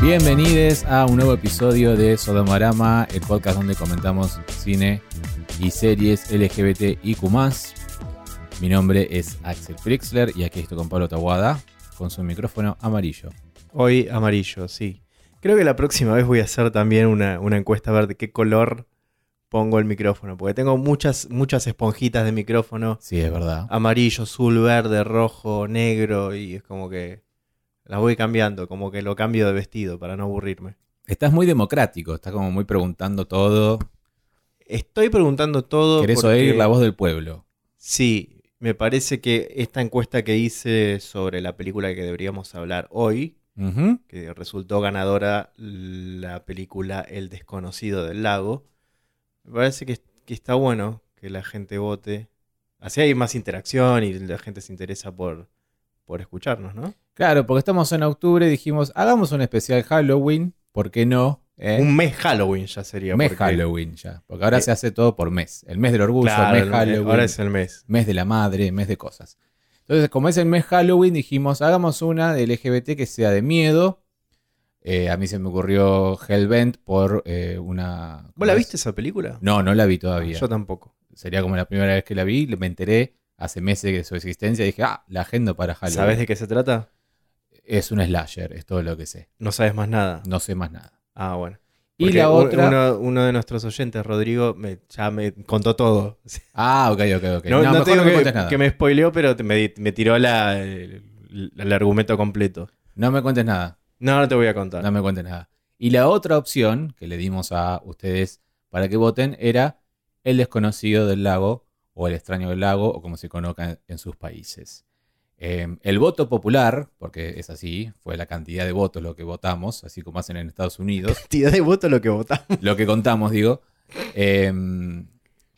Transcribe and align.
Bienvenidos 0.00 0.84
a 0.84 1.06
un 1.06 1.16
nuevo 1.16 1.34
episodio 1.34 1.96
de 1.96 2.16
Sodomorama, 2.16 3.08
el 3.12 3.20
podcast 3.20 3.58
donde 3.58 3.74
comentamos 3.74 4.40
cine 4.46 5.02
y 5.58 5.72
series 5.72 6.30
LGBT 6.30 7.00
y 7.02 7.16
Q+. 7.16 7.28
Mi 8.60 8.68
nombre 8.68 9.08
es 9.10 9.40
Axel 9.42 9.76
Frixler 9.76 10.32
y 10.36 10.44
aquí 10.44 10.60
estoy 10.60 10.78
con 10.78 10.88
Pablo 10.88 11.08
Tawada 11.08 11.60
con 11.96 12.10
su 12.10 12.22
micrófono 12.22 12.76
amarillo. 12.80 13.30
Hoy 13.72 14.08
amarillo, 14.08 14.68
sí. 14.68 15.02
Creo 15.40 15.56
que 15.56 15.64
la 15.64 15.74
próxima 15.74 16.14
vez 16.14 16.24
voy 16.24 16.38
a 16.38 16.44
hacer 16.44 16.70
también 16.70 17.08
una, 17.08 17.40
una 17.40 17.56
encuesta 17.56 17.90
a 17.90 17.94
ver 17.94 18.06
de 18.06 18.16
qué 18.16 18.30
color 18.30 18.86
pongo 19.48 19.80
el 19.80 19.84
micrófono, 19.84 20.36
porque 20.36 20.54
tengo 20.54 20.76
muchas, 20.76 21.28
muchas 21.28 21.66
esponjitas 21.66 22.24
de 22.24 22.30
micrófono. 22.30 22.98
Sí, 23.00 23.18
es 23.18 23.32
verdad. 23.32 23.66
Amarillo, 23.68 24.22
azul, 24.22 24.62
verde, 24.62 25.02
rojo, 25.02 25.66
negro, 25.66 26.36
y 26.36 26.54
es 26.54 26.62
como 26.62 26.88
que 26.88 27.27
las 27.88 27.98
voy 28.00 28.14
cambiando, 28.16 28.68
como 28.68 28.90
que 28.92 29.02
lo 29.02 29.16
cambio 29.16 29.46
de 29.46 29.52
vestido 29.52 29.98
para 29.98 30.16
no 30.16 30.24
aburrirme. 30.24 30.76
Estás 31.06 31.32
muy 31.32 31.46
democrático, 31.46 32.14
estás 32.14 32.32
como 32.32 32.50
muy 32.52 32.64
preguntando 32.64 33.26
todo. 33.26 33.78
Estoy 34.60 35.08
preguntando 35.08 35.64
todo. 35.64 36.02
Querés 36.02 36.20
porque- 36.20 36.28
oír 36.36 36.56
la 36.56 36.66
voz 36.66 36.80
del 36.80 36.94
pueblo. 36.94 37.46
Sí, 37.76 38.42
me 38.58 38.74
parece 38.74 39.20
que 39.20 39.52
esta 39.56 39.80
encuesta 39.80 40.22
que 40.22 40.36
hice 40.36 41.00
sobre 41.00 41.40
la 41.40 41.56
película 41.56 41.94
que 41.94 42.02
deberíamos 42.02 42.54
hablar 42.54 42.86
hoy, 42.90 43.34
que 44.06 44.32
resultó 44.34 44.80
ganadora 44.80 45.52
la 45.56 46.44
película 46.44 47.00
El 47.00 47.28
desconocido 47.28 48.04
del 48.04 48.22
lago, 48.22 48.66
me 49.42 49.52
parece 49.54 49.84
que, 49.84 49.98
que 50.26 50.34
está 50.34 50.54
bueno 50.54 51.02
que 51.16 51.28
la 51.28 51.42
gente 51.42 51.78
vote. 51.78 52.28
Así 52.78 53.00
hay 53.00 53.14
más 53.16 53.34
interacción 53.34 54.04
y 54.04 54.12
la 54.14 54.38
gente 54.38 54.60
se 54.60 54.72
interesa 54.72 55.10
por, 55.10 55.48
por 56.04 56.20
escucharnos, 56.20 56.76
¿no? 56.76 56.94
Claro, 57.18 57.44
porque 57.46 57.58
estamos 57.58 57.90
en 57.90 58.04
octubre 58.04 58.46
y 58.46 58.48
dijimos, 58.48 58.92
hagamos 58.94 59.32
un 59.32 59.40
especial 59.42 59.82
Halloween, 59.82 60.54
¿por 60.70 60.92
qué 60.92 61.04
no? 61.04 61.42
¿Eh? 61.56 61.78
Un 61.82 61.96
mes 61.96 62.14
Halloween 62.14 62.66
ya 62.66 62.84
sería. 62.84 63.16
mes 63.16 63.30
porque- 63.30 63.42
Halloween 63.42 63.96
ya. 63.96 64.22
Porque 64.28 64.44
ahora 64.44 64.58
Eh, 64.58 64.62
se 64.62 64.70
hace 64.70 64.92
todo 64.92 65.16
por 65.16 65.32
mes. 65.32 65.64
El 65.66 65.78
mes 65.78 65.90
del 65.90 66.02
orgullo, 66.02 66.28
Claro, 66.32 66.54
mes 66.54 66.62
el- 66.62 66.70
Halloween, 66.70 67.08
ahora 67.10 67.24
es 67.24 67.36
el 67.40 67.50
mes. 67.50 67.84
mes 67.88 68.06
de 68.06 68.14
la 68.14 68.24
madre, 68.24 68.70
mes 68.70 68.86
de 68.86 68.96
cosas. 68.96 69.36
Entonces, 69.80 70.08
como 70.10 70.28
es 70.28 70.36
el 70.36 70.46
mes 70.46 70.64
Halloween, 70.66 71.12
dijimos, 71.12 71.60
hagamos 71.60 72.02
una 72.02 72.32
de 72.32 72.44
LGBT 72.46 72.94
que 72.94 73.06
sea 73.06 73.30
de 73.30 73.42
miedo. 73.42 74.04
Eh, 74.82 75.10
a 75.10 75.16
mí 75.16 75.26
se 75.26 75.40
me 75.40 75.48
ocurrió 75.48 76.16
Hellbent 76.28 76.76
por 76.84 77.24
una... 77.60 78.30
¿Vos 78.36 78.46
la 78.46 78.54
viste 78.54 78.76
esa 78.76 78.92
película? 78.94 79.38
No, 79.40 79.64
no 79.64 79.74
la 79.74 79.86
vi 79.86 79.98
todavía. 79.98 80.38
Yo 80.38 80.48
tampoco. 80.48 80.94
Sería 81.14 81.42
como 81.42 81.56
la 81.56 81.64
primera 81.64 81.94
vez 81.94 82.04
que 82.04 82.14
la 82.14 82.22
vi. 82.22 82.46
Me 82.46 82.68
enteré 82.68 83.16
hace 83.36 83.60
meses 83.60 83.92
de 83.92 84.04
su 84.04 84.14
existencia 84.14 84.62
y 84.62 84.66
dije, 84.66 84.84
ah, 84.84 85.02
la 85.08 85.22
agendo 85.22 85.56
para 85.56 85.74
Halloween. 85.74 85.96
¿Sabes 85.96 86.18
de 86.18 86.26
qué 86.26 86.36
se 86.36 86.46
trata? 86.46 86.90
Es 87.68 87.92
un 87.92 88.00
slasher, 88.02 88.54
es 88.54 88.64
todo 88.64 88.82
lo 88.82 88.96
que 88.96 89.04
sé. 89.04 89.28
No 89.38 89.52
sabes 89.52 89.74
más 89.74 89.88
nada. 89.88 90.22
No 90.26 90.40
sé 90.40 90.54
más 90.54 90.72
nada. 90.72 91.00
Ah, 91.14 91.34
bueno. 91.36 91.58
Y 91.98 92.12
la 92.12 92.30
otra... 92.30 92.68
Uno, 92.68 92.98
uno 92.98 93.24
de 93.24 93.32
nuestros 93.32 93.62
oyentes, 93.64 94.06
Rodrigo, 94.06 94.54
me, 94.54 94.78
ya 94.88 95.10
me 95.10 95.32
contó 95.44 95.76
todo. 95.76 96.18
Ah, 96.54 96.90
ok, 96.92 97.00
ok, 97.16 97.24
ok. 97.38 97.44
No, 97.46 97.62
no 97.62 97.82
te 97.84 97.90
digo 97.90 98.04
no 98.04 98.08
que, 98.08 98.14
cuentes 98.14 98.34
nada. 98.34 98.48
que 98.48 98.56
me 98.56 98.70
spoileó, 98.70 99.12
pero 99.12 99.36
te- 99.36 99.42
me, 99.42 99.74
me 99.76 99.92
tiró 99.92 100.16
la, 100.18 100.58
el, 100.58 101.02
el 101.56 101.72
argumento 101.72 102.16
completo. 102.16 102.70
No 102.94 103.10
me 103.10 103.20
cuentes 103.20 103.44
nada. 103.44 103.78
No, 103.98 104.18
no 104.18 104.28
te 104.28 104.34
voy 104.34 104.46
a 104.46 104.54
contar. 104.54 104.82
No 104.82 104.90
me 104.90 105.02
cuentes 105.02 105.24
nada. 105.24 105.50
Y 105.76 105.90
la 105.90 106.08
otra 106.08 106.38
opción 106.38 106.94
que 106.96 107.06
le 107.06 107.16
dimos 107.18 107.52
a 107.52 107.82
ustedes 107.84 108.40
para 108.70 108.88
que 108.88 108.96
voten 108.96 109.36
era 109.38 109.80
El 110.24 110.38
desconocido 110.38 111.06
del 111.06 111.22
lago 111.22 111.66
o 111.92 112.08
El 112.08 112.14
extraño 112.14 112.48
del 112.48 112.60
lago 112.60 112.88
o 112.94 113.02
como 113.02 113.16
se 113.16 113.28
conozca 113.28 113.78
en 113.86 113.98
sus 113.98 114.16
países. 114.16 114.86
Eh, 115.40 115.76
el 115.82 115.98
voto 116.00 116.28
popular, 116.28 116.88
porque 116.98 117.38
es 117.38 117.48
así, 117.50 117.92
fue 118.02 118.16
la 118.16 118.26
cantidad 118.26 118.64
de 118.64 118.72
votos 118.72 119.02
lo 119.02 119.14
que 119.14 119.22
votamos, 119.22 119.84
así 119.84 120.02
como 120.02 120.18
hacen 120.18 120.36
en 120.36 120.48
Estados 120.48 120.78
Unidos, 120.80 121.16
Cantidad 121.20 121.52
de 121.52 121.60
voto 121.60 121.88
lo 121.88 122.00
que 122.00 122.08
votamos. 122.08 122.46
lo 122.60 122.74
que 122.76 122.86
contamos, 122.86 123.30
digo, 123.30 123.62
eh, 124.14 124.52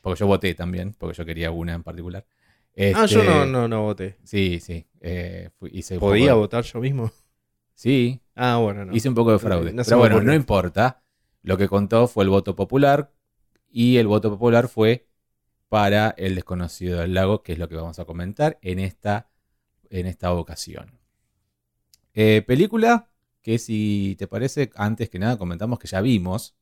porque 0.02 0.20
yo 0.20 0.26
voté 0.26 0.54
también, 0.54 0.94
porque 0.98 1.16
yo 1.16 1.24
quería 1.24 1.50
una 1.50 1.74
en 1.74 1.82
particular. 1.82 2.26
Ah, 2.94 3.06
yo 3.06 3.20
Este, 3.20 3.24
no, 3.24 3.46
no, 3.46 3.68
no 3.68 3.82
voté. 3.82 4.16
Sí, 4.24 4.60
sí. 4.60 4.86
eh, 5.00 5.50
fui- 5.58 5.70
hice 5.74 5.94
un 5.94 6.00
poco 6.00 6.10
¿Podía 6.12 6.34
votar 6.34 6.62
yo 6.64 6.80
mismo? 6.80 7.10
Sí, 7.74 8.20
Ah, 8.34 8.56
bueno, 8.56 8.84
no. 8.86 8.94
Hice 8.94 9.08
un 9.08 9.14
poco 9.14 9.32
de 9.32 9.38
fraude. 9.38 9.72
No 9.72 9.82
Pero 9.84 9.98
bueno, 9.98 10.20
no 10.22 10.34
importa. 10.34 11.02
Lo 11.42 11.56
que 11.58 11.68
contó 11.68 12.06
fue 12.06 12.24
el 12.24 12.30
voto 12.30 12.54
popular. 12.56 13.12
Y 13.70 13.98
el 13.98 14.06
voto 14.06 14.30
popular 14.30 14.68
fue 14.68 15.08
para 15.68 16.14
el 16.16 16.34
desconocido 16.34 17.00
del 17.00 17.12
lago, 17.14 17.42
que 17.42 17.52
es 17.52 17.58
lo 17.58 17.68
que 17.68 17.76
vamos 17.76 17.98
a 17.98 18.04
comentar 18.06 18.58
en 18.62 18.78
esta, 18.78 19.28
en 19.90 20.06
esta 20.06 20.32
ocasión. 20.32 20.98
Eh, 22.14 22.42
película 22.46 23.08
que 23.42 23.58
si 23.58 24.16
te 24.18 24.26
parece, 24.26 24.70
antes 24.76 25.08
que 25.10 25.18
nada 25.18 25.38
comentamos 25.38 25.78
que 25.78 25.88
ya 25.88 26.00
vimos 26.00 26.54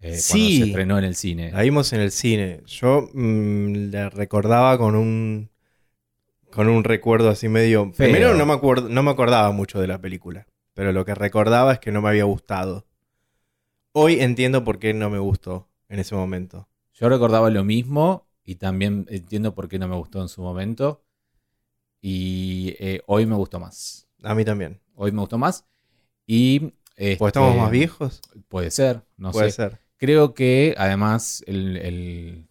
eh, 0.00 0.20
cuando 0.28 0.48
se 0.48 0.64
estrenó 0.64 0.98
en 0.98 1.04
el 1.04 1.14
cine. 1.14 1.50
La 1.50 1.62
vimos 1.62 1.92
en 1.92 2.00
el 2.00 2.12
cine. 2.12 2.62
Yo 2.66 3.08
mm, 3.12 3.90
la 3.90 4.10
recordaba 4.10 4.78
con 4.78 4.94
un 4.94 5.50
con 6.50 6.68
un 6.68 6.84
recuerdo 6.84 7.30
así 7.30 7.48
medio. 7.48 7.92
Feo. 7.92 8.06
Primero 8.06 8.34
no 8.34 8.46
me 8.46 8.54
acuerdo, 8.54 8.88
no 8.88 9.02
me 9.02 9.10
acordaba 9.10 9.50
mucho 9.52 9.80
de 9.80 9.86
la 9.86 10.00
película, 10.00 10.46
pero 10.74 10.92
lo 10.92 11.04
que 11.04 11.14
recordaba 11.14 11.74
es 11.74 11.78
que 11.78 11.92
no 11.92 12.00
me 12.00 12.08
había 12.08 12.24
gustado. 12.24 12.86
Hoy 13.92 14.20
entiendo 14.20 14.64
por 14.64 14.78
qué 14.78 14.94
no 14.94 15.10
me 15.10 15.18
gustó 15.18 15.68
en 15.88 15.98
ese 15.98 16.14
momento. 16.14 16.68
Yo 16.92 17.08
recordaba 17.08 17.50
lo 17.50 17.64
mismo 17.64 18.28
y 18.44 18.56
también 18.56 19.06
entiendo 19.08 19.54
por 19.54 19.68
qué 19.68 19.78
no 19.78 19.88
me 19.88 19.96
gustó 19.96 20.22
en 20.22 20.28
su 20.28 20.42
momento. 20.42 21.02
Y 22.00 22.74
eh, 22.78 23.00
hoy 23.06 23.26
me 23.26 23.34
gustó 23.36 23.58
más. 23.60 24.08
A 24.22 24.34
mí 24.34 24.44
también. 24.44 24.80
Hoy 24.94 25.12
me 25.12 25.20
gustó 25.20 25.38
más. 25.38 25.64
Y. 26.26 26.60
Porque 26.60 27.26
estamos 27.26 27.56
más 27.56 27.70
viejos. 27.70 28.20
Puede 28.48 28.70
ser, 28.70 29.02
no 29.16 29.30
Puede 29.30 29.50
sé. 29.50 29.56
ser. 29.56 29.80
Creo 29.98 30.34
que 30.34 30.74
además 30.78 31.42
el, 31.46 31.76
el- 31.76 32.48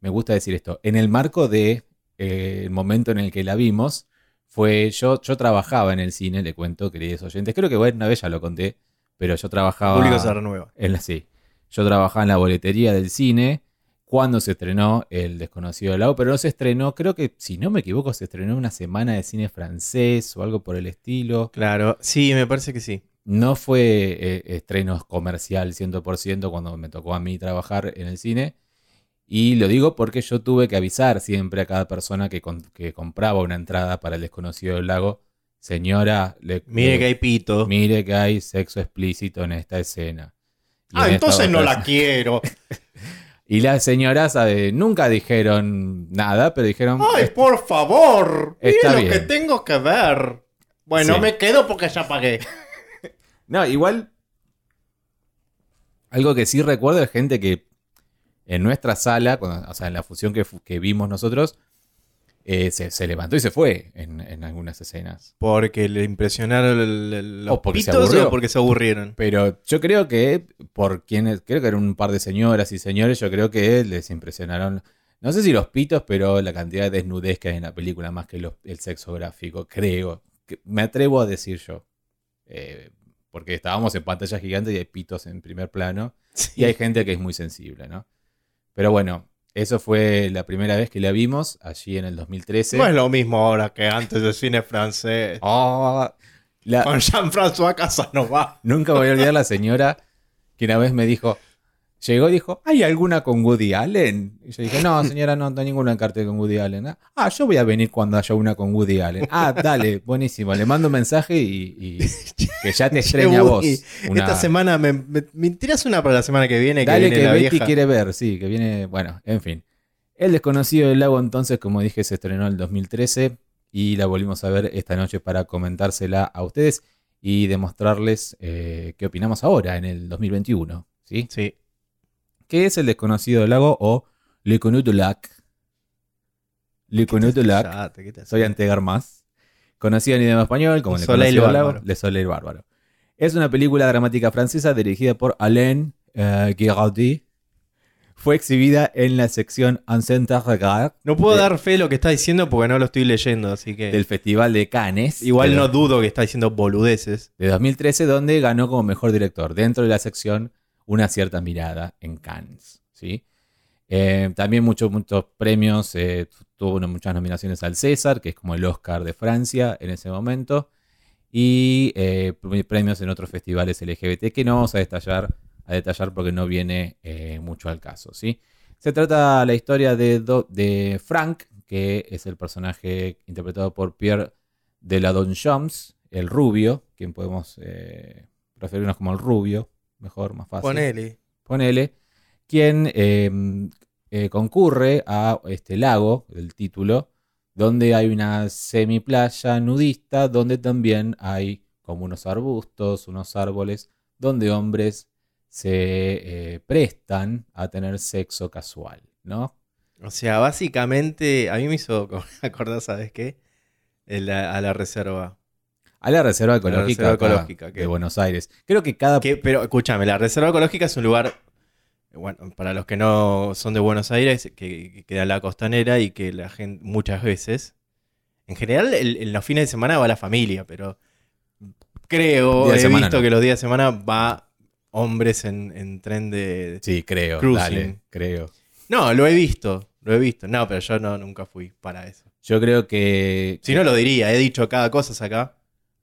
me 0.00 0.08
gusta 0.08 0.32
decir 0.32 0.54
esto. 0.54 0.80
En 0.82 0.96
el 0.96 1.08
marco 1.08 1.48
de 1.48 1.84
eh, 2.18 2.62
el 2.64 2.70
momento 2.70 3.10
en 3.10 3.18
el 3.18 3.30
que 3.30 3.44
la 3.44 3.54
vimos, 3.54 4.06
fue 4.46 4.90
yo, 4.90 5.20
yo 5.20 5.36
trabajaba 5.36 5.92
en 5.92 6.00
el 6.00 6.12
cine, 6.12 6.42
le 6.42 6.54
cuento, 6.54 6.90
queridos 6.90 7.22
oyentes. 7.22 7.54
Creo 7.54 7.68
que 7.68 7.76
bueno, 7.76 7.96
una 7.96 8.08
vez 8.08 8.20
ya 8.22 8.28
lo 8.28 8.40
conté, 8.40 8.78
pero 9.16 9.36
yo 9.36 9.48
trabajaba 9.48 9.96
público 9.96 10.18
se 10.18 10.32
renueva. 10.32 10.72
en 10.76 10.92
la 10.92 11.00
sí. 11.00 11.26
Yo 11.70 11.86
trabajaba 11.86 12.22
en 12.24 12.28
la 12.28 12.36
boletería 12.36 12.92
del 12.92 13.10
cine 13.10 13.62
cuando 14.10 14.40
se 14.40 14.50
estrenó 14.52 15.06
El 15.08 15.38
desconocido 15.38 15.92
del 15.92 16.00
lago, 16.00 16.16
pero 16.16 16.30
no 16.32 16.38
se 16.38 16.48
estrenó, 16.48 16.94
creo 16.96 17.14
que 17.14 17.32
si 17.38 17.56
no 17.58 17.70
me 17.70 17.80
equivoco, 17.80 18.12
se 18.12 18.24
estrenó 18.24 18.56
una 18.56 18.72
semana 18.72 19.14
de 19.14 19.22
cine 19.22 19.48
francés 19.48 20.36
o 20.36 20.42
algo 20.42 20.64
por 20.64 20.74
el 20.76 20.86
estilo. 20.88 21.50
Claro, 21.52 21.96
sí, 22.00 22.34
me 22.34 22.46
parece 22.46 22.72
que 22.72 22.80
sí. 22.80 23.02
No 23.24 23.54
fue 23.54 23.80
eh, 24.20 24.42
estreno 24.46 24.98
comercial 25.06 25.72
100% 25.74 26.50
cuando 26.50 26.76
me 26.76 26.88
tocó 26.88 27.14
a 27.14 27.20
mí 27.20 27.38
trabajar 27.38 27.92
en 27.96 28.08
el 28.08 28.18
cine. 28.18 28.56
Y 29.28 29.54
lo 29.54 29.68
digo 29.68 29.94
porque 29.94 30.22
yo 30.22 30.40
tuve 30.42 30.66
que 30.66 30.74
avisar 30.76 31.20
siempre 31.20 31.60
a 31.60 31.66
cada 31.66 31.86
persona 31.86 32.28
que, 32.28 32.40
con- 32.40 32.62
que 32.74 32.92
compraba 32.92 33.40
una 33.40 33.54
entrada 33.54 34.00
para 34.00 34.16
el 34.16 34.22
desconocido 34.22 34.74
del 34.74 34.88
lago. 34.88 35.22
Señora, 35.60 36.36
le- 36.40 36.64
Mire 36.66 36.98
que 36.98 37.04
hay 37.04 37.14
pito. 37.14 37.66
mire 37.68 38.04
que 38.04 38.14
hay 38.14 38.40
sexo 38.40 38.80
explícito 38.80 39.44
en 39.44 39.52
esta 39.52 39.78
escena. 39.78 40.34
Y 40.90 40.96
Ah, 40.98 41.06
en 41.06 41.14
entonces 41.14 41.48
no 41.48 41.62
la 41.62 41.82
quiero. 41.84 42.42
Y 43.52 43.62
las 43.62 43.82
señoras 43.82 44.34
¿sabe? 44.34 44.70
nunca 44.70 45.08
dijeron 45.08 46.08
nada, 46.10 46.54
pero 46.54 46.68
dijeron... 46.68 47.00
Ay, 47.16 47.30
por 47.34 47.66
favor. 47.66 48.56
Está 48.60 48.92
lo 48.92 48.98
bien. 49.00 49.10
que 49.10 49.18
tengo 49.18 49.64
que 49.64 49.76
ver. 49.78 50.44
Bueno, 50.84 51.14
Sí. 51.16 51.20
me 51.20 51.36
quedo 51.36 51.66
porque 51.66 51.88
ya 51.88 52.06
pagué. 52.06 52.38
No, 53.48 53.66
igual. 53.66 54.12
Algo 56.10 56.36
que 56.36 56.46
sí 56.46 56.62
recuerdo 56.62 57.02
es 57.02 57.10
gente 57.10 57.40
que 57.40 57.66
en 58.46 58.62
nuestra 58.62 58.94
sala, 58.94 59.38
cuando- 59.38 59.68
o 59.68 59.74
sea, 59.74 59.88
en 59.88 59.94
la 59.94 60.04
función 60.04 60.32
que, 60.32 60.44
fu- 60.44 60.60
que 60.60 60.78
vimos 60.78 61.08
nosotros, 61.08 61.58
eh, 62.52 62.70
se, 62.72 62.90
se 62.90 63.06
levantó 63.06 63.36
y 63.36 63.40
se 63.40 63.50
fue 63.52 63.92
en, 63.94 64.20
en 64.20 64.42
algunas 64.42 64.80
escenas. 64.80 65.36
Porque 65.38 65.88
le 65.88 66.02
impresionaron 66.02 66.80
el- 66.80 67.12
el- 67.14 67.44
los 67.44 67.54
O 67.58 67.62
porque 67.62 67.80
se 67.82 67.90
pitos 67.92 68.06
aburrió. 68.08 68.26
o 68.26 68.30
porque 68.30 68.48
se 68.48 68.58
aburrieron. 68.58 69.14
Pero 69.16 69.62
yo 69.64 69.80
creo 69.80 70.08
que, 70.08 70.46
por 70.72 71.04
quienes, 71.06 71.42
creo 71.46 71.60
que 71.60 71.68
eran 71.68 71.82
un 71.84 71.94
par 71.94 72.10
de 72.10 72.18
señoras 72.18 72.72
y 72.72 72.78
señores, 72.80 73.20
yo 73.20 73.30
creo 73.30 73.50
que 73.52 73.84
les 73.84 74.10
impresionaron, 74.10 74.82
no 75.20 75.32
sé 75.32 75.42
si 75.44 75.52
los 75.52 75.68
pitos, 75.68 76.02
pero 76.08 76.40
la 76.42 76.52
cantidad 76.52 76.84
de 76.84 76.90
desnudez 76.90 77.38
que 77.38 77.50
hay 77.50 77.56
en 77.58 77.62
la 77.62 77.74
película, 77.74 78.10
más 78.10 78.26
que 78.26 78.38
los- 78.38 78.54
el 78.64 78.80
sexo 78.80 79.12
gráfico, 79.12 79.68
creo. 79.68 80.22
Que 80.46 80.60
me 80.64 80.82
atrevo 80.82 81.20
a 81.20 81.26
decir 81.26 81.58
yo. 81.58 81.86
Eh, 82.46 82.90
porque 83.30 83.54
estábamos 83.54 83.94
en 83.94 84.02
pantalla 84.02 84.40
gigante 84.40 84.72
y 84.72 84.76
hay 84.76 84.84
pitos 84.86 85.26
en 85.26 85.40
primer 85.40 85.70
plano. 85.70 86.14
Y 86.56 86.64
hay 86.64 86.74
gente 86.74 87.04
que 87.04 87.12
es 87.12 87.20
muy 87.20 87.32
sensible, 87.32 87.86
¿no? 87.86 88.08
Pero 88.74 88.90
bueno, 88.90 89.28
eso 89.54 89.78
fue 89.78 90.28
la 90.30 90.46
primera 90.46 90.76
vez 90.76 90.90
que 90.90 91.00
la 91.00 91.12
vimos, 91.12 91.58
allí 91.62 91.98
en 91.98 92.04
el 92.04 92.16
2013. 92.16 92.78
No 92.78 92.86
es 92.86 92.94
lo 92.94 93.08
mismo 93.08 93.38
ahora 93.38 93.70
que 93.70 93.86
antes 93.88 94.22
del 94.22 94.34
cine 94.34 94.62
francés. 94.62 95.38
Ah, 95.42 96.14
la- 96.62 96.84
Con 96.84 96.98
Jean-François 97.00 97.74
Casanova. 97.74 98.60
Nunca 98.62 98.92
voy 98.92 99.08
a 99.08 99.12
olvidar 99.12 99.34
la 99.34 99.44
señora 99.44 99.96
que 100.56 100.66
una 100.66 100.78
vez 100.78 100.92
me 100.92 101.06
dijo, 101.06 101.38
Llegó 102.06 102.30
y 102.30 102.32
dijo, 102.32 102.62
¿hay 102.64 102.82
alguna 102.82 103.22
con 103.22 103.44
Woody 103.44 103.74
Allen? 103.74 104.38
Y 104.42 104.52
yo 104.52 104.62
dije, 104.62 104.82
no, 104.82 105.04
señora, 105.04 105.36
no, 105.36 105.50
no 105.50 105.60
hay 105.60 105.66
ninguna 105.66 105.92
en 105.92 105.98
cartel 105.98 106.26
con 106.26 106.38
Woody 106.38 106.56
Allen. 106.56 106.86
Ah, 107.14 107.28
yo 107.28 107.44
voy 107.44 107.58
a 107.58 107.62
venir 107.64 107.90
cuando 107.90 108.16
haya 108.16 108.34
una 108.34 108.54
con 108.54 108.74
Woody 108.74 109.00
Allen. 109.00 109.28
Ah, 109.30 109.52
dale, 109.52 109.98
buenísimo. 110.06 110.54
Le 110.54 110.64
mando 110.64 110.88
un 110.88 110.92
mensaje 110.92 111.36
y, 111.36 111.76
y 111.78 111.98
que 112.62 112.72
ya 112.72 112.88
te 112.88 113.00
extraña 113.00 113.40
a 113.40 113.42
vos. 113.42 113.66
Una- 114.08 114.20
Esta 114.20 114.34
semana 114.34 114.78
me, 114.78 114.92
me, 114.94 115.24
una 115.84 116.02
para 116.02 116.14
la 116.14 116.22
semana 116.22 116.48
que 116.48 116.58
viene. 116.58 116.86
Que 116.86 116.90
Dale 116.90 117.00
viene 117.10 117.16
que 117.16 117.22
la 117.24 117.32
Betty 117.32 117.50
vieja. 117.50 117.66
quiere 117.66 117.84
ver, 117.86 118.14
sí, 118.14 118.38
que 118.38 118.46
viene, 118.48 118.86
bueno, 118.86 119.20
en 119.24 119.40
fin. 119.42 119.64
El 120.14 120.32
desconocido 120.32 120.88
del 120.88 121.00
lago 121.00 121.20
entonces, 121.20 121.58
como 121.58 121.82
dije, 121.82 122.02
se 122.04 122.14
estrenó 122.14 122.46
en 122.46 122.52
el 122.52 122.56
2013 122.56 123.36
y 123.72 123.96
la 123.96 124.06
volvimos 124.06 124.42
a 124.44 124.48
ver 124.50 124.70
esta 124.72 124.96
noche 124.96 125.20
para 125.20 125.44
comentársela 125.44 126.24
a 126.24 126.42
ustedes 126.44 126.82
y 127.20 127.46
demostrarles 127.46 128.36
eh, 128.40 128.94
qué 128.96 129.04
opinamos 129.06 129.44
ahora 129.44 129.76
en 129.76 129.84
el 129.84 130.08
2021, 130.08 130.86
¿sí? 131.04 131.26
Sí. 131.30 131.56
¿Qué 132.50 132.66
es 132.66 132.76
el 132.78 132.86
desconocido 132.86 133.46
lago 133.46 133.76
o 133.80 134.04
Le 134.42 134.58
Connu 134.58 134.82
du 134.82 134.92
Lac? 134.92 135.30
Le 136.88 137.06
Connu 137.06 137.30
du 137.32 137.44
Lac. 137.44 137.94
Soy 138.26 138.42
Antegar 138.42 138.80
más. 138.80 139.24
Conocido 139.78 140.16
en 140.16 140.24
idioma 140.24 140.42
español 140.42 140.82
como 140.82 140.98
Le 140.98 141.04
Soleil 141.06 141.40
Bárbaro. 141.40 141.80
Le 141.84 141.94
Soleil 141.94 142.26
Bárbaro. 142.26 142.64
Es 143.16 143.36
una 143.36 143.48
película 143.50 143.86
dramática 143.86 144.32
francesa 144.32 144.74
dirigida 144.74 145.14
por 145.14 145.36
Alain 145.38 145.94
Giraudy. 146.58 147.24
Fue 148.16 148.34
exhibida 148.34 148.90
en 148.94 149.16
la 149.16 149.28
sección 149.28 149.82
Ancien 149.86 150.26
Regard 150.26 150.92
No 151.04 151.16
puedo 151.16 151.36
de- 151.36 151.40
dar 151.40 151.56
fe 151.58 151.70
de 151.72 151.78
lo 151.78 151.88
que 151.88 151.94
está 151.94 152.10
diciendo 152.10 152.50
porque 152.50 152.68
no 152.68 152.78
lo 152.78 152.84
estoy 152.86 153.04
leyendo, 153.04 153.50
así 153.52 153.76
que. 153.76 153.92
del 153.92 154.04
Festival 154.04 154.52
de 154.52 154.68
Cannes. 154.68 155.22
Igual 155.22 155.50
de, 155.50 155.56
no 155.56 155.68
dudo 155.68 156.00
que 156.00 156.06
está 156.08 156.22
diciendo 156.22 156.50
boludeces. 156.50 157.32
de 157.38 157.46
2013, 157.48 158.04
donde 158.06 158.40
ganó 158.40 158.68
como 158.68 158.82
mejor 158.82 159.12
director 159.12 159.54
dentro 159.54 159.84
de 159.84 159.88
la 159.88 159.98
sección 160.00 160.52
Una 160.90 161.06
cierta 161.06 161.40
mirada 161.40 161.94
en 162.00 162.16
Cannes. 162.16 162.82
¿sí? 162.92 163.24
Eh, 163.86 164.32
también 164.34 164.64
muchos, 164.64 164.90
muchos 164.90 165.24
premios, 165.36 165.94
eh, 165.94 166.26
tuvo 166.56 166.80
muchas 166.88 167.14
nominaciones 167.14 167.62
al 167.62 167.76
César, 167.76 168.20
que 168.20 168.30
es 168.30 168.34
como 168.34 168.56
el 168.56 168.64
Oscar 168.64 169.04
de 169.04 169.12
Francia 169.12 169.78
en 169.80 169.90
ese 169.90 170.10
momento, 170.10 170.68
y 171.30 171.92
eh, 171.94 172.32
premios 172.66 173.00
en 173.02 173.08
otros 173.08 173.30
festivales 173.30 173.80
LGBT 173.80 174.32
que 174.32 174.44
no 174.44 174.56
vamos 174.56 174.74
a 174.74 174.78
detallar, 174.78 175.32
a 175.64 175.74
detallar 175.74 176.12
porque 176.12 176.32
no 176.32 176.48
viene 176.48 176.96
mucho 177.40 177.68
al 177.68 177.78
caso. 177.78 178.12
¿sí? 178.12 178.40
Se 178.80 178.92
trata 178.92 179.46
la 179.46 179.54
historia 179.54 179.94
de, 179.94 180.18
de 180.48 181.00
Frank, 181.04 181.44
que 181.66 182.04
es 182.10 182.26
el 182.26 182.36
personaje 182.36 183.18
interpretado 183.26 183.72
por 183.72 183.96
Pierre 183.96 184.32
de 184.80 184.98
la 184.98 185.12
Donchoms, 185.12 185.94
el 186.10 186.26
rubio, 186.26 186.82
quien 186.96 187.12
podemos 187.12 187.60
referirnos 188.56 188.96
como 188.96 189.12
el 189.12 189.18
rubio, 189.20 189.70
mejor, 190.00 190.34
más 190.34 190.48
fácil 190.48 190.68
Ponele. 190.68 191.18
ponele, 191.44 191.94
quien 192.46 192.90
eh, 192.94 193.30
eh, 194.10 194.28
concurre 194.30 195.02
a 195.06 195.40
este 195.46 195.76
lago, 195.76 196.26
el 196.34 196.54
título, 196.54 197.10
donde 197.54 197.94
hay 197.94 198.08
una 198.08 198.48
semiplaya 198.48 199.60
nudista, 199.60 200.28
donde 200.28 200.58
también 200.58 201.16
hay 201.18 201.64
como 201.82 202.04
unos 202.04 202.26
arbustos, 202.26 203.08
unos 203.08 203.36
árboles, 203.36 203.90
donde 204.18 204.50
hombres 204.50 205.08
se 205.48 206.54
eh, 206.54 206.60
prestan 206.60 207.46
a 207.54 207.68
tener 207.68 207.98
sexo 207.98 208.50
casual, 208.50 209.02
¿no? 209.24 209.56
O 210.02 210.10
sea, 210.10 210.38
básicamente, 210.38 211.50
a 211.50 211.56
mí 211.56 211.68
me 211.68 211.74
hizo 211.74 212.08
acordar, 212.42 212.80
¿sabes 212.80 213.12
qué? 213.12 213.38
El- 214.06 214.30
a 214.30 214.60
la 214.62 214.74
reserva. 214.74 215.39
A 216.00 216.10
la 216.10 216.22
reserva 216.22 216.56
ecológica, 216.56 216.86
reserva 216.86 217.12
acá 217.12 217.26
ecológica, 217.26 217.72
que- 217.72 217.80
de 217.80 217.86
Buenos 217.86 218.16
Aires. 218.18 218.50
Creo 218.66 218.82
que 218.82 218.96
cada... 218.96 219.20
Que- 219.20 219.36
pero 219.36 219.62
escúchame, 219.62 220.06
la 220.06 220.18
reserva 220.18 220.48
ecológica 220.48 220.86
es 220.86 220.96
un 220.96 221.02
lugar, 221.04 221.34
bueno, 222.14 222.38
para 222.56 222.72
los 222.74 222.86
que 222.86 222.96
no 222.96 223.52
son 223.54 223.74
de 223.74 223.80
Buenos 223.80 224.10
Aires, 224.10 224.50
que, 224.56 224.92
que 224.92 225.04
queda 225.06 225.22
en 225.22 225.28
la 225.28 225.40
costanera 225.40 225.98
y 225.98 226.10
que 226.10 226.32
la 226.32 226.48
gente 226.48 226.82
muchas 226.82 227.22
veces, 227.22 227.74
en 228.46 228.56
general 228.56 228.94
el- 228.94 229.16
en 229.18 229.32
los 229.32 229.44
fines 229.44 229.64
de 229.64 229.66
semana 229.68 229.98
va 229.98 230.08
la 230.08 230.16
familia, 230.16 230.66
pero 230.66 230.98
creo, 232.08 232.72
he 232.74 232.78
semana 232.78 233.06
visto 233.06 233.18
no. 233.18 233.22
que 233.22 233.30
los 233.30 233.40
días 233.40 233.58
de 233.58 233.60
semana 233.60 233.90
va 233.90 234.48
hombres 234.90 235.44
en, 235.44 235.72
en 235.76 236.00
tren 236.00 236.30
de... 236.30 236.80
Sí, 236.82 237.02
creo, 237.02 237.38
Cruising. 237.38 237.56
dale, 237.60 237.98
creo. 238.10 238.50
No, 238.88 239.12
lo 239.14 239.26
he 239.26 239.34
visto, 239.34 239.88
lo 240.02 240.14
he 240.14 240.18
visto. 240.18 240.48
No, 240.48 240.66
pero 240.66 240.80
yo 240.80 240.98
no, 240.98 241.16
nunca 241.18 241.46
fui 241.46 241.72
para 241.80 242.06
eso. 242.08 242.24
Yo 242.42 242.60
creo 242.60 242.88
que... 242.88 243.60
Si 243.62 243.74
no 243.74 243.84
lo 243.84 243.94
diría, 243.94 244.32
he 244.32 244.38
dicho 244.38 244.68
cada 244.68 244.90
cosa 244.90 245.24
acá. 245.24 245.54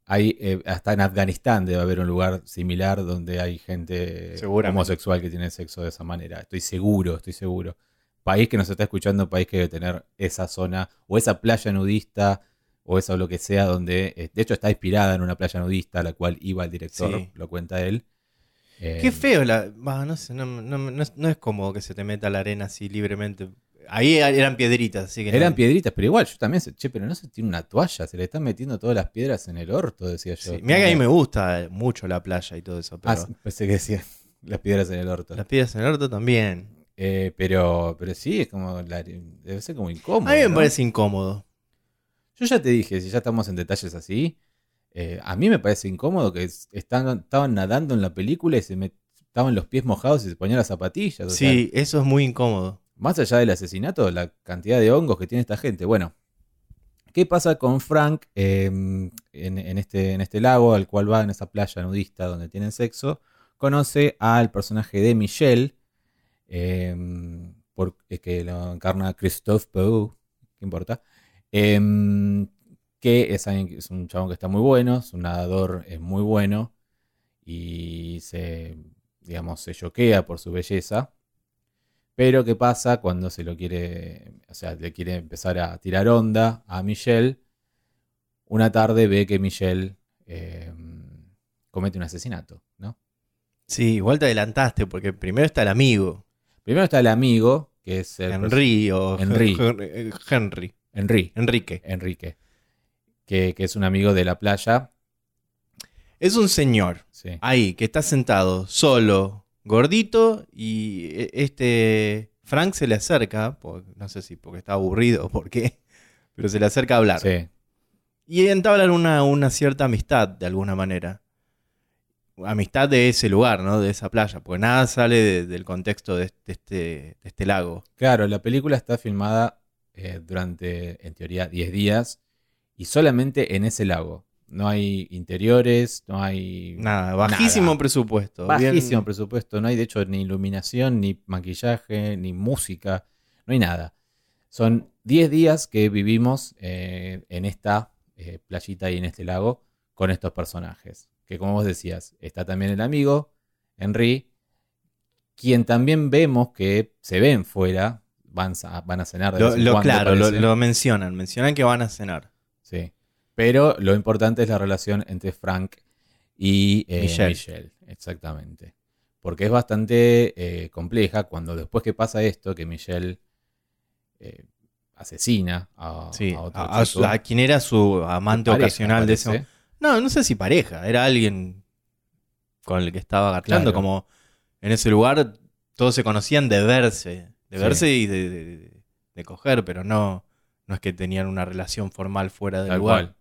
Hay, 0.10 0.38
eh, 0.40 0.62
hasta 0.66 0.94
en 0.94 1.02
Afganistán 1.02 1.66
debe 1.66 1.82
haber 1.82 2.00
un 2.00 2.08
lugar 2.08 2.42
similar 2.46 3.04
donde 3.06 3.42
hay 3.42 3.58
gente 3.58 4.36
homosexual 4.46 5.20
que 5.22 5.30
tiene 5.30 5.50
sexo 5.52 5.82
de 5.84 5.90
esa 5.90 6.06
manera. 6.06 6.40
Estoy 6.40 6.62
seguro, 6.62 7.18
estoy 7.18 7.34
seguro. 7.34 7.76
País 8.24 8.48
que 8.48 8.58
nos 8.58 8.70
está 8.70 8.84
escuchando, 8.84 9.30
país 9.30 9.48
que 9.48 9.58
debe 9.58 9.70
tener 9.70 10.06
esa 10.18 10.48
zona 10.48 10.90
o 11.08 11.18
esa 11.18 11.42
playa 11.42 11.72
nudista 11.74 12.42
o 12.84 12.98
eso 12.98 13.18
lo 13.18 13.28
que 13.28 13.38
sea 13.38 13.66
donde, 13.66 14.14
eh, 14.16 14.30
de 14.34 14.42
hecho 14.42 14.54
está 14.54 14.70
inspirada 14.70 15.14
en 15.14 15.22
una 15.22 15.36
playa 15.38 15.60
nudista 15.60 16.00
a 16.00 16.04
la 16.04 16.14
cual 16.14 16.38
iba 16.40 16.64
el 16.64 16.72
director, 16.72 17.12
Sí. 17.14 17.30
lo 17.34 17.50
cuenta 17.50 17.82
él. 17.82 18.06
Eh, 18.80 19.00
Qué 19.02 19.12
feo, 19.12 19.44
la, 19.44 19.70
bah, 19.76 20.06
no 20.06 20.16
sé, 20.16 20.34
no, 20.34 20.46
no- 20.46 20.78
no 20.78 21.04
es, 21.04 21.18
no 21.18 21.28
es 21.28 21.36
cómodo 21.36 21.74
que 21.74 21.82
se 21.82 21.94
te 21.96 22.06
meta 22.06 22.30
la 22.30 22.40
arena 22.40 22.66
así 22.66 22.88
libremente. 22.88 23.50
Ahí 23.90 24.18
eran 24.18 24.56
piedritas, 24.58 25.06
así 25.06 25.24
que... 25.24 25.30
Eran 25.36 25.52
no- 25.52 25.56
piedritas, 25.56 25.94
pero 25.94 26.06
igual 26.06 26.26
yo 26.26 26.38
también, 26.38 26.62
sé, 26.62 26.74
che, 26.76 26.90
pero 26.90 27.06
no 27.06 27.16
se 27.16 27.28
tiene 27.28 27.50
una 27.50 27.64
toalla, 27.64 28.08
se 28.08 28.18
le 28.18 28.24
están 28.26 28.44
metiendo 28.44 28.78
todas 28.80 28.96
las 28.96 29.10
piedras 29.10 29.48
en 29.48 29.58
el 29.58 29.72
orto, 29.72 30.08
decía 30.08 30.36
yo. 30.36 30.54
Sí, 30.54 30.60
Mira 30.64 30.80
que 30.80 30.86
a 30.86 30.90
mí 30.90 30.96
me 30.96 31.08
gusta 31.08 31.62
eh, 31.62 31.70
mucho 31.70 32.08
la 32.08 32.22
playa 32.22 32.58
y 32.58 32.62
todo 32.62 32.80
eso, 32.80 33.00
pero 33.00 33.14
Ah, 33.22 33.28
pensé 33.44 33.66
que 33.68 33.74
decía 33.74 34.04
las 34.44 34.60
piedras 34.60 34.90
en 34.90 35.00
el 35.00 35.08
orto. 35.08 35.36
las 35.36 35.46
piedras 35.46 35.74
en 35.76 35.82
el 35.82 35.88
orto 35.88 36.10
también. 36.10 36.86
Eh, 36.96 37.32
pero, 37.38 37.96
pero 38.00 38.14
sí, 38.16 38.42
es 38.42 38.48
como. 38.48 38.82
la- 38.82 39.04
debe 39.04 39.62
ser 39.62 39.76
como 39.76 39.90
incómodo. 39.92 40.32
A 40.32 40.36
mí 40.36 40.42
me 40.42 40.50
¿no? 40.50 40.56
parece 40.56 40.82
incómodo. 40.82 41.46
Yo 42.36 42.46
ya 42.46 42.62
te 42.62 42.70
dije, 42.70 43.02
si 43.02 43.10
ya 43.10 43.20
estamos 43.20 43.48
en 43.48 43.56
detalles 43.56 43.94
así, 43.96 44.38
eh, 44.92 45.20
a 45.24 45.36
mí 45.36 45.50
me 45.50 45.60
parece 45.60 45.88
incómodo 45.88 46.34
que 46.34 46.44
es- 46.44 46.68
están, 46.72 47.20
estaban 47.20 47.54
nadando 47.54 47.94
en 47.94 48.02
la 48.02 48.14
película 48.14 48.58
y 48.58 48.62
se 48.62 48.76
me, 48.76 48.94
estaban 49.20 49.54
los 49.56 49.68
pies 49.68 49.86
mojados 49.86 50.26
y 50.26 50.30
se 50.30 50.36
ponían 50.36 50.58
las 50.58 50.68
zapatillas. 50.68 51.20
o 51.28 51.30
sea, 51.30 51.52
Sí, 51.52 51.70
eso 51.74 52.00
es 52.00 52.06
muy 52.06 52.24
incómodo. 52.24 52.82
Más 52.98 53.20
allá 53.20 53.38
del 53.38 53.50
asesinato, 53.50 54.10
la 54.12 54.34
cantidad 54.44 54.80
de 54.80 54.92
hongos 54.92 55.18
que 55.18 55.28
tiene 55.28 55.42
esta 55.42 55.58
gente. 55.58 55.86
Bueno, 55.86 56.14
¿qué 57.14 57.26
pasa 57.26 57.56
con 57.56 57.80
Frank 57.82 58.26
en, 58.36 59.12
en 59.34 59.78
este, 59.78 60.14
en 60.14 60.22
este 60.22 60.42
lago 60.42 60.74
al 60.74 60.88
cual 60.88 61.12
va, 61.12 61.22
en 61.22 61.30
esa 61.30 61.50
playa 61.52 61.82
nudista 61.84 62.26
donde 62.28 62.50
tienen 62.50 62.72
sexo? 62.72 63.22
Conoce 63.58 64.16
al 64.20 64.52
personaje 64.52 65.02
de 65.02 65.16
Michelle, 65.16 65.76
por- 67.74 67.98
eh, 68.10 68.20
que 68.20 68.44
lo 68.44 68.74
encarna 68.74 69.14
Christophe 69.14 69.68
Pou, 69.72 70.16
¿qué 70.60 70.66
importa? 70.66 71.02
Eh, 71.52 71.80
que 73.00 73.34
es, 73.34 73.48
es 73.48 73.92
un 73.92 74.08
chabón 74.08 74.28
que 74.30 74.34
está 74.34 74.48
muy 74.48 74.62
bueno, 74.62 74.98
es 74.98 75.14
un 75.14 75.22
nadador 75.22 75.86
eh, 75.88 76.00
muy 76.00 76.22
bueno 76.24 76.74
y 77.46 78.20
se, 78.22 78.78
digamos, 79.22 79.62
se 79.62 79.74
choquea 79.74 80.26
por 80.26 80.40
su 80.40 80.52
belleza. 80.52 81.14
Pero 82.18 82.44
¿qué 82.44 82.56
pasa 82.56 82.98
cuando 82.98 83.30
se 83.30 83.44
lo 83.44 83.56
quiere, 83.56 84.34
o 84.50 84.56
sea, 84.56 84.74
le 84.74 84.92
quiere 84.92 85.14
empezar 85.14 85.60
a 85.60 85.78
tirar 85.78 86.08
onda 86.08 86.64
a 86.66 86.82
Michelle? 86.82 87.38
Una 88.46 88.72
tarde 88.72 89.06
ve 89.06 89.28
que 89.28 89.38
Michelle 89.38 89.98
eh, 90.26 90.74
comete 91.70 92.00
un 92.00 92.06
asesinato, 92.06 92.64
¿no? 92.80 92.98
Sí, 93.68 93.98
igual 93.98 94.18
te 94.18 94.26
adelantaste, 94.26 94.88
porque 94.88 95.14
primero 95.14 95.46
está 95.46 95.62
el 95.62 95.68
amigo, 95.68 96.26
Primero 96.64 96.86
está 96.86 97.00
el 97.02 97.08
amigo, 97.08 97.72
que 97.84 98.00
es 98.00 98.20
el 98.20 98.32
Henry 98.32 98.90
o 98.90 99.20
Henry. 99.20 99.56
Henry. 99.60 100.12
Henry. 100.28 100.76
Henry, 100.94 101.32
Enrique. 101.36 101.82
Enrique, 101.86 102.38
que, 103.28 103.54
que 103.54 103.64
es 103.64 103.76
un 103.76 103.84
amigo 103.84 104.16
de 104.16 104.26
la 104.26 104.40
playa. 104.40 104.92
Es 106.20 106.36
un 106.36 106.50
señor 106.50 107.06
Sí. 107.12 107.38
ahí 107.42 107.76
que 107.76 107.86
está 107.86 108.02
sentado 108.02 108.66
solo, 108.66 109.46
gordito, 109.68 110.46
y 110.52 111.08
e- 111.14 111.30
este 111.34 112.32
Frank 112.44 112.74
se 112.74 112.88
le 112.88 112.96
acerca, 112.96 113.60
no 113.96 114.10
sé 114.10 114.22
si 114.22 114.36
porque 114.36 114.60
está 114.60 114.74
aburrido 114.74 115.26
o 115.26 115.30
por 115.30 115.50
qué, 115.50 115.80
pero 116.36 116.50
se 116.50 116.60
le 116.60 116.66
acerca 116.66 116.96
a 116.96 116.98
hablar. 116.98 117.20
Sí. 117.20 117.50
Y 118.26 118.48
entablan 118.48 118.92
una, 118.92 119.24
una 119.24 119.50
cierta 119.50 119.86
amistad 119.86 120.28
de 120.28 120.46
alguna 120.46 120.76
manera. 120.76 121.22
Amistad 122.46 122.88
de 122.88 123.10
ese 123.10 123.30
lugar, 123.30 123.62
¿no? 123.62 123.80
De 123.82 123.90
esa 123.90 124.12
playa, 124.12 124.42
porque 124.42 124.60
nada 124.60 124.86
sale 124.86 125.16
de- 125.16 125.46
del 125.48 125.66
contexto 125.66 126.16
de, 126.16 126.26
de 126.46 126.54
este, 126.54 126.76
de 126.76 127.18
este 127.24 127.46
lago. 127.48 127.84
Claro, 127.96 128.28
la 128.28 128.44
película 128.44 128.78
está 128.78 128.98
filmada 129.00 129.60
eh, 129.94 130.20
durante, 130.24 131.06
en 131.08 131.16
teoría, 131.16 131.48
10 131.48 131.72
días 131.72 132.22
y 132.76 132.86
solamente 132.86 133.56
en 133.56 133.66
ese 133.66 133.86
lago. 133.86 134.27
No 134.50 134.68
hay 134.68 135.08
interiores, 135.12 136.04
no 136.08 136.24
hay 136.24 136.76
Nada, 136.80 137.16
bajísimo 137.16 137.68
Nada. 137.68 137.78
presupuesto. 137.78 138.44
bien- 138.58 138.72
bajísimo 138.76 139.04
presupuesto, 139.04 139.60
no 139.62 139.68
hay 139.68 139.76
de 139.76 139.84
hecho 139.84 140.04
ni 140.06 140.22
iluminación, 140.22 141.02
ni 141.02 141.22
maquillaje, 141.26 142.16
ni 142.18 142.32
música, 142.34 143.06
no 143.46 143.54
hay 143.54 143.60
nada. 143.60 143.94
Son 144.50 144.90
10 145.04 145.30
días 145.30 145.68
que 145.68 145.90
vivimos 145.90 146.56
eh, 146.60 147.26
en 147.30 147.46
esta 147.46 147.92
eh, 148.16 148.40
playita 148.48 148.90
y 148.90 148.98
en 148.98 149.06
este 149.06 149.24
lago 149.26 149.66
con 149.94 150.12
estos 150.12 150.32
personajes. 150.32 151.10
Que 151.26 151.38
como 151.38 151.54
vos 151.54 151.66
decías, 151.66 152.16
está 152.20 152.46
también 152.46 152.72
el 152.72 152.80
amigo, 152.82 153.34
Henry, 153.78 154.32
quien 155.36 155.66
también 155.66 156.10
vemos 156.10 156.50
que 156.54 156.96
se 157.02 157.20
ven 157.20 157.46
fuera, 157.46 158.02
van 158.24 158.54
a, 158.64 158.82
van 158.82 159.02
a 159.02 159.06
cenar 159.06 159.34
de 159.34 159.40
Lo, 159.42 159.56
lo- 159.58 159.82
claro, 159.82 160.16
lo 160.16 160.56
mencionan. 160.56 161.16
Mencionan 161.16 161.54
que 161.54 161.64
van 161.64 161.82
a 161.82 161.90
cenar. 161.90 162.32
Pero 163.38 163.76
lo 163.78 163.94
importante 163.94 164.42
es 164.42 164.50
la 164.50 164.58
relación 164.58 165.06
entre 165.08 165.32
Frank 165.32 165.76
y 166.36 166.86
eh, 166.88 167.02
Michelle. 167.02 167.30
Michelle. 167.30 167.72
Exactamente. 167.86 168.74
Porque 169.22 169.46
es 169.46 169.52
bastante 169.52 170.34
eh, 170.36 170.72
compleja 170.72 171.26
cuando 171.26 171.56
después 171.56 171.84
que 171.84 171.94
pasa 171.94 172.24
esto, 172.24 172.56
que 172.56 172.66
Michelle 172.66 173.20
eh, 174.20 174.44
asesina 174.96 175.70
a, 175.76 176.10
Sí, 176.14 176.34
a 176.34 176.42
otro 176.42 176.62
a, 176.64 176.84
chico, 176.84 177.04
quien 177.24 177.38
era 177.40 177.60
su 177.60 178.04
amante 178.04 178.50
pareja, 178.50 178.66
ocasional 178.66 179.06
de 179.06 179.14
ese. 179.14 179.46
No, 179.80 180.02
no 180.02 180.10
sé 180.10 180.24
si 180.24 180.34
pareja, 180.34 180.88
era 180.90 181.06
alguien 181.06 181.64
con 182.66 182.82
el 182.82 182.92
que 182.92 182.98
estaba 182.98 183.40
Claro. 183.44 183.72
como 183.72 184.08
en 184.62 184.72
ese 184.72 184.90
lugar 184.90 185.34
todos 185.76 185.94
se 185.94 186.04
conocían 186.04 186.50
de 186.50 186.64
verse, 186.64 187.36
de 187.50 187.58
Sí. 187.58 187.64
verse 187.64 187.94
y 187.94 188.08
de, 188.08 188.30
de- 188.32 188.84
de 189.14 189.24
coger, 189.24 189.64
pero 189.64 189.84
no, 189.84 190.26
no 190.66 190.74
es 190.74 190.82
que 190.82 190.92
tenían 190.92 191.28
una 191.28 191.46
relación 191.46 191.92
formal 191.92 192.32
fuera 192.32 192.62
del 192.62 192.70
Tal 192.70 192.80
lugar. 192.80 193.04
cual. 193.06 193.14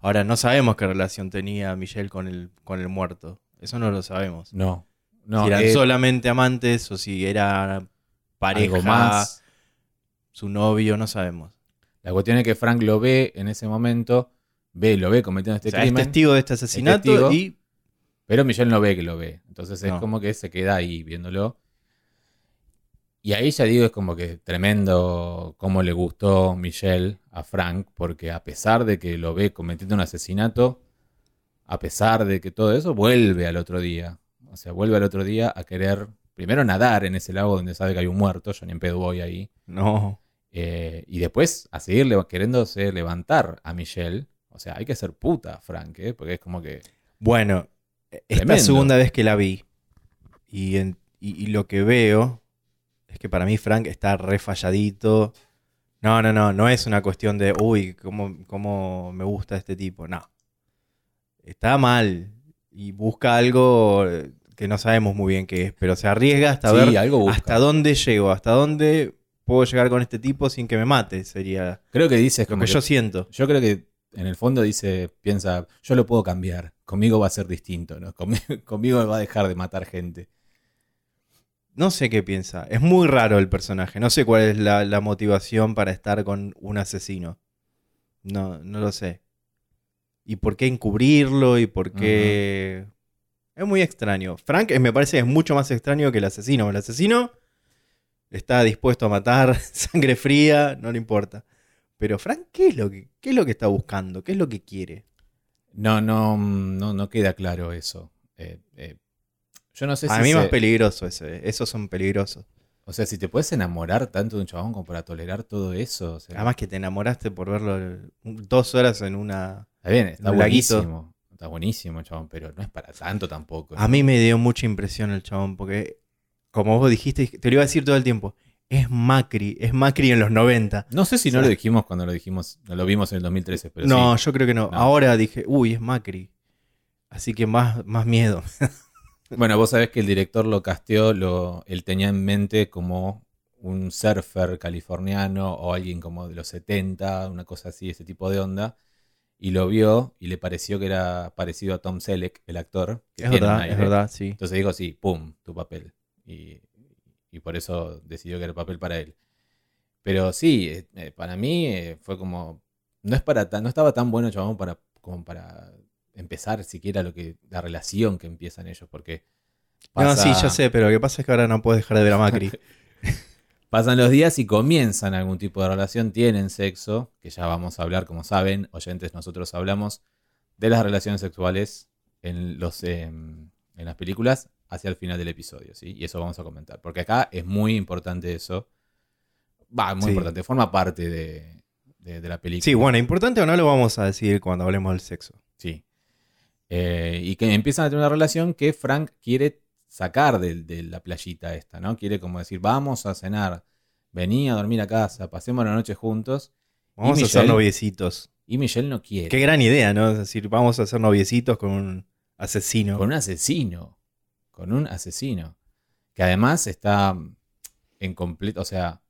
Ahora, 0.00 0.24
no 0.24 0.36
sabemos 0.36 0.76
qué 0.76 0.86
relación 0.86 1.30
tenía 1.30 1.76
Michelle 1.76 2.08
con 2.08 2.26
el, 2.26 2.50
con 2.64 2.80
el 2.80 2.88
muerto, 2.88 3.40
eso 3.58 3.78
no 3.78 3.90
lo 3.90 4.02
sabemos. 4.02 4.52
No. 4.54 4.86
No, 5.26 5.42
si 5.42 5.48
eran 5.48 5.62
es 5.62 5.72
solamente 5.74 6.28
amantes 6.28 6.90
o 6.90 6.96
si 6.98 7.26
era 7.26 7.86
pareja, 8.38 8.76
algo 8.76 8.86
más. 8.88 9.42
su 10.32 10.48
novio, 10.48 10.96
no 10.96 11.06
sabemos. 11.06 11.52
La 12.02 12.12
cuestión 12.12 12.38
es 12.38 12.44
que 12.44 12.54
Frank 12.54 12.82
lo 12.82 12.98
ve 12.98 13.32
en 13.36 13.46
ese 13.48 13.68
momento, 13.68 14.32
ve, 14.72 14.96
lo 14.96 15.10
ve 15.10 15.22
cometiendo 15.22 15.56
este 15.56 15.68
O 15.68 15.72
sea, 15.72 15.80
es 15.80 15.86
crimen, 15.90 16.04
testigo 16.04 16.32
de 16.32 16.38
este 16.38 16.54
asesinato 16.54 17.02
testigo. 17.02 17.32
y 17.32 17.56
pero 18.24 18.44
Michelle 18.44 18.70
no 18.70 18.80
ve 18.80 18.96
que 18.96 19.02
lo 19.02 19.16
ve. 19.18 19.40
Entonces 19.48 19.82
es 19.82 19.90
No. 19.90 20.00
como 20.00 20.18
que 20.20 20.32
se 20.34 20.50
queda 20.50 20.76
ahí 20.76 21.02
viéndolo. 21.02 21.58
Y 23.22 23.34
ahí 23.34 23.50
ya 23.50 23.64
digo, 23.64 23.84
es 23.84 23.90
como 23.90 24.16
que 24.16 24.38
tremendo 24.38 25.54
cómo 25.58 25.82
le 25.82 25.92
gustó 25.92 26.56
Michelle 26.56 27.18
a 27.30 27.42
Frank, 27.42 27.88
porque 27.94 28.30
a 28.30 28.42
pesar 28.42 28.84
de 28.84 28.98
que 28.98 29.18
lo 29.18 29.34
ve 29.34 29.52
cometiendo 29.52 29.94
un 29.94 30.00
asesinato, 30.00 30.80
a 31.66 31.78
pesar 31.78 32.24
de 32.24 32.40
que 32.40 32.50
todo 32.50 32.74
eso, 32.74 32.94
vuelve 32.94 33.46
al 33.46 33.56
otro 33.56 33.80
día. 33.80 34.18
O 34.50 34.56
sea, 34.56 34.72
vuelve 34.72 34.96
al 34.96 35.02
otro 35.02 35.22
día 35.22 35.52
a 35.54 35.64
querer 35.64 36.08
primero 36.34 36.64
nadar 36.64 37.04
en 37.04 37.14
ese 37.14 37.32
lago 37.34 37.56
donde 37.56 37.74
sabe 37.74 37.92
que 37.92 38.00
hay 38.00 38.06
un 38.06 38.16
muerto, 38.16 38.52
yo 38.52 38.64
ni 38.66 38.72
en 38.72 38.80
pedo 38.80 38.98
voy 38.98 39.20
ahí. 39.20 39.50
no. 39.66 40.20
Eh, 40.52 41.04
y 41.06 41.20
después 41.20 41.68
a 41.70 41.78
seguir 41.78 42.06
le- 42.06 42.26
queriéndose 42.28 42.90
levantar 42.90 43.60
a 43.62 43.72
Michelle. 43.72 44.26
O 44.48 44.58
sea, 44.58 44.74
hay 44.76 44.84
que 44.84 44.96
ser 44.96 45.12
puta, 45.12 45.60
Frank, 45.60 45.96
¿eh? 46.00 46.12
porque 46.12 46.34
es 46.34 46.40
como 46.40 46.60
que... 46.60 46.80
Bueno, 47.20 47.68
esta 48.10 48.24
Tremendo. 48.38 48.64
segunda 48.64 48.96
vez 48.96 49.12
que 49.12 49.22
la 49.22 49.36
vi 49.36 49.64
y, 50.48 50.78
en- 50.78 50.96
y- 51.20 51.40
y 51.40 51.46
lo 51.48 51.68
que 51.68 51.84
veo 51.84 52.39
es 53.12 53.18
que 53.18 53.28
para 53.28 53.44
mí 53.46 53.56
Frank 53.58 53.86
está 53.86 54.16
refalladito. 54.16 55.32
No, 56.00 56.22
no, 56.22 56.32
no, 56.32 56.52
no 56.52 56.68
es 56.68 56.86
una 56.86 57.02
cuestión 57.02 57.36
de, 57.38 57.52
uy, 57.60 57.94
cómo, 57.94 58.36
cómo 58.46 59.12
me 59.12 59.24
gusta 59.24 59.56
este 59.56 59.76
tipo. 59.76 60.08
No. 60.08 60.22
Está 61.42 61.78
mal 61.78 62.32
y 62.70 62.92
busca 62.92 63.36
algo 63.36 64.06
eh, 64.08 64.30
que 64.56 64.68
no 64.68 64.78
sabemos 64.78 65.14
muy 65.14 65.34
bien 65.34 65.46
qué 65.46 65.66
es, 65.66 65.72
pero 65.72 65.96
se 65.96 66.06
arriesga 66.06 66.50
hasta 66.50 66.70
Sí, 66.70 66.76
ver 66.76 66.98
algo 66.98 67.28
hasta 67.28 67.58
dónde 67.58 67.94
llego, 67.94 68.30
hasta 68.30 68.52
dónde 68.52 69.14
puedo 69.44 69.64
llegar 69.64 69.88
con 69.88 70.02
este 70.02 70.18
tipo 70.18 70.48
sin 70.50 70.68
que 70.68 70.76
me 70.76 70.84
mate, 70.84 71.24
sería 71.24 71.80
Creo 71.90 72.08
que 72.08 72.16
dice 72.16 72.42
lo 72.42 72.48
como 72.48 72.60
que 72.62 72.66
que- 72.66 72.72
yo 72.72 72.80
siento. 72.80 73.28
Yo 73.30 73.46
creo 73.46 73.60
que 73.60 73.88
en 74.12 74.26
el 74.26 74.36
fondo 74.36 74.62
dice, 74.62 75.10
piensa, 75.22 75.66
yo 75.82 75.94
lo 75.94 76.04
puedo 76.06 76.22
cambiar, 76.22 76.72
conmigo 76.84 77.18
va 77.18 77.26
a 77.26 77.30
ser 77.30 77.46
distinto, 77.46 77.98
¿no? 78.00 78.12
Conmigo, 78.14 78.44
conmigo 78.64 79.06
va 79.06 79.16
a 79.16 79.20
dejar 79.20 79.48
de 79.48 79.54
matar 79.54 79.86
gente. 79.86 80.28
No 81.80 81.90
sé 81.90 82.10
qué 82.10 82.22
piensa. 82.22 82.66
Es 82.68 82.82
muy 82.82 83.08
raro 83.08 83.38
el 83.38 83.48
personaje. 83.48 84.00
No 84.00 84.10
sé 84.10 84.26
cuál 84.26 84.42
es 84.42 84.58
la, 84.58 84.84
la 84.84 85.00
motivación 85.00 85.74
para 85.74 85.92
estar 85.92 86.24
con 86.24 86.52
un 86.60 86.76
asesino. 86.76 87.38
No, 88.22 88.58
no 88.58 88.80
lo 88.80 88.92
sé. 88.92 89.22
¿Y 90.22 90.36
por 90.36 90.58
qué 90.58 90.66
encubrirlo? 90.66 91.58
¿Y 91.58 91.66
por 91.66 91.92
qué...? 91.92 92.86
Es 93.56 93.66
muy 93.66 93.80
extraño. 93.80 94.36
Frank 94.36 94.72
eh, 94.72 94.78
me 94.78 94.92
parece 94.92 95.12
que 95.12 95.20
es 95.20 95.26
mucho 95.26 95.54
más 95.54 95.70
extraño 95.70 96.12
que 96.12 96.18
el 96.18 96.24
asesino. 96.24 96.68
El 96.68 96.76
asesino 96.76 97.32
está 98.28 98.62
dispuesto 98.62 99.06
a 99.06 99.08
matar, 99.08 99.58
sangre 99.72 100.16
fría, 100.16 100.76
no 100.78 100.92
le 100.92 100.98
importa. 100.98 101.46
Pero 101.96 102.18
Frank, 102.18 102.48
¿qué 102.52 102.68
es 102.68 102.76
lo 102.76 102.90
que, 102.90 103.08
qué 103.22 103.30
es 103.30 103.34
lo 103.34 103.46
que 103.46 103.52
está 103.52 103.68
buscando? 103.68 104.22
¿Qué 104.22 104.32
es 104.32 104.38
lo 104.38 104.50
que 104.50 104.62
quiere? 104.62 105.06
No, 105.72 106.02
no, 106.02 106.36
no, 106.36 106.92
no 106.92 107.08
queda 107.08 107.32
claro 107.32 107.72
eso. 107.72 108.12
Eh, 108.36 108.58
eh, 108.76 108.96
yo 109.80 109.86
no 109.86 109.96
sé 109.96 110.06
A 110.10 110.16
si 110.16 110.22
mí 110.22 110.28
se- 110.30 110.34
más 110.36 110.48
peligroso 110.48 111.06
ese. 111.06 111.48
Esos 111.48 111.68
son 111.68 111.88
peligrosos. 111.88 112.44
O 112.84 112.92
sea, 112.92 113.06
si 113.06 113.18
te 113.18 113.28
puedes 113.28 113.50
enamorar 113.52 114.08
tanto 114.08 114.36
de 114.36 114.42
un 114.42 114.46
chabón 114.46 114.72
como 114.72 114.84
para 114.84 115.02
tolerar 115.04 115.42
todo 115.44 115.72
eso. 115.72 116.14
o 116.14 116.20
sea, 116.20 116.36
Además 116.36 116.56
que 116.56 116.66
te 116.66 116.76
enamoraste 116.76 117.30
por 117.30 117.48
verlo 117.50 117.76
el- 117.76 118.12
dos 118.22 118.74
horas 118.74 119.00
en 119.02 119.14
una... 119.14 119.68
está 119.76 119.90
bien, 119.90 120.08
está 120.08 120.30
buenísimo. 120.32 121.14
Está 121.30 121.46
buenísimo, 121.46 122.02
chabón, 122.02 122.28
pero 122.28 122.52
no 122.54 122.62
es 122.62 122.68
para 122.68 122.92
tanto 122.92 123.26
tampoco. 123.28 123.74
A 123.78 123.88
mí 123.88 124.02
me 124.02 124.18
dio 124.20 124.36
mucha 124.36 124.66
impresión 124.66 125.10
el 125.10 125.22
chabón, 125.22 125.56
porque 125.56 125.98
como 126.50 126.78
vos 126.78 126.90
dijiste, 126.90 127.26
te 127.28 127.48
lo 127.48 127.54
iba 127.54 127.62
a 127.62 127.66
decir 127.66 127.82
todo 127.84 127.96
el 127.96 128.04
tiempo, 128.04 128.34
es 128.68 128.90
Macri, 128.90 129.56
es 129.60 129.72
Macri 129.72 130.10
en 130.12 130.20
los 130.20 130.30
90. 130.30 130.86
No 130.90 131.04
sé 131.06 131.16
si 131.16 131.30
no 131.30 131.38
O 131.38 131.40
sea- 131.40 131.46
lo 131.46 131.48
dijimos 131.50 131.86
cuando 131.86 132.04
lo 132.04 132.12
dijimos, 132.12 132.58
no 132.68 132.74
lo 132.76 132.84
vimos 132.84 133.12
en 133.12 133.16
el 133.16 133.22
2013, 133.22 133.70
pero 133.70 133.86
no, 133.86 134.18
sí. 134.18 134.24
yo 134.26 134.32
creo 134.34 134.46
que 134.46 134.52
no. 134.54 134.68
No. 134.70 134.76
Ahora 134.76 135.16
dije, 135.16 135.44
uy, 135.46 135.72
es 135.74 135.80
Macri. 135.80 136.30
Así 137.08 137.32
que 137.34 137.46
más, 137.46 137.84
más 137.86 138.04
miedo. 138.06 138.42
Bueno, 139.30 139.56
vos 139.56 139.70
sabés 139.70 139.90
que 139.90 140.00
el 140.00 140.06
director 140.06 140.44
lo 140.46 140.62
casteó, 140.62 141.12
lo, 141.12 141.62
él 141.66 141.84
tenía 141.84 142.08
en 142.08 142.24
mente 142.24 142.68
como 142.68 143.24
un 143.58 143.92
surfer 143.92 144.58
californiano 144.58 145.54
o 145.54 145.72
alguien 145.74 146.00
como 146.00 146.28
de 146.28 146.34
los 146.34 146.48
70, 146.48 147.28
una 147.30 147.44
cosa 147.44 147.68
así, 147.68 147.90
ese 147.90 148.04
tipo 148.04 148.28
de 148.30 148.40
onda. 148.40 148.76
Y 149.38 149.52
lo 149.52 149.68
vio 149.68 150.16
y 150.18 150.28
le 150.28 150.38
pareció 150.38 150.78
que 150.78 150.86
era 150.86 151.34
parecido 151.36 151.74
a 151.74 151.78
Tom 151.78 152.00
Selleck, 152.00 152.42
el 152.46 152.56
actor. 152.56 153.04
que 153.16 153.24
Es 153.24 153.30
verdad, 153.30 153.60
aire. 153.60 153.72
es 153.72 153.78
verdad, 153.78 154.10
sí. 154.10 154.30
Entonces 154.32 154.56
digo, 154.56 154.72
sí, 154.72 154.92
pum, 154.92 155.34
tu 155.44 155.54
papel. 155.54 155.94
Y, 156.26 156.60
y 157.30 157.40
por 157.40 157.56
eso 157.56 158.00
decidió 158.04 158.38
que 158.38 158.44
era 158.44 158.50
el 158.52 158.54
papel 158.56 158.78
para 158.78 158.98
él. 158.98 159.16
Pero 160.02 160.32
sí, 160.32 160.68
eh, 160.70 160.88
eh, 160.94 161.10
para 161.12 161.36
mí 161.36 161.66
eh, 161.66 161.98
fue 162.02 162.18
como. 162.18 162.62
No 163.02 163.16
es 163.16 163.22
para 163.22 163.48
tan, 163.48 163.62
no 163.62 163.68
estaba 163.68 163.92
tan 163.92 164.10
bueno, 164.10 164.30
chabón, 164.30 164.56
para, 164.56 164.78
como 165.00 165.24
para 165.24 165.72
empezar 166.20 166.62
siquiera 166.64 167.02
lo 167.02 167.12
que, 167.12 167.36
la 167.48 167.60
relación 167.60 168.18
que 168.18 168.26
empiezan 168.26 168.66
ellos, 168.68 168.88
porque 168.90 169.24
No, 169.94 170.16
sí, 170.16 170.28
ya 170.40 170.50
sé, 170.50 170.70
pero 170.70 170.86
lo 170.86 170.90
que 170.92 171.00
pasa 171.00 171.22
es 171.22 171.26
que 171.26 171.32
ahora 171.32 171.48
no 171.48 171.62
puedo 171.62 171.76
dejar 171.76 171.96
de 171.98 172.04
ver 172.04 172.12
a 172.12 172.18
Macri. 172.18 172.50
pasan 173.70 173.98
los 173.98 174.10
días 174.10 174.38
y 174.38 174.46
comienzan 174.46 175.14
algún 175.14 175.38
tipo 175.38 175.62
de 175.62 175.68
relación, 175.68 176.12
tienen 176.12 176.50
sexo, 176.50 177.12
que 177.20 177.30
ya 177.30 177.46
vamos 177.46 177.78
a 177.78 177.82
hablar, 177.84 178.04
como 178.04 178.24
saben, 178.24 178.68
oyentes, 178.72 179.14
nosotros 179.14 179.54
hablamos 179.54 180.02
de 180.56 180.70
las 180.70 180.82
relaciones 180.82 181.20
sexuales 181.20 181.88
en 182.22 182.58
los 182.58 182.82
em, 182.84 183.50
en 183.76 183.84
las 183.86 183.94
películas 183.94 184.50
hacia 184.68 184.90
el 184.90 184.96
final 184.96 185.16
del 185.18 185.28
episodio, 185.28 185.74
¿sí? 185.74 185.94
Y 185.96 186.04
eso 186.04 186.20
vamos 186.20 186.38
a 186.38 186.44
comentar, 186.44 186.80
porque 186.80 187.00
acá 187.00 187.28
es 187.32 187.46
muy 187.46 187.76
importante 187.76 188.34
eso. 188.34 188.68
Va, 189.76 189.94
muy 189.94 190.04
Sí. 190.04 190.08
importante, 190.10 190.42
forma 190.42 190.70
parte 190.70 191.08
de, 191.08 191.62
de- 191.98 192.20
de 192.20 192.28
la 192.28 192.38
película. 192.40 192.64
Sí, 192.64 192.74
bueno, 192.74 192.98
importante 192.98 193.40
o 193.40 193.46
no 193.46 193.56
lo 193.56 193.64
vamos 193.66 193.98
a 193.98 194.04
decir 194.04 194.40
cuando 194.40 194.64
hablemos 194.64 194.92
del 194.92 195.00
sexo. 195.00 195.34
Sí. 195.56 195.84
Eh, 196.72 197.20
y 197.22 197.36
que 197.36 197.52
empiezan 197.52 197.84
a 197.84 197.90
tener 197.90 197.98
una 198.00 198.08
relación 198.08 198.54
que 198.54 198.72
Frank 198.72 199.10
quiere 199.20 199.60
sacar 199.88 200.38
de, 200.38 200.62
de 200.62 200.84
la 200.84 201.00
playita 201.02 201.54
esta, 201.54 201.80
¿no? 201.80 201.96
Quiere 201.96 202.20
como 202.20 202.38
decir, 202.38 202.60
vamos 202.60 203.06
a 203.06 203.14
cenar, 203.14 203.64
vení 204.12 204.48
a 204.48 204.54
dormir 204.54 204.80
a 204.80 204.86
casa, 204.86 205.28
pasemos 205.28 205.64
la 205.64 205.74
noche 205.74 205.94
juntos. 205.94 206.52
Vamos 206.94 207.18
¿Y 207.18 207.22
a 207.22 207.26
hacer 207.26 207.40
Michelle? 207.42 207.52
noviecitos. 207.52 208.30
Y 208.46 208.58
Michelle 208.58 208.88
no 208.88 209.02
quiere. 209.02 209.28
Qué 209.28 209.40
gran 209.40 209.60
idea, 209.60 209.92
¿no? 209.92 210.10
Es 210.10 210.18
decir, 210.18 210.48
vamos 210.48 210.78
a 210.78 210.84
hacer 210.84 211.00
noviecitos 211.00 211.58
con 211.58 211.70
un 211.70 212.06
asesino. 212.36 212.98
Con 212.98 213.08
un 213.08 213.14
asesino. 213.14 213.98
Con 214.50 214.72
un 214.72 214.86
asesino. 214.86 215.56
Que 216.14 216.22
además 216.22 216.66
está 216.68 217.16
en 217.98 218.14
completo, 218.14 218.60
o 218.60 218.64
sea, 218.64 219.02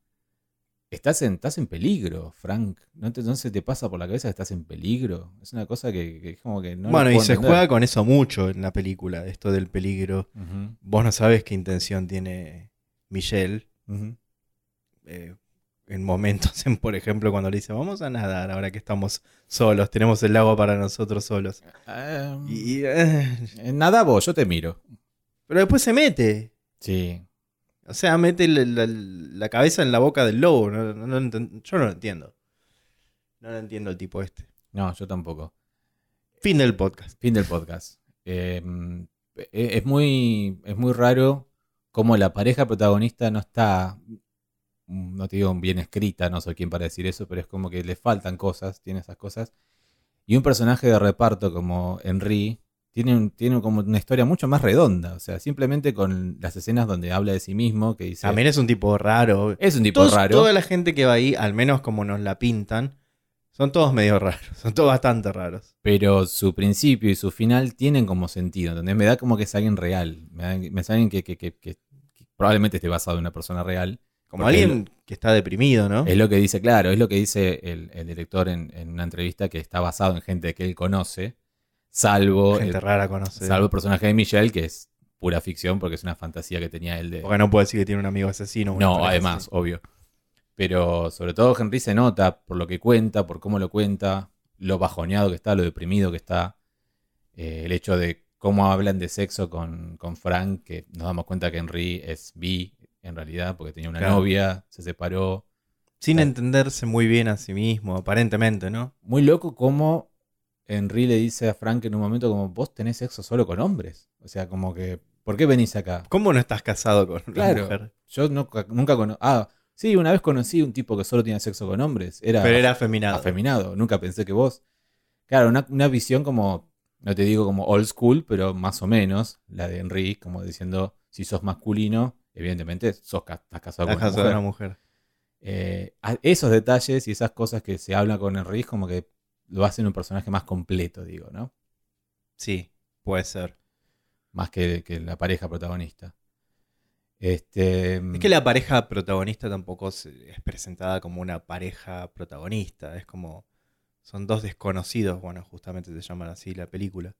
estás 0.96 1.22
en, 1.22 1.34
estás 1.34 1.56
en 1.58 1.66
peligro, 1.66 2.32
Frank. 2.32 2.78
¿No, 2.94 3.12
te- 3.12 3.22
no 3.22 3.36
se 3.36 3.50
te 3.50 3.62
pasa 3.62 3.88
por 3.88 3.98
la 3.98 4.06
cabeza 4.06 4.28
que 4.28 4.30
estás 4.30 4.50
en 4.50 4.64
peligro? 4.64 5.32
Es 5.42 5.52
una 5.52 5.66
cosa 5.66 5.92
que, 5.92 6.20
que 6.20 6.30
es 6.30 6.40
como 6.40 6.60
que 6.60 6.76
no... 6.76 6.90
bueno, 6.90 7.10
y 7.10 7.14
se 7.20 7.32
entender. 7.32 7.48
juega 7.50 7.68
con 7.68 7.82
eso 7.82 8.04
mucho 8.04 8.48
en 8.50 8.62
la 8.62 8.72
película, 8.72 9.26
esto 9.26 9.52
del 9.52 9.68
peligro. 9.68 10.28
Vos 10.80 11.04
no 11.04 11.12
sabes 11.12 11.44
qué 11.44 11.54
intención 11.54 12.06
tiene 12.08 12.70
Michelle 13.08 13.66
eh, 15.06 15.34
en 15.86 16.04
momentos, 16.04 16.64
en, 16.66 16.76
por 16.76 16.94
ejemplo, 16.94 17.30
cuando 17.32 17.50
le 17.50 17.56
dice, 17.58 17.72
vamos 17.72 18.00
a 18.02 18.10
nadar 18.10 18.50
ahora 18.50 18.70
que 18.70 18.78
estamos 18.78 19.22
solos, 19.48 19.90
tenemos 19.90 20.22
el 20.22 20.32
lago 20.32 20.56
para 20.56 20.76
nosotros 20.76 21.24
solos. 21.24 21.62
Eh, 21.88 22.36
Y, 22.48 22.82
eh, 22.84 23.28
eh, 23.58 23.72
nada 23.72 24.02
vos, 24.04 24.24
yo 24.26 24.34
te 24.34 24.44
miro. 24.46 24.80
pero 25.46 25.60
después 25.60 25.82
se 25.82 25.92
mete. 25.92 26.52
Sí. 26.78 27.20
O 27.90 27.94
sea, 27.94 28.16
mete 28.18 28.46
la, 28.48 28.64
la- 28.64 28.86
la 28.86 29.48
cabeza 29.48 29.82
en 29.82 29.92
la 29.92 29.98
boca 29.98 30.24
del 30.24 30.40
lobo. 30.40 30.70
No- 30.70 30.92
no- 30.94 31.60
yo 31.62 31.78
no 31.78 31.84
lo 31.86 31.90
entiendo. 31.92 32.34
No 33.40 33.50
lo 33.50 33.58
entiendo 33.58 33.90
el 33.90 33.96
tipo 33.96 34.22
este. 34.22 34.48
No, 34.72 34.92
yo 34.94 35.06
tampoco. 35.06 35.54
Fin 36.40 36.58
del 36.58 36.74
podcast. 36.76 37.20
Fin 37.20 37.34
del 37.34 37.44
podcast. 37.44 38.00
Eh, 38.24 38.62
eh, 39.36 39.48
es, 39.52 39.84
muy, 39.84 40.60
es 40.64 40.76
muy 40.76 40.92
raro 40.92 41.48
como 41.90 42.16
la 42.16 42.32
pareja 42.32 42.66
protagonista 42.66 43.30
no 43.30 43.40
está, 43.40 43.98
no 44.86 45.26
te 45.28 45.36
digo 45.36 45.52
bien 45.54 45.78
escrita, 45.78 46.30
no 46.30 46.40
soy 46.40 46.54
quien 46.54 46.70
para 46.70 46.84
decir 46.84 47.06
eso, 47.06 47.26
pero 47.26 47.40
es 47.40 47.46
como 47.46 47.68
que 47.70 47.82
le 47.82 47.96
faltan 47.96 48.36
cosas, 48.36 48.80
tiene 48.80 49.00
esas 49.00 49.16
cosas. 49.16 49.52
Y 50.26 50.36
un 50.36 50.42
personaje 50.44 50.86
de 50.86 50.98
reparto 50.98 51.52
como 51.52 51.98
Henry 52.04 52.60
tiene, 52.92 53.16
un- 53.16 53.30
tiene 53.30 53.60
como 53.60 53.80
una 53.80 53.98
historia 53.98 54.24
mucho 54.24 54.48
más 54.48 54.62
redonda. 54.62 55.14
O 55.14 55.20
sea, 55.20 55.38
simplemente 55.40 55.94
con 55.94 56.36
las 56.40 56.56
escenas 56.56 56.86
donde 56.86 57.12
habla 57.12 57.32
de 57.32 57.40
sí 57.40 57.54
mismo, 57.54 57.96
que 57.96 58.04
dice... 58.04 58.22
También 58.22 58.48
es 58.48 58.56
un 58.56 58.66
tipo 58.66 58.98
raro. 58.98 59.56
es 59.58 59.76
un 59.76 59.82
tipo 59.82 60.00
Todos- 60.00 60.14
raro. 60.14 60.34
Toda 60.36 60.52
la 60.52 60.62
gente 60.62 60.94
que 60.94 61.04
va 61.06 61.12
ahí, 61.14 61.34
al 61.34 61.54
menos 61.54 61.80
como 61.80 62.04
nos 62.04 62.20
la 62.20 62.38
pintan, 62.38 62.96
son 63.52 63.72
todos 63.72 63.92
medio 63.92 64.18
raros. 64.18 64.40
Son 64.56 64.72
todos 64.74 64.88
bastante 64.88 65.32
raros. 65.32 65.76
Pero 65.82 66.26
su 66.26 66.54
principio 66.54 67.10
y 67.10 67.14
su 67.16 67.30
final 67.30 67.74
tienen 67.74 68.06
como 68.06 68.28
sentido, 68.28 68.70
¿entendés? 68.72 68.96
Me 68.96 69.04
da 69.04 69.16
como 69.16 69.36
que 69.36 69.42
es 69.44 69.54
alguien 69.54 69.76
real. 69.76 70.28
Me 70.32 70.42
da, 70.44 70.56
me 70.58 70.80
alguien 70.88 71.10
que, 71.10 71.22
que- 71.22 71.36
que- 71.36 71.52
que- 71.58 71.76
que 72.14 72.26
probablemente 72.36 72.78
esté 72.78 72.88
basado 72.88 73.16
en 73.18 73.22
una 73.22 73.32
persona 73.32 73.62
real. 73.62 74.00
Como 74.28 74.46
alguien 74.46 74.88
que 75.06 75.14
está 75.14 75.32
deprimido, 75.32 75.88
¿no? 75.88 76.06
Es 76.06 76.16
lo 76.16 76.28
que 76.28 76.36
dice, 76.36 76.60
claro, 76.60 76.90
es 76.90 76.98
lo 76.98 77.08
que 77.08 77.16
dice 77.16 77.58
el, 77.64 77.90
el 77.92 78.06
director 78.06 78.48
en, 78.48 78.70
en 78.76 78.88
una 78.90 79.02
entrevista 79.02 79.48
que 79.48 79.58
está 79.58 79.80
basado 79.80 80.14
en 80.14 80.22
gente 80.22 80.54
que 80.54 80.64
él 80.64 80.76
conoce, 80.76 81.34
salvo, 81.90 82.56
gente 82.58 82.76
el, 82.76 82.82
rara 82.82 83.08
conoce. 83.08 83.46
salvo 83.46 83.64
el 83.66 83.70
personaje 83.70 84.06
de 84.06 84.14
Michelle, 84.14 84.50
que 84.50 84.64
es 84.64 84.88
pura 85.18 85.40
ficción 85.40 85.78
porque 85.78 85.96
es 85.96 86.02
una 86.02 86.14
fantasía 86.16 86.60
que 86.60 86.68
tenía 86.68 86.98
él 86.98 87.10
de... 87.10 87.20
Porque 87.20 87.38
no 87.38 87.50
puede 87.50 87.64
decir 87.64 87.80
que 87.80 87.86
tiene 87.86 88.00
un 88.00 88.06
amigo 88.06 88.28
asesino. 88.28 88.76
No, 88.78 89.04
además, 89.04 89.36
así. 89.42 89.48
obvio. 89.52 89.80
Pero 90.54 91.10
sobre 91.10 91.34
todo 91.34 91.56
Henry 91.58 91.80
se 91.80 91.94
nota 91.94 92.40
por 92.42 92.56
lo 92.56 92.66
que 92.66 92.78
cuenta, 92.78 93.26
por 93.26 93.40
cómo 93.40 93.58
lo 93.58 93.68
cuenta, 93.70 94.30
lo 94.58 94.78
bajoneado 94.78 95.28
que 95.30 95.36
está, 95.36 95.54
lo 95.54 95.62
deprimido 95.62 96.10
que 96.10 96.16
está, 96.18 96.56
eh, 97.34 97.62
el 97.64 97.72
hecho 97.72 97.96
de 97.96 98.26
cómo 98.38 98.70
hablan 98.72 98.98
de 98.98 99.08
sexo 99.08 99.48
con, 99.50 99.96
con 99.96 100.16
Frank, 100.16 100.62
que 100.64 100.86
nos 100.92 101.04
damos 101.06 101.24
cuenta 101.26 101.50
que 101.50 101.58
Henry 101.58 102.02
es 102.04 102.32
bi 102.34 102.74
en 103.02 103.16
realidad, 103.16 103.56
porque 103.56 103.72
tenía 103.72 103.88
una 103.90 103.98
Claro. 103.98 104.16
novia, 104.16 104.64
se 104.68 104.82
separó. 104.82 105.46
Sin 105.98 106.16
Claro. 106.16 106.28
entenderse 106.28 106.86
muy 106.86 107.06
bien 107.06 107.28
a 107.28 107.36
sí 107.36 107.52
mismo, 107.54 107.96
aparentemente, 107.96 108.70
¿no? 108.70 108.94
Muy 109.02 109.22
loco 109.22 109.54
cómo 109.54 110.09
Henry 110.72 111.06
le 111.06 111.16
dice 111.16 111.48
a 111.48 111.54
Frank 111.54 111.84
en 111.84 111.94
un 111.94 112.00
momento 112.00 112.28
como, 112.30 112.48
vos 112.48 112.74
tenés 112.74 112.96
sexo 112.98 113.22
solo 113.22 113.46
con 113.46 113.58
hombres. 113.60 114.08
O 114.20 114.28
sea, 114.28 114.48
como 114.48 114.72
que, 114.74 115.00
¿por 115.24 115.36
qué 115.36 115.46
venís 115.46 115.74
acá? 115.76 116.04
¿Cómo 116.08 116.32
no 116.32 116.38
estás 116.38 116.62
casado 116.62 117.06
con 117.06 117.22
una 117.26 117.34
Claro. 117.34 117.62
mujer? 117.62 117.92
Yo 118.08 118.28
nunca, 118.28 118.66
nunca 118.68 118.96
cono- 118.96 119.18
Ah, 119.20 119.48
sí, 119.74 119.96
una 119.96 120.12
vez 120.12 120.20
conocí 120.20 120.62
un 120.62 120.72
tipo 120.72 120.96
que 120.96 121.04
solo 121.04 121.22
tenía 121.24 121.40
sexo 121.40 121.66
con 121.66 121.80
hombres. 121.80 122.20
Era, 122.22 122.42
Pero 122.42 122.56
era 122.56 122.70
afeminado. 122.70 123.16
afeminado. 123.16 123.76
Nunca 123.76 124.00
pensé 124.00 124.24
que 124.24 124.32
vos. 124.32 124.62
Claro, 125.26 125.48
una, 125.48 125.66
una 125.70 125.88
visión 125.88 126.22
como, 126.24 126.70
no 127.00 127.14
te 127.14 127.22
digo 127.22 127.44
como 127.44 127.64
old 127.64 127.86
school, 127.86 128.24
pero 128.24 128.54
más 128.54 128.80
o 128.82 128.86
menos, 128.86 129.40
la 129.48 129.68
de 129.68 129.78
Henry, 129.78 130.16
como 130.16 130.42
diciendo, 130.42 130.94
si 131.08 131.24
sos 131.24 131.42
masculino, 131.42 132.16
evidentemente 132.34 132.92
sos, 132.92 133.22
estás 133.28 133.60
casado 133.60 133.88
con 133.88 133.96
una 133.96 134.10
mujer. 134.10 134.26
una 134.26 134.40
mujer. 134.40 134.78
Eh, 135.40 135.94
esos 136.22 136.50
detalles 136.50 137.08
y 137.08 137.12
esas 137.12 137.30
cosas 137.32 137.62
que 137.62 137.78
se 137.78 137.94
hablan 137.94 138.18
con 138.18 138.36
Henry, 138.36 138.62
como 138.64 138.86
que 138.86 139.08
lo 139.50 139.64
hacen 139.64 139.86
un 139.86 139.92
personaje 139.92 140.30
más 140.30 140.44
completo, 140.44 141.04
digo, 141.04 141.28
¿no? 141.32 141.52
Sí, 142.36 142.72
puede 143.02 143.24
ser. 143.24 143.58
Más 144.32 144.50
que, 144.50 144.82
que 144.84 145.00
la 145.00 145.16
pareja 145.18 145.48
protagonista. 145.48 146.14
Este, 147.18 147.96
Es 147.96 148.18
que 148.18 148.28
la 148.30 148.42
pareja 148.42 148.88
protagonista 148.88 149.50
tampoco 149.50 149.88
es 149.88 150.08
presentada 150.42 151.00
como 151.00 151.20
una 151.20 151.44
pareja 151.44 152.10
protagonista. 152.12 152.96
Es 152.96 153.04
como. 153.04 153.44
Son 154.02 154.26
dos 154.26 154.42
desconocidos. 154.42 155.20
Bueno, 155.20 155.44
justamente 155.44 155.92
se 155.92 156.00
llaman 156.00 156.28
así 156.30 156.54
la 156.54 156.66
película. 156.70 157.14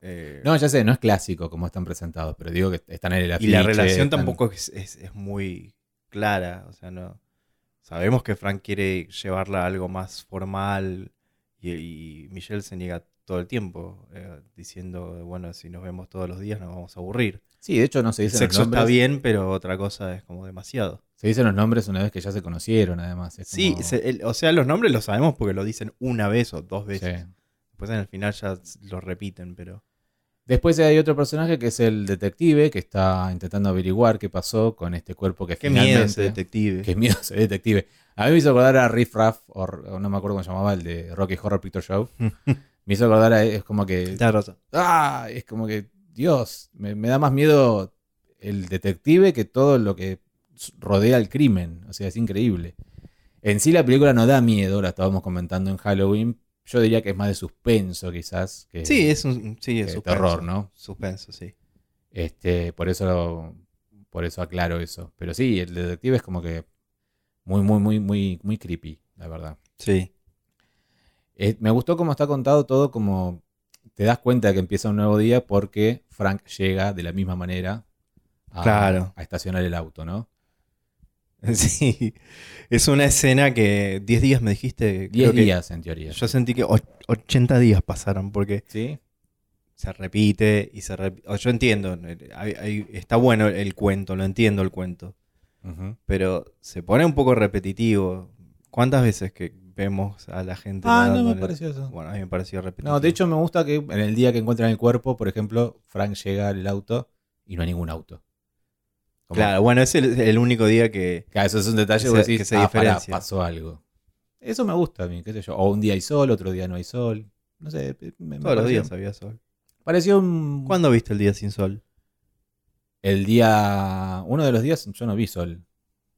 Eh, 0.00 0.42
No, 0.44 0.56
ya 0.56 0.68
sé, 0.68 0.82
no 0.84 0.92
es 0.92 0.98
clásico 0.98 1.48
como 1.48 1.66
están 1.66 1.84
presentados, 1.84 2.34
pero 2.36 2.50
digo 2.50 2.70
que 2.70 2.82
están 2.88 3.12
en 3.12 3.22
el 3.22 3.30
y 3.30 3.32
afiche. 3.32 3.50
la 3.52 3.62
relación 3.62 4.06
están- 4.06 4.10
tampoco 4.10 4.50
es, 4.52 4.68
es- 4.70 4.96
es 4.96 5.14
muy 5.14 5.74
clara. 6.08 6.64
O 6.68 6.72
sea, 6.72 6.90
no. 6.90 7.20
Sabemos 7.80 8.24
que 8.24 8.34
Frank 8.34 8.62
quiere 8.62 9.06
llevarla 9.06 9.62
a 9.62 9.66
algo 9.66 9.88
más 9.88 10.24
formal. 10.24 11.12
Y, 11.74 12.24
y 12.24 12.28
Michelle 12.30 12.62
se 12.62 12.76
niega 12.76 13.04
todo 13.24 13.40
el 13.40 13.46
tiempo. 13.46 14.06
eh, 14.12 14.40
diciendo, 14.56 15.24
bueno, 15.24 15.52
si 15.52 15.68
nos 15.70 15.82
vemos 15.82 16.08
todos 16.08 16.28
los 16.28 16.40
días 16.40 16.60
nos 16.60 16.68
vamos 16.70 16.96
a 16.96 17.00
aburrir. 17.00 17.42
Sí, 17.58 17.78
de 17.78 17.84
hecho 17.84 18.02
no 18.02 18.12
se 18.12 18.22
El 18.22 18.28
dicen 18.28 18.38
sexo 18.38 18.60
los 18.60 18.66
nombres. 18.68 18.82
está 18.82 18.88
bien, 18.88 19.20
pero 19.20 19.50
otra 19.50 19.76
cosa 19.76 20.14
es 20.14 20.22
como 20.22 20.46
demasiado. 20.46 21.02
Se 21.16 21.26
dicen 21.26 21.44
los 21.46 21.54
nombres 21.54 21.88
una 21.88 22.02
vez 22.02 22.12
que 22.12 22.20
ya 22.20 22.30
se 22.30 22.42
conocieron, 22.42 23.00
además. 23.00 23.38
es 23.38 23.48
Sí, 23.48 23.72
como- 23.72 23.82
se- 23.82 24.08
el- 24.08 24.20
o 24.24 24.34
sea, 24.34 24.52
los 24.52 24.66
nombres 24.66 24.92
los 24.92 25.04
sabemos 25.06 25.34
porque 25.34 25.54
lo 25.54 25.64
dicen 25.64 25.92
una 25.98 26.28
vez 26.28 26.54
o 26.54 26.62
dos 26.62 26.86
veces. 26.86 27.20
sí. 27.22 27.26
Después 27.70 27.90
en 27.90 27.96
el 27.96 28.06
final 28.06 28.32
ya 28.32 28.58
lo 28.82 29.00
repiten, 29.00 29.54
pero. 29.54 29.82
Después 30.46 30.78
hay 30.78 30.96
otro 30.98 31.16
personaje 31.16 31.58
que 31.58 31.66
es 31.66 31.80
el 31.80 32.06
detective 32.06 32.70
que 32.70 32.78
está 32.78 33.28
intentando 33.32 33.68
averiguar 33.68 34.18
qué 34.18 34.30
pasó 34.30 34.76
con 34.76 34.94
este 34.94 35.14
cuerpo 35.16 35.46
que 35.46 35.56
Qué 35.56 35.68
miedo 35.70 35.84
finalmente. 35.84 36.10
ese 36.12 36.22
detective. 36.22 36.82
Qué 36.82 36.94
miedo 36.94 37.16
ese 37.20 37.34
detective. 37.34 37.88
A 38.14 38.26
mí 38.26 38.30
me 38.32 38.38
hizo 38.38 38.50
acordar 38.50 38.76
a 38.76 38.88
Riff 38.88 39.14
Raff, 39.14 39.40
o, 39.48 39.64
o 39.64 39.98
no 39.98 40.08
me 40.08 40.16
acuerdo 40.16 40.34
cómo 40.36 40.44
se 40.44 40.50
llamaba, 40.50 40.72
el 40.74 40.84
de 40.84 41.14
Rocky 41.14 41.36
Horror 41.42 41.60
Picture 41.60 41.84
Show. 41.84 42.08
me 42.18 42.94
hizo 42.94 43.06
acordar 43.06 43.32
a. 43.32 43.44
Es 43.44 43.64
como 43.64 43.84
que. 43.84 44.16
Razón. 44.18 44.56
¡Ah! 44.72 45.26
Es 45.30 45.44
como 45.44 45.66
que. 45.66 45.90
Dios, 46.14 46.70
me, 46.72 46.94
me 46.94 47.08
da 47.08 47.18
más 47.18 47.32
miedo 47.32 47.92
el 48.38 48.68
detective 48.68 49.32
que 49.32 49.44
todo 49.44 49.78
lo 49.78 49.96
que 49.96 50.20
rodea 50.78 51.18
el 51.18 51.28
crimen. 51.28 51.84
O 51.88 51.92
sea, 51.92 52.06
es 52.08 52.16
increíble. 52.16 52.76
En 53.42 53.60
sí 53.60 53.72
la 53.72 53.84
película 53.84 54.12
no 54.12 54.26
da 54.26 54.40
miedo, 54.40 54.80
la 54.80 54.90
estábamos 54.90 55.22
comentando 55.22 55.70
en 55.70 55.76
Halloween. 55.76 56.40
Yo 56.66 56.80
diría 56.80 57.00
que 57.02 57.10
es 57.10 57.16
más 57.16 57.28
de 57.28 57.34
suspenso, 57.34 58.10
quizás. 58.12 58.68
Que, 58.70 58.84
Sí, 58.84 59.08
es 59.08 59.24
un 59.24 59.56
sí, 59.60 59.74
que 59.74 59.80
es 59.82 59.92
suspenso. 59.92 60.02
terror, 60.02 60.42
¿no? 60.42 60.70
Suspenso, 60.74 61.32
sí. 61.32 61.54
Este, 62.10 62.72
por 62.72 62.88
eso, 62.88 63.54
por 64.10 64.24
eso 64.24 64.42
aclaro 64.42 64.80
eso. 64.80 65.12
Pero 65.16 65.32
sí, 65.32 65.60
el 65.60 65.74
detective 65.74 66.16
es 66.16 66.22
como 66.22 66.42
que 66.42 66.64
muy, 67.44 67.62
muy, 67.62 67.78
muy, 67.78 68.00
muy, 68.00 68.40
muy 68.42 68.58
creepy, 68.58 69.00
la 69.16 69.28
verdad. 69.28 69.58
Sí. 69.78 70.12
Eh, 71.36 71.56
me 71.60 71.70
gustó 71.70 71.96
cómo 71.96 72.10
está 72.12 72.26
contado 72.26 72.66
todo, 72.66 72.90
como 72.90 73.42
te 73.94 74.04
das 74.04 74.18
cuenta 74.18 74.48
de 74.48 74.54
que 74.54 74.60
empieza 74.60 74.88
un 74.90 74.96
nuevo 74.96 75.18
día 75.18 75.46
porque 75.46 76.04
Frank 76.10 76.44
llega 76.46 76.92
de 76.92 77.02
la 77.02 77.12
misma 77.12 77.36
manera 77.36 77.86
a, 78.50 78.62
Claro. 78.62 79.12
a 79.16 79.22
estacionar 79.22 79.62
el 79.62 79.74
auto, 79.74 80.04
¿no? 80.04 80.28
Sí. 81.54 82.14
Es 82.70 82.88
una 82.88 83.04
escena 83.04 83.54
que 83.54 84.02
10 84.04 84.22
días 84.22 84.42
me 84.42 84.50
dijiste. 84.50 85.08
10 85.08 85.10
creo 85.12 85.32
que 85.32 85.40
días 85.42 85.70
en 85.70 85.82
teoría. 85.82 86.10
Yo 86.12 86.26
sentí 86.28 86.54
que 86.54 86.64
och- 86.64 86.82
80 87.08 87.58
días 87.58 87.82
pasaron 87.82 88.32
porque 88.32 88.64
¿Sí? 88.66 88.98
se 89.74 89.92
repite 89.92 90.68
y 90.72 90.80
se 90.80 90.96
repite. 90.96 91.28
Yo 91.38 91.50
entiendo, 91.50 91.94
eh, 92.02 92.30
hay- 92.34 92.54
hay- 92.58 92.86
está 92.92 93.16
bueno 93.16 93.46
el 93.48 93.74
cuento, 93.74 94.16
lo 94.16 94.24
entiendo 94.24 94.62
el 94.62 94.70
cuento. 94.70 95.14
Pero 96.06 96.44
se 96.60 96.82
pone 96.84 97.04
un 97.04 97.14
poco 97.14 97.34
repetitivo. 97.34 98.30
¿Cuántas 98.70 99.02
veces 99.02 99.32
que 99.32 99.52
vemos 99.74 100.28
a 100.28 100.44
la 100.44 100.54
gente? 100.54 100.86
Ah, 100.88 101.12
no 101.12 101.24
me 101.24 101.34
pareció 101.34 101.68
eso. 101.70 101.90
Bueno, 101.90 102.10
a 102.10 102.12
mí 102.12 102.20
me 102.20 102.28
pareció 102.28 102.60
repetitivo. 102.62 102.92
No, 102.94 103.00
de 103.00 103.08
hecho 103.08 103.26
me 103.26 103.34
gusta 103.34 103.64
que 103.64 103.74
en 103.76 103.90
el 103.98 104.14
día 104.14 104.32
que 104.32 104.38
encuentran 104.38 104.70
el 104.70 104.76
cuerpo, 104.78 105.16
por 105.16 105.26
ejemplo, 105.26 105.80
Frank 105.86 106.14
llega 106.14 106.48
al 106.50 106.64
auto 106.68 107.08
y 107.44 107.56
no 107.56 107.62
hay 107.62 107.68
ningún 107.68 107.90
auto. 107.90 108.22
Como- 109.26 109.36
Claro, 109.38 109.62
bueno, 109.62 109.82
es 109.82 109.94
el, 109.94 110.20
el 110.20 110.38
único 110.38 110.66
día 110.66 110.90
que. 110.90 111.26
Claro, 111.30 111.46
eso 111.48 111.58
es 111.58 111.66
un 111.66 111.76
detalle 111.76 112.04
Que 112.04 112.10
que, 112.10 112.16
se- 112.16 112.30
decís, 112.30 112.38
que 112.38 112.44
se 112.44 112.56
"Ah, 112.56 112.68
pará, 112.68 112.80
diferencia". 112.82 113.12
pasó 113.12 113.42
algo. 113.42 113.82
Eso 114.40 114.64
me 114.64 114.72
gusta 114.74 115.04
a 115.04 115.08
mí, 115.08 115.22
qué 115.24 115.32
sé 115.32 115.42
yo. 115.42 115.56
O 115.56 115.70
un 115.70 115.80
día 115.80 115.94
hay 115.94 116.00
sol, 116.00 116.30
otro 116.30 116.52
día 116.52 116.68
no 116.68 116.76
hay 116.76 116.84
sol. 116.84 117.28
No 117.58 117.70
sé, 117.70 117.96
me, 118.18 118.36
me 118.36 118.38
Todos 118.38 118.54
los 118.54 118.64
pareció- 118.64 118.80
días 118.82 118.92
había 118.92 119.12
sol. 119.12 119.40
Pareció 119.82 120.18
un... 120.18 120.64
¿Cuándo 120.66 120.90
viste 120.90 121.12
el 121.12 121.18
día 121.18 121.32
sin 121.34 121.50
sol? 121.50 121.82
El 123.02 123.24
día... 123.24 124.22
Uno 124.26 124.44
de 124.44 124.52
los 124.52 124.62
días 124.62 124.88
yo 124.92 125.06
no 125.06 125.14
vi 125.16 125.26
sol. 125.26 125.62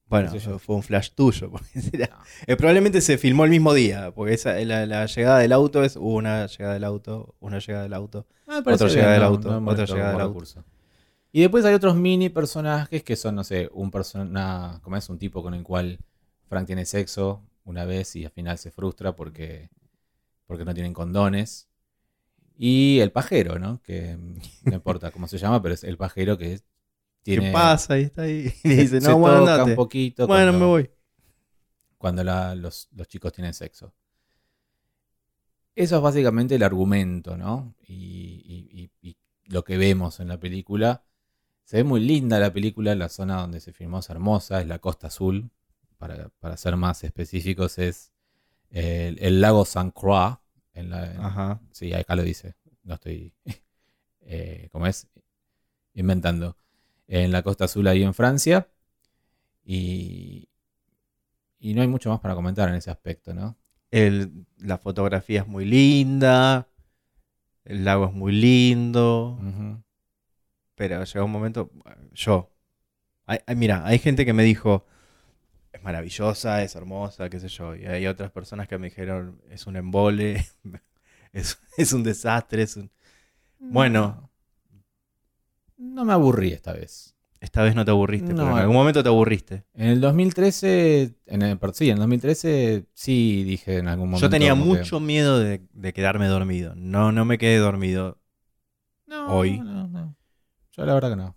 Bueno, 0.07 0.31
sé 0.31 0.41
fue 0.59 0.77
un 0.77 0.83
flash 0.83 1.11
tuyo. 1.15 1.51
era- 1.93 2.19
eh, 2.47 2.57
probablemente 2.57 3.01
se 3.03 3.19
filmó 3.19 3.45
el 3.45 3.51
mismo 3.51 3.75
día, 3.75 4.11
porque 4.15 4.33
esa, 4.35 4.55
la, 4.65 4.87
la 4.87 5.05
llegada 5.07 5.39
del 5.39 5.53
auto 5.53 5.85
es 5.85 5.97
una 5.97 6.47
llegada 6.47 6.73
del 6.75 6.85
auto, 6.85 7.35
una 7.41 7.59
llegada 7.59 7.83
del 7.85 7.93
auto. 7.93 8.27
Ah, 8.47 8.59
Otra 8.61 8.75
llegada 8.89 8.91
bien, 8.91 9.13
del 9.13 9.23
auto, 9.23 9.63
otra 9.71 9.85
llegada 9.85 10.13
del 10.13 10.21
auto. 10.23 10.65
Y 11.33 11.41
después 11.43 11.65
hay 11.65 11.75
otros 11.75 11.95
mini 11.97 12.29
personajes 12.31 13.03
que 13.03 13.17
son, 13.17 13.35
no 13.35 13.45
sé, 13.45 13.69
un 13.73 13.91
persona, 13.91 14.81
como 14.83 14.97
es 14.97 15.09
un 15.11 15.19
tipo 15.19 15.43
con 15.43 15.55
el 15.55 15.63
cual 15.63 15.99
Frank 16.49 16.67
tiene 16.67 16.87
sexo 16.87 17.43
una 17.65 17.85
vez 17.85 18.17
y 18.17 18.25
al 18.25 18.31
final 18.31 18.57
se 18.59 18.71
frustra 18.71 19.15
porque, 19.15 19.69
porque 20.47 20.65
no 20.65 20.75
tienen 20.75 20.95
condones. 20.95 21.69
Y 22.57 23.01
el 23.01 23.13
pajero, 23.13 23.59
¿no? 23.59 23.81
Que 23.83 24.17
no 24.65 24.75
importa 24.75 25.11
cómo 25.11 25.29
se 25.29 25.39
llama, 25.39 25.63
pero 25.63 25.75
es 25.75 25.85
el 25.85 25.97
pajero 25.97 26.39
que 26.39 26.61
tiene... 27.23 27.47
¿Qué 27.49 27.53
pasa? 27.53 27.99
Y 27.99 28.03
está 28.05 28.23
ahí. 28.23 28.53
Y 28.65 28.69
dice, 28.71 29.01
se 29.01 29.09
no, 29.09 29.19
bueno, 29.19 29.41
toca 29.41 29.53
andate. 29.53 29.71
un 29.73 29.77
poquito 29.77 30.27
Bueno, 30.27 30.53
cuando, 30.53 30.59
me 30.67 30.67
voy. 30.73 30.91
cuando 31.99 32.25
la- 32.25 32.55
los, 32.55 32.89
los 32.93 33.07
chicos 33.09 33.33
tienen 33.33 33.55
sexo. 33.55 33.95
Eso 35.75 35.97
es 35.97 36.03
básicamente 36.03 36.57
el 36.57 36.63
argumento, 36.63 37.37
¿no? 37.37 37.75
Y- 37.87 38.91
y 39.03 39.17
lo 39.47 39.65
que 39.65 39.77
vemos 39.79 40.21
en 40.21 40.29
la 40.29 40.39
película. 40.41 41.05
Se 41.69 41.77
ve 41.77 41.85
muy 41.85 42.01
linda 42.01 42.39
la 42.41 42.51
película, 42.51 42.95
la 42.95 43.11
zona 43.11 43.43
donde 43.43 43.61
se 43.61 43.75
filmó 43.75 43.99
es 43.99 44.09
hermosa, 44.09 44.63
es 44.63 44.67
la 44.67 44.79
Costa 44.79 45.09
Azul. 45.09 45.51
Para, 45.99 46.31
para 46.41 46.57
ser 46.57 46.77
más 46.77 47.05
específicos, 47.05 47.77
es 47.79 48.11
el, 48.71 49.19
el 49.21 49.43
lago 49.43 49.67
San 49.67 49.91
Croix. 49.91 50.39
En 50.73 50.89
la, 50.89 51.13
en- 51.13 51.21
Ajá. 51.21 51.61
Sí, 51.71 51.93
acá 51.93 52.17
lo 52.17 52.23
dice. 52.23 52.55
No 52.85 52.95
estoy. 52.95 53.35
eh, 54.23 54.71
¿Cómo 54.73 54.87
es? 54.87 55.09
Inventando. 55.93 56.57
en 57.07 57.33
la 57.33 57.43
Costa 57.43 57.67
Azul 57.67 57.87
ahí 57.87 58.03
en 58.03 58.15
Francia. 58.15 58.67
Y, 59.63 60.49
y 61.59 61.75
no 61.75 61.83
hay 61.83 61.89
mucho 61.89 62.09
más 62.09 62.21
para 62.21 62.35
comentar 62.35 62.71
en 62.71 62.77
ese 62.77 62.91
aspecto, 62.91 63.35
¿no? 63.35 63.59
El- 63.91 64.47
la 64.57 64.79
fotografía 64.79 65.43
es 65.43 65.47
muy 65.47 65.67
linda, 65.67 66.67
el 67.67 67.85
lago 67.85 68.07
es 68.07 68.15
muy 68.15 68.33
lindo, 68.33 69.39
Ujú. 69.43 69.83
Pero 70.79 71.05
llega 71.05 71.25
un 71.25 71.33
momento, 71.33 71.71
yo, 72.15 72.51
hay- 73.27 73.41
hay- 73.47 73.57
mira, 73.57 73.85
hay 73.87 73.99
gente 73.99 74.25
que 74.25 74.33
me 74.33 74.45
dijo, 74.45 74.87
es 75.73 75.83
maravillosa, 75.83 76.63
es 76.63 76.77
hermosa, 76.77 77.29
qué 77.31 77.41
sé 77.41 77.49
yo, 77.49 77.75
y 77.77 77.85
hay 77.87 78.07
otras 78.07 78.31
personas 78.31 78.69
que 78.69 78.79
me 78.79 78.89
dijeron, 78.89 79.43
es 79.51 79.67
un 79.67 79.77
embole, 79.77 80.47
es, 81.33 81.59
es 81.77 81.93
un 81.93 82.03
desastre, 82.05 82.63
es 82.63 82.77
un... 82.77 82.91
Bueno. 83.59 84.31
No 85.77 86.05
me 86.05 86.13
aburrí 86.13 86.53
esta 86.53 86.73
vez. 86.73 87.15
Esta 87.41 87.63
vez 87.63 87.75
no 87.77 87.85
te 87.85 87.93
aburriste, 87.93 88.31
No, 88.33 88.43
pero 88.43 88.51
en 88.51 88.59
algún 88.59 88.75
momento 88.75 89.01
te 89.03 89.09
aburriste. 89.09 89.65
En 89.75 89.87
el 89.89 90.01
2013, 90.01 91.15
en 91.27 91.43
el, 91.43 91.59
sí, 91.73 91.87
en 91.89 91.93
el 91.95 91.99
2013 92.01 92.87
sí 92.95 93.45
dije 93.45 93.79
en 93.79 93.87
algún 93.87 94.09
momento. 94.11 94.27
Yo 94.27 94.31
tenía 94.31 94.55
que- 94.55 94.61
mucho 94.61 94.99
miedo 94.99 95.39
de, 95.39 95.63
de 95.73 95.93
quedarme 95.93 96.27
dormido. 96.27 96.75
No, 96.75 97.13
no 97.13 97.25
me 97.25 97.39
quedé 97.39 97.59
dormido, 97.59 98.19
No, 99.07 99.29
hoy. 99.37 99.61
no, 99.61 99.87
no. 99.87 99.98
Yo 100.79 100.87
la 100.87 100.95
verdad 100.95 101.11
que 101.11 101.17
no. 101.17 101.37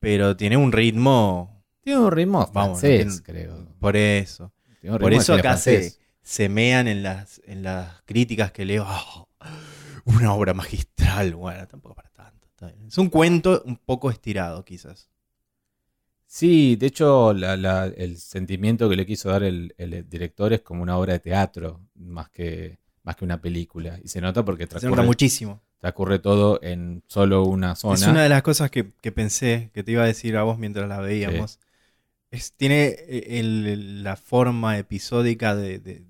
pero 0.00 0.36
tiene 0.36 0.56
un 0.56 0.72
ritmo, 0.72 1.64
Tiene 1.82 2.00
un 2.00 2.10
ritmo 2.12 2.40
Vamos, 2.52 2.80
francés, 2.80 3.06
no 3.06 3.12
tiene- 3.22 3.22
creo. 3.46 3.66
por 3.78 3.96
eso. 3.96 4.52
Tiene 4.80 4.96
un 4.96 5.00
Por 5.00 5.10
ritmo 5.10 5.22
eso 5.22 5.34
acá 5.34 5.56
se, 5.56 5.70
francés. 5.72 6.00
se 6.22 6.48
mean 6.48 6.88
en 6.88 7.02
las, 7.02 7.40
en 7.46 7.62
las 7.62 8.02
críticas 8.04 8.52
que 8.52 8.64
leo. 8.64 8.84
"Ah, 8.86 9.26
una 10.04 10.34
obra 10.34 10.52
magistral. 10.54 11.34
Bueno, 11.36 11.66
tampoco 11.68 11.94
para 11.94 12.10
tanto. 12.10 12.48
Es 12.86 12.98
un 12.98 13.08
cuento 13.08 13.62
un 13.64 13.76
poco 13.76 14.10
estirado, 14.10 14.64
quizás. 14.64 15.08
Sí, 16.26 16.76
de 16.76 16.86
hecho, 16.86 17.32
la- 17.32 17.56
la- 17.56 17.86
el 17.86 18.16
sentimiento 18.18 18.88
que 18.88 18.96
le 18.96 19.06
quiso 19.06 19.30
dar 19.30 19.42
el, 19.42 19.74
el 19.78 20.08
director 20.08 20.52
es 20.52 20.60
como 20.62 20.82
una 20.82 20.96
obra 20.96 21.14
de 21.14 21.18
teatro, 21.20 21.80
más 21.94 22.28
que, 22.30 22.78
más 23.02 23.16
que 23.16 23.24
una 23.24 23.40
película. 23.40 23.98
Y 24.02 24.08
se 24.08 24.20
nota 24.20 24.44
porque 24.44 24.64
Se 24.64 24.74
nota 24.74 24.80
transcurre, 24.80 25.06
muchísimo. 25.80 25.82
transcurre 25.82 26.18
todo 26.18 26.60
en 26.62 27.02
solo 27.06 27.44
una 27.44 27.74
zona. 27.74 27.94
Es 27.94 28.06
una 28.06 28.22
de 28.22 28.28
las 28.28 28.42
cosas 28.42 28.70
que, 28.70 28.92
que 29.00 29.12
pensé 29.12 29.70
que 29.72 29.82
te 29.82 29.92
iba 29.92 30.02
a 30.02 30.06
decir 30.06 30.36
a 30.36 30.42
vos 30.42 30.58
mientras 30.58 30.88
la 30.88 31.00
veíamos. 31.00 31.58
Es, 32.30 32.52
tiene 32.52 32.84
eh, 33.08 33.40
el- 33.40 34.04
la 34.04 34.16
forma 34.16 34.78
episódica 34.78 35.56
de, 35.56 35.78
de 35.80 36.04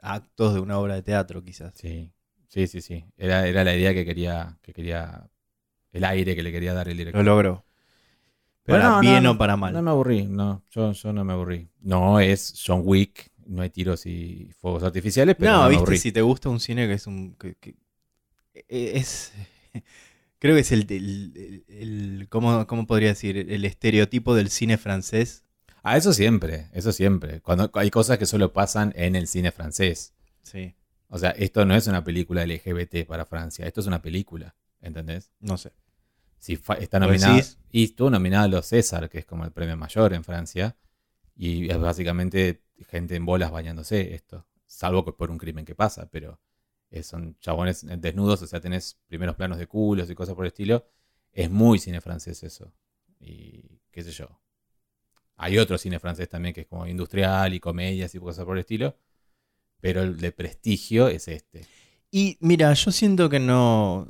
actos 0.00 0.54
de 0.54 0.60
una 0.60 0.78
obra 0.78 0.94
de 0.94 1.02
teatro, 1.02 1.42
quizás. 1.42 1.72
Sí, 1.76 2.10
sí, 2.48 2.66
sí, 2.66 2.80
sí. 2.82 3.04
Era, 3.16 3.46
era 3.46 3.64
la 3.64 3.74
idea 3.74 3.94
que 3.94 4.04
quería, 4.04 4.58
que 4.62 4.72
quería, 4.72 5.30
el 5.92 6.04
aire 6.04 6.34
que 6.36 6.42
le 6.42 6.52
quería 6.52 6.74
dar 6.74 6.88
el 6.88 6.96
Lo 6.96 6.98
director. 6.98 7.24
logró. 7.24 7.64
Pero 8.64 8.78
para 8.78 8.90
no, 8.94 9.00
bien 9.00 9.22
no, 9.24 9.30
o 9.32 9.38
para 9.38 9.56
mal. 9.56 9.72
No 9.72 9.82
me 9.82 9.90
aburrí, 9.90 10.24
no, 10.26 10.62
yo, 10.70 10.92
yo 10.92 11.12
no 11.12 11.24
me 11.24 11.32
aburrí. 11.32 11.68
No 11.80 12.20
es 12.20 12.62
John 12.64 12.82
Wick, 12.84 13.30
no 13.46 13.62
hay 13.62 13.70
tiros 13.70 14.06
y 14.06 14.52
fuegos 14.60 14.82
artificiales, 14.84 15.34
pero 15.36 15.50
no, 15.50 15.56
no, 15.58 15.62
me 15.64 15.68
viste, 15.70 15.82
aburrí. 15.82 15.98
si 15.98 16.12
te 16.12 16.22
gusta 16.22 16.48
un 16.48 16.60
cine 16.60 16.86
que 16.86 16.92
es 16.94 17.06
un. 17.06 17.34
que- 17.34 17.54
que- 17.56 17.74
es. 18.68 19.32
Creo 20.38 20.54
que 20.54 20.60
es 20.62 20.72
el. 20.72 20.86
el- 20.90 21.64
el- 21.68 22.26
¿cómo, 22.28 22.66
cómo 22.66 22.86
podría 22.86 23.08
decir? 23.10 23.36
El 23.36 23.64
estereotipo 23.64 24.34
del 24.34 24.50
cine 24.50 24.76
francés. 24.78 25.44
Ah, 25.82 25.96
eso 25.96 26.12
siempre, 26.12 26.68
eso 26.72 26.92
siempre. 26.92 27.40
Cuando 27.40 27.70
hay 27.74 27.90
cosas 27.90 28.18
que 28.18 28.26
solo 28.26 28.52
pasan 28.52 28.92
en 28.96 29.16
el 29.16 29.26
cine 29.26 29.50
francés. 29.52 30.14
Sí. 30.42 30.74
O 31.08 31.18
sea, 31.18 31.30
esto 31.30 31.64
no 31.64 31.74
es 31.74 31.86
una 31.88 32.02
película 32.04 32.46
LGBT 32.46 33.04
para 33.06 33.26
Francia, 33.26 33.66
esto 33.66 33.80
es 33.80 33.86
una 33.86 34.00
película, 34.00 34.54
¿entendés? 34.80 35.30
No 35.40 35.58
sé. 35.58 35.72
Si 36.38 36.54
está 36.78 36.98
¿Lo 36.98 37.06
nominada 37.06 37.40
y 37.70 37.84
estuvo 37.84 38.10
nominada 38.10 38.44
a 38.44 38.48
los 38.48 38.66
César, 38.66 39.08
que 39.10 39.18
es 39.18 39.24
como 39.26 39.44
el 39.44 39.52
premio 39.52 39.76
mayor 39.76 40.14
en 40.14 40.24
Francia, 40.24 40.76
y 41.36 41.70
es 41.70 41.78
básicamente 41.78 42.62
gente 42.88 43.14
en 43.16 43.26
bolas 43.26 43.50
bañándose 43.50 44.14
esto, 44.14 44.46
salvo 44.66 45.04
por 45.04 45.30
un 45.30 45.38
crimen 45.38 45.64
que 45.64 45.74
pasa, 45.74 46.08
pero 46.10 46.40
eh, 46.92 47.02
son 47.02 47.36
chabones 47.40 47.84
desnudos, 47.98 48.40
o 48.42 48.46
sea, 48.46 48.60
tenés 48.60 48.96
primeros 49.08 49.34
planos 49.34 49.58
de 49.58 49.66
culos 49.66 50.08
y 50.08 50.14
cosas 50.14 50.34
por 50.36 50.44
el 50.44 50.48
estilo. 50.52 50.86
Es 51.32 51.50
muy 51.50 51.78
cine 51.80 52.00
francés 52.00 52.42
eso. 52.44 52.72
Y 53.18 53.80
qué 53.90 54.02
sé 54.04 54.10
yo. 54.12 54.38
Hay 55.36 55.58
otro 55.58 55.78
cine 55.78 55.98
francés 55.98 56.28
también 56.28 56.54
que 56.54 56.60
es 56.62 56.66
como 56.66 56.86
industrial 56.86 57.54
y 57.54 57.60
comedias 57.60 58.14
y 58.14 58.18
cosas 58.20 58.44
por 58.44 58.56
el 58.56 58.60
estilo, 58.60 58.96
pero 59.80 60.02
el 60.02 60.18
de 60.18 60.30
prestigio 60.32 61.08
es 61.08 61.26
este. 61.28 61.66
Y 62.10 62.36
mira, 62.40 62.72
yo 62.74 62.92
siento 62.92 63.28
que 63.28 63.40
no. 63.40 64.06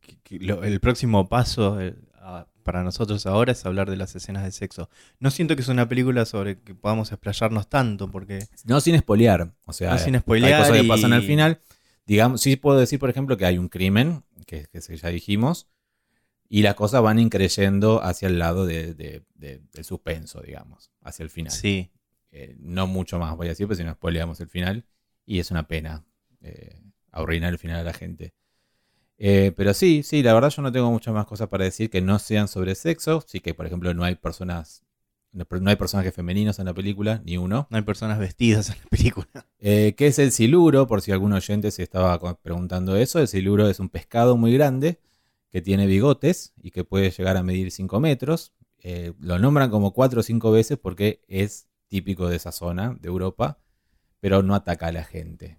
que- 0.00 0.18
que 0.22 0.38
lo- 0.38 0.62
el 0.64 0.80
próximo 0.80 1.28
paso 1.28 1.80
eh, 1.80 1.94
a- 2.20 2.46
para 2.62 2.82
nosotros 2.82 3.24
ahora 3.26 3.52
es 3.52 3.64
hablar 3.66 3.88
de 3.90 3.96
las 3.96 4.14
escenas 4.14 4.44
de 4.44 4.52
sexo. 4.52 4.88
No 5.18 5.30
siento 5.30 5.56
que 5.56 5.62
es 5.62 5.68
una 5.68 5.88
película 5.88 6.24
sobre 6.26 6.60
que 6.60 6.74
podamos 6.74 7.10
explayarnos 7.12 7.68
tanto, 7.68 8.10
porque. 8.10 8.46
No 8.64 8.80
sin 8.80 8.98
spoilear. 8.98 9.54
O 9.64 9.72
sea, 9.72 9.92
No 9.92 9.98
sin 9.98 10.18
spoilear 10.18 10.52
hay 10.54 10.60
cosas 10.60 10.76
que 10.80 10.84
y- 10.84 10.88
pasan 10.88 11.12
al 11.14 11.22
final. 11.22 11.58
Digamos, 12.08 12.40
sí 12.40 12.56
puedo 12.56 12.78
decir, 12.80 12.98
por 12.98 13.10
ejemplo, 13.10 13.36
que 13.36 13.44
hay 13.44 13.58
un 13.58 13.68
crimen, 13.68 14.24
que, 14.46 14.66
que 14.72 14.80
ya 14.80 15.08
dijimos, 15.10 15.68
y 16.48 16.62
las 16.62 16.74
cosas 16.74 17.02
van 17.02 17.18
increyendo 17.18 18.02
hacia 18.02 18.28
el 18.28 18.38
lado 18.38 18.64
de- 18.64 18.94
de- 18.94 19.22
de- 19.34 19.60
del 19.72 19.84
suspenso, 19.84 20.40
digamos, 20.40 20.90
hacia 21.02 21.22
el 21.22 21.30
final. 21.30 21.52
Sí. 21.52 21.90
Eh, 22.32 22.56
no 22.58 22.86
mucho 22.86 23.18
más 23.18 23.36
voy 23.36 23.46
a 23.48 23.50
decir, 23.50 23.66
porque 23.66 23.82
si 23.82 23.84
no 23.84 23.92
spoileamos 23.92 24.40
el 24.40 24.48
final, 24.48 24.86
y 25.26 25.38
es 25.38 25.50
una 25.50 25.68
pena 25.68 26.06
eh, 26.40 26.80
arruinar 27.12 27.52
el 27.52 27.58
final 27.58 27.76
a 27.80 27.82
la 27.82 27.92
gente. 27.92 28.32
Eh, 29.18 29.52
pero 29.56 29.74
sí, 29.74 30.02
sí, 30.02 30.22
la 30.22 30.32
verdad 30.32 30.48
yo 30.50 30.62
no 30.62 30.72
tengo 30.72 30.90
muchas 30.90 31.12
más 31.12 31.26
cosas 31.26 31.48
para 31.48 31.64
decir 31.64 31.90
que 31.90 32.00
no 32.00 32.18
sean 32.18 32.48
sobre 32.48 32.74
sexo. 32.74 33.22
Sí 33.26 33.40
que, 33.40 33.52
por 33.52 33.66
ejemplo, 33.66 33.92
no 33.92 34.04
hay 34.04 34.14
personas, 34.14 34.82
no, 35.32 35.46
no 35.60 35.70
hay 35.70 35.76
personajes 35.76 36.14
femeninos 36.14 36.58
en 36.58 36.66
la 36.66 36.74
película, 36.74 37.22
ni 37.24 37.36
uno. 37.36 37.66
No 37.70 37.76
hay 37.76 37.82
personas 37.82 38.18
vestidas 38.18 38.70
en 38.70 38.76
la 38.82 38.88
película. 38.88 39.26
Eh, 39.60 39.96
¿Qué 39.96 40.06
es 40.06 40.20
el 40.20 40.30
siluro? 40.30 40.86
Por 40.86 41.02
si 41.02 41.10
algún 41.10 41.32
oyente 41.32 41.72
se 41.72 41.82
estaba 41.82 42.38
preguntando 42.40 42.94
eso. 42.94 43.18
El 43.18 43.26
siluro 43.26 43.68
es 43.68 43.80
un 43.80 43.88
pescado 43.88 44.36
muy 44.36 44.54
grande 44.54 45.00
que 45.50 45.60
tiene 45.60 45.86
bigotes 45.86 46.52
y 46.62 46.70
que 46.70 46.84
puede 46.84 47.10
llegar 47.10 47.36
a 47.36 47.42
medir 47.42 47.72
5 47.72 47.98
metros. 47.98 48.52
Eh, 48.78 49.14
lo 49.18 49.40
nombran 49.40 49.68
como 49.68 49.92
4 49.92 50.20
o 50.20 50.22
5 50.22 50.52
veces 50.52 50.78
porque 50.78 51.24
es 51.26 51.66
típico 51.88 52.28
de 52.28 52.36
esa 52.36 52.52
zona 52.52 52.96
de 53.00 53.08
Europa, 53.08 53.58
pero 54.20 54.44
no 54.44 54.54
ataca 54.54 54.86
a 54.86 54.92
la 54.92 55.02
gente. 55.02 55.58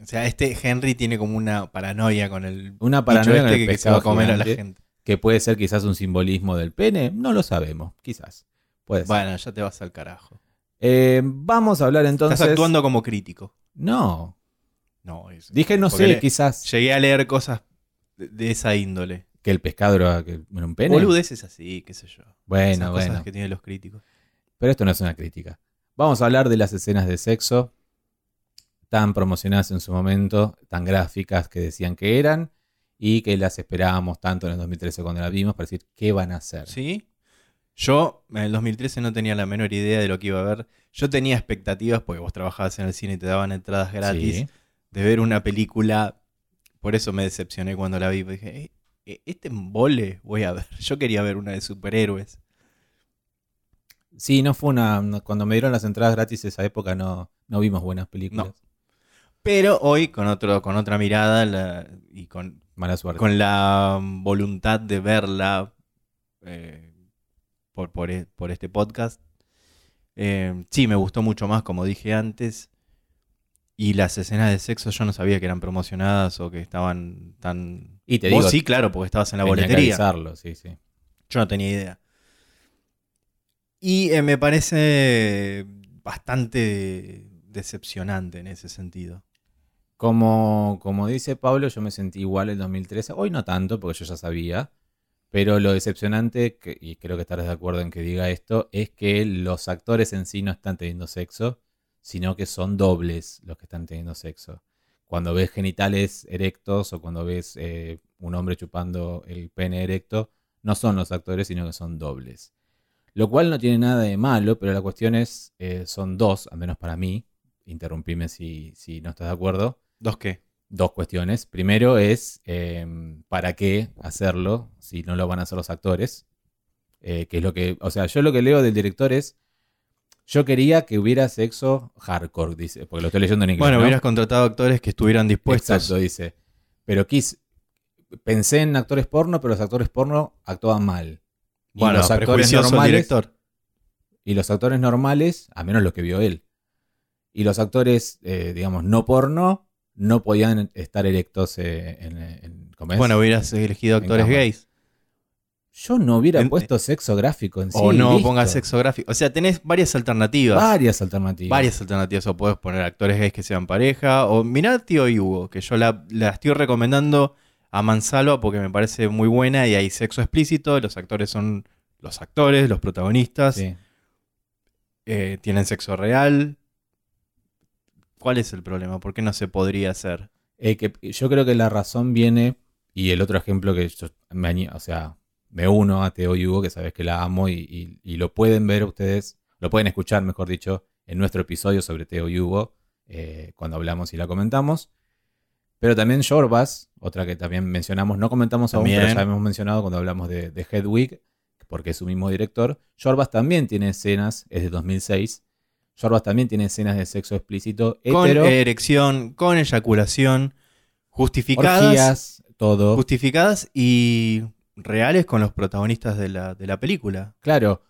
O 0.00 0.06
sea, 0.06 0.26
este 0.26 0.56
Henry 0.62 0.94
tiene 0.94 1.18
como 1.18 1.36
una 1.36 1.72
paranoia 1.72 2.30
con 2.30 2.44
el 2.44 2.76
Una 2.78 3.04
paranoia 3.04 3.42
con 3.42 3.46
este 3.46 3.62
el 3.62 3.66
que, 3.66 3.72
que 3.72 3.78
se 3.78 3.90
va 3.90 3.96
a 3.96 4.00
comer 4.00 4.30
a 4.30 4.36
la 4.36 4.44
gente. 4.44 4.80
que 5.02 5.18
puede 5.18 5.40
ser 5.40 5.56
quizás 5.56 5.82
un 5.82 5.96
simbolismo 5.96 6.56
del 6.56 6.72
pene, 6.72 7.10
no 7.12 7.32
lo 7.32 7.42
sabemos, 7.42 7.94
quizás. 8.02 8.46
Puede 8.84 9.02
ser. 9.02 9.08
Bueno, 9.08 9.36
ya 9.36 9.52
te 9.52 9.62
vas 9.62 9.80
al 9.82 9.92
carajo. 9.92 10.40
Eh, 10.80 11.22
vamos 11.24 11.80
a 11.80 11.86
hablar 11.86 12.04
entonces. 12.06 12.38
Estás 12.38 12.50
actuando 12.50 12.82
como 12.82 13.02
crítico. 13.02 13.54
No, 13.74 14.36
No, 15.02 15.30
es- 15.30 15.52
dije 15.52 15.76
no 15.76 15.90
Porque 15.90 16.04
sé, 16.04 16.08
le- 16.08 16.20
quizás 16.20 16.70
Llegué 16.70 16.92
a 16.94 16.98
leer 17.00 17.26
cosas 17.26 17.62
de, 18.16 18.28
de 18.28 18.50
esa 18.50 18.74
índole. 18.74 19.26
que 19.42 19.50
el 19.50 19.60
pescado 19.60 19.96
era 19.96 20.24
que- 20.24 20.40
era 20.54 20.64
un 20.66 20.74
pene. 20.74 20.94
Boludeces 20.94 21.44
así, 21.44 21.82
qué 21.82 21.92
sé 21.94 22.06
yo. 22.06 22.22
Bueno, 22.46 22.72
Esas 22.72 22.90
cosas 22.90 23.08
bueno. 23.08 23.24
que 23.24 23.32
tienen 23.32 23.50
los 23.50 23.60
críticos. 23.60 24.02
Pero 24.58 24.70
esto 24.70 24.84
no 24.86 24.90
es 24.92 25.00
una 25.02 25.14
crítica. 25.14 25.58
Vamos 25.96 26.22
a 26.22 26.24
hablar 26.26 26.48
de 26.48 26.56
las 26.56 26.72
escenas 26.72 27.06
de 27.06 27.18
sexo 27.18 27.72
tan 28.88 29.12
promocionadas 29.14 29.70
en 29.72 29.80
su 29.80 29.92
momento, 29.92 30.56
tan 30.68 30.84
gráficas 30.84 31.48
que 31.48 31.60
decían 31.60 31.96
que 31.96 32.18
eran 32.18 32.50
y 32.96 33.22
que 33.22 33.36
las 33.36 33.58
esperábamos 33.58 34.20
tanto 34.20 34.46
en 34.46 34.52
el 34.54 34.58
2013 34.58 35.02
cuando 35.02 35.20
la 35.20 35.28
vimos 35.30 35.54
para 35.54 35.64
decir 35.64 35.84
qué 35.94 36.12
van 36.12 36.32
a 36.32 36.36
hacer. 36.36 36.68
¿Sí? 36.68 37.08
Yo 37.76 38.24
en 38.30 38.36
el 38.38 38.52
2013 38.52 39.00
no 39.00 39.12
tenía 39.12 39.34
la 39.34 39.46
menor 39.46 39.72
idea 39.72 40.00
de 40.00 40.08
lo 40.08 40.18
que 40.18 40.28
iba 40.28 40.40
a 40.40 40.44
ver. 40.44 40.68
Yo 40.92 41.10
tenía 41.10 41.36
expectativas, 41.36 42.00
porque 42.02 42.20
vos 42.20 42.32
trabajabas 42.32 42.78
en 42.78 42.86
el 42.86 42.94
cine 42.94 43.14
y 43.14 43.16
te 43.18 43.26
daban 43.26 43.50
entradas 43.52 43.92
gratis, 43.92 44.36
Sí. 44.36 44.46
de 44.92 45.02
ver 45.04 45.18
una 45.20 45.42
película. 45.42 46.20
Por 46.80 46.94
eso 46.94 47.12
me 47.12 47.24
decepcioné 47.24 47.74
cuando 47.74 47.98
la 47.98 48.08
vi. 48.10 48.22
Dije, 48.22 48.56
"Eh, 48.64 48.72
eh, 49.06 49.20
este 49.26 49.48
embole 49.48 50.20
voy 50.22 50.44
a 50.44 50.52
ver. 50.52 50.66
Yo 50.80 50.98
quería 50.98 51.22
ver 51.22 51.36
una 51.36 51.50
de 51.52 51.60
superhéroes. 51.60 52.38
Sí, 54.16 54.42
no 54.42 54.54
fue 54.54 54.70
una. 54.70 55.02
cuando 55.24 55.44
me 55.46 55.56
dieron 55.56 55.72
las 55.72 55.82
entradas 55.84 56.14
gratis 56.14 56.44
esa 56.44 56.64
época 56.64 56.94
no, 56.94 57.30
no 57.48 57.58
vimos 57.60 57.82
buenas 57.82 58.06
películas. 58.06 58.46
No. 58.46 58.54
Pero 59.42 59.78
hoy, 59.82 60.08
con, 60.08 60.26
otro, 60.28 60.62
con 60.62 60.76
otra 60.76 60.96
mirada 60.96 61.44
la- 61.44 61.86
y 62.12 62.26
con, 62.28 62.62
Mala 62.76 62.96
suerte. 62.96 63.18
con 63.18 63.36
la 63.38 63.98
voluntad 64.00 64.78
de 64.80 65.00
verla 65.00 65.74
eh, 66.42 66.93
por, 67.74 67.90
por, 67.92 68.10
e- 68.10 68.26
por 68.36 68.50
este 68.50 68.68
podcast, 68.70 69.20
eh, 70.16 70.64
sí, 70.70 70.86
me 70.86 70.94
gustó 70.96 71.22
mucho 71.22 71.48
más, 71.48 71.62
como 71.62 71.84
dije 71.84 72.14
antes. 72.14 72.70
Y 73.76 73.94
las 73.94 74.16
escenas 74.18 74.50
de 74.52 74.60
sexo 74.60 74.90
yo 74.90 75.04
no 75.04 75.12
sabía 75.12 75.40
que 75.40 75.46
eran 75.46 75.58
promocionadas 75.60 76.38
o 76.40 76.50
que 76.50 76.60
estaban 76.60 77.34
tan... 77.40 78.00
y 78.06 78.20
te 78.20 78.30
Vos 78.30 78.38
digo, 78.38 78.50
sí, 78.50 78.62
claro, 78.62 78.92
porque 78.92 79.06
estabas 79.06 79.32
en 79.32 79.38
la 79.38 79.44
que 79.44 79.48
boletería. 79.50 79.94
avisarlo, 79.94 80.36
sí, 80.36 80.54
sí. 80.54 80.78
Yo 81.28 81.40
no 81.40 81.48
tenía 81.48 81.70
idea. 81.70 82.00
Y 83.80 84.10
eh, 84.12 84.22
me 84.22 84.38
parece 84.38 85.66
bastante 86.02 87.26
decepcionante 87.48 88.38
en 88.38 88.46
ese 88.46 88.68
sentido. 88.68 89.24
Como, 89.96 90.78
como 90.82 91.06
dice 91.06 91.36
Pablo, 91.36 91.68
yo 91.68 91.80
me 91.80 91.90
sentí 91.90 92.20
igual 92.20 92.50
el 92.50 92.58
2013. 92.58 93.12
Hoy 93.14 93.30
no 93.30 93.44
tanto, 93.44 93.80
porque 93.80 93.98
yo 93.98 94.04
ya 94.06 94.16
sabía. 94.16 94.70
Pero 95.34 95.58
lo 95.58 95.72
decepcionante, 95.72 96.60
y 96.80 96.94
creo 96.94 97.16
que 97.16 97.22
estarás 97.22 97.46
de 97.46 97.52
acuerdo 97.52 97.80
en 97.80 97.90
que 97.90 98.02
diga 98.02 98.30
esto, 98.30 98.68
es 98.70 98.90
que 98.90 99.24
los 99.24 99.66
actores 99.66 100.12
en 100.12 100.26
sí 100.26 100.42
no 100.42 100.52
están 100.52 100.76
teniendo 100.76 101.08
sexo, 101.08 101.60
sino 102.00 102.36
que 102.36 102.46
son 102.46 102.76
dobles 102.76 103.40
los 103.42 103.58
que 103.58 103.64
están 103.64 103.84
teniendo 103.84 104.14
sexo. 104.14 104.62
Cuando 105.06 105.34
ves 105.34 105.50
genitales 105.50 106.24
erectos 106.30 106.92
o 106.92 107.00
cuando 107.00 107.24
ves 107.24 107.56
eh, 107.56 107.98
un 108.20 108.36
hombre 108.36 108.54
chupando 108.54 109.24
el 109.26 109.50
pene 109.50 109.82
erecto, 109.82 110.30
no 110.62 110.76
son 110.76 110.94
los 110.94 111.10
actores, 111.10 111.48
sino 111.48 111.66
que 111.66 111.72
son 111.72 111.98
dobles. 111.98 112.54
Lo 113.12 113.28
cual 113.28 113.50
no 113.50 113.58
tiene 113.58 113.78
nada 113.78 114.02
de 114.04 114.16
malo, 114.16 114.60
pero 114.60 114.72
la 114.72 114.82
cuestión 114.82 115.16
es, 115.16 115.52
eh, 115.58 115.82
son 115.84 116.16
dos, 116.16 116.46
al 116.52 116.58
menos 116.58 116.78
para 116.78 116.96
mí, 116.96 117.26
interrumpime 117.64 118.28
si, 118.28 118.72
si 118.76 119.00
no 119.00 119.10
estás 119.10 119.26
de 119.26 119.34
acuerdo, 119.34 119.80
¿Dos 119.98 120.16
qué? 120.16 120.44
Dos 120.68 120.92
cuestiones. 120.92 121.46
Primero 121.46 121.98
es, 121.98 122.40
eh, 122.44 122.86
¿para 123.28 123.54
qué 123.54 123.90
hacerlo 124.00 124.70
si 124.78 125.02
no 125.02 125.16
lo 125.16 125.26
van 125.28 125.38
a 125.38 125.42
hacer 125.42 125.56
los 125.56 125.70
actores? 125.70 126.26
Eh, 127.00 127.26
que 127.26 127.38
es 127.38 127.42
lo 127.42 127.52
que, 127.52 127.76
o 127.80 127.90
sea, 127.90 128.06
yo 128.06 128.22
lo 128.22 128.32
que 128.32 128.42
leo 128.42 128.62
del 128.62 128.72
director 128.72 129.12
es, 129.12 129.36
yo 130.26 130.44
quería 130.46 130.86
que 130.86 130.98
hubiera 130.98 131.28
sexo 131.28 131.92
hardcore, 131.98 132.54
dice, 132.54 132.86
porque 132.86 133.02
lo 133.02 133.08
estoy 133.08 133.20
leyendo 133.20 133.44
en 133.44 133.50
inglés. 133.50 133.60
Bueno, 133.60 133.76
¿no? 133.76 133.82
hubieras 133.82 134.00
contratado 134.00 134.46
actores 134.46 134.80
que 134.80 134.90
estuvieran 134.90 135.28
dispuestos. 135.28 135.76
Exacto, 135.76 135.96
dice. 135.96 136.34
Pero 136.86 137.06
quis, 137.06 137.40
pensé 138.22 138.62
en 138.62 138.74
actores 138.76 139.06
porno, 139.06 139.40
pero 139.40 139.52
los 139.52 139.60
actores 139.60 139.90
porno 139.90 140.34
actuaban 140.44 140.84
mal. 140.84 141.20
Y 141.74 141.80
Bueno, 141.80 141.98
los 141.98 142.10
actores 142.10 142.50
normales, 142.52 142.90
director. 142.90 143.34
y 144.24 144.34
los 144.34 144.50
actores 144.50 144.80
normales, 144.80 145.48
a 145.54 145.62
menos 145.62 145.82
lo 145.82 145.92
que 145.92 146.00
vio 146.02 146.20
él, 146.20 146.44
y 147.34 147.44
los 147.44 147.58
actores, 147.58 148.18
eh, 148.22 148.52
digamos, 148.54 148.84
no 148.84 149.04
porno, 149.04 149.68
no 149.94 150.22
podían 150.22 150.70
estar 150.74 151.06
erectos 151.06 151.58
eh, 151.58 151.98
en, 152.00 152.18
en- 152.18 152.70
¿cómo 152.76 152.92
es? 152.92 152.98
Bueno, 152.98 153.18
hubieras 153.18 153.52
elegido 153.52 153.96
actores 153.98 154.26
gays. 154.26 154.68
Yo 155.76 155.98
no 155.98 156.18
hubiera 156.18 156.40
en- 156.40 156.48
puesto 156.50 156.78
sexo 156.78 157.16
gráfico 157.16 157.60
en 157.62 157.72
sí. 157.72 157.78
o 157.80 157.92
no 157.92 158.12
listo. 158.14 158.28
pongas 158.28 158.52
sexo 158.52 158.78
gráfico. 158.78 159.10
O 159.10 159.14
sea, 159.14 159.32
tenés 159.32 159.60
varias 159.64 159.94
alternativas. 159.96 160.56
Varias 160.62 161.02
alternativas. 161.02 161.50
Varias 161.50 161.80
alternativas. 161.80 162.26
O 162.28 162.36
podés 162.36 162.58
poner 162.58 162.82
actores 162.82 163.18
gays 163.18 163.32
que 163.32 163.42
sean 163.42 163.66
pareja. 163.66 164.26
O 164.26 164.44
mirá 164.44 164.78
Tío 164.78 165.08
y 165.08 165.18
Hugo, 165.18 165.50
que 165.50 165.60
yo 165.60 165.76
la, 165.76 166.04
la 166.10 166.28
estoy 166.30 166.52
recomendando 166.52 167.34
a 167.72 167.82
mansalva 167.82 168.40
porque 168.40 168.60
me 168.60 168.70
parece 168.70 169.08
muy 169.08 169.26
buena 169.26 169.66
y 169.66 169.74
hay 169.74 169.90
sexo 169.90 170.20
explícito. 170.22 170.78
Los 170.80 170.96
actores 170.96 171.30
son 171.30 171.64
los 171.98 172.22
actores, 172.22 172.68
los 172.68 172.78
protagonistas. 172.78 173.56
Sí. 173.56 173.74
eh, 175.06 175.38
tienen 175.40 175.64
sexo 175.64 175.96
real. 175.96 176.56
¿Cuál 178.24 178.38
es 178.38 178.54
el 178.54 178.62
problema? 178.62 179.00
¿Por 179.00 179.12
qué 179.12 179.20
no 179.20 179.34
se 179.34 179.48
podría 179.48 179.90
hacer? 179.90 180.30
Eh, 180.56 180.78
que 180.78 180.94
yo 181.12 181.28
creo 181.28 181.44
que 181.44 181.54
la 181.54 181.68
razón 181.68 182.14
viene, 182.14 182.56
y 182.94 183.10
el 183.10 183.20
otro 183.20 183.36
ejemplo 183.36 183.74
que 183.74 183.86
yo 183.86 184.06
me, 184.30 184.66
o 184.70 184.80
sea, 184.80 185.18
me 185.50 185.68
uno 185.68 186.02
a 186.02 186.10
Teo 186.14 186.34
y 186.34 186.46
Hugo, 186.46 186.62
que 186.62 186.70
sabes 186.70 186.94
que 186.94 187.04
la 187.04 187.22
amo, 187.22 187.50
y, 187.50 187.52
y- 187.52 188.00
y 188.02 188.16
lo 188.16 188.32
pueden 188.32 188.66
ver 188.66 188.82
ustedes, 188.84 189.38
lo 189.58 189.68
pueden 189.68 189.88
escuchar, 189.88 190.22
mejor 190.22 190.48
dicho, 190.48 190.86
en 191.04 191.18
nuestro 191.18 191.42
episodio 191.42 191.82
sobre 191.82 192.06
Teo 192.06 192.30
y 192.30 192.40
Hugo, 192.40 192.72
eh, 193.08 193.52
cuando 193.56 193.76
hablamos 193.76 194.14
y 194.14 194.16
la 194.16 194.26
comentamos. 194.26 194.90
Pero 195.78 195.94
también 195.94 196.20
Shorbas, 196.22 196.88
otra 197.00 197.26
que 197.26 197.36
también 197.36 197.66
mencionamos, 197.66 198.16
no 198.16 198.30
comentamos 198.30 198.72
aún, 198.72 198.84
pero 198.86 199.14
ya 199.14 199.20
hemos 199.20 199.40
mencionado 199.42 199.82
cuando 199.82 199.98
hablamos 199.98 200.30
de, 200.30 200.50
de 200.50 200.66
Hedwig, 200.70 201.20
porque 201.68 201.90
es 201.90 201.98
su 201.98 202.06
mismo 202.06 202.30
director. 202.30 202.80
Shorbas 202.96 203.30
también 203.30 203.66
tiene 203.66 203.90
escenas, 203.90 204.46
es 204.48 204.62
de 204.62 204.70
2006. 204.70 205.43
Shorbas 205.96 206.22
también 206.22 206.48
tiene 206.48 206.64
escenas 206.66 206.96
de 206.96 207.06
sexo 207.06 207.34
explícito, 207.36 207.98
Con 208.10 208.24
hetero, 208.28 208.44
erección, 208.44 209.32
con 209.34 209.56
eyaculación, 209.58 210.54
justificadas, 211.10 211.82
orgías, 211.84 212.42
todo. 212.56 212.96
justificadas 212.96 213.70
y 213.72 214.42
reales 214.76 215.26
con 215.26 215.40
los 215.40 215.52
protagonistas 215.52 216.18
de 216.18 216.28
la, 216.28 216.54
de 216.54 216.66
la 216.66 216.80
película. 216.80 217.34
Claro, 217.40 217.82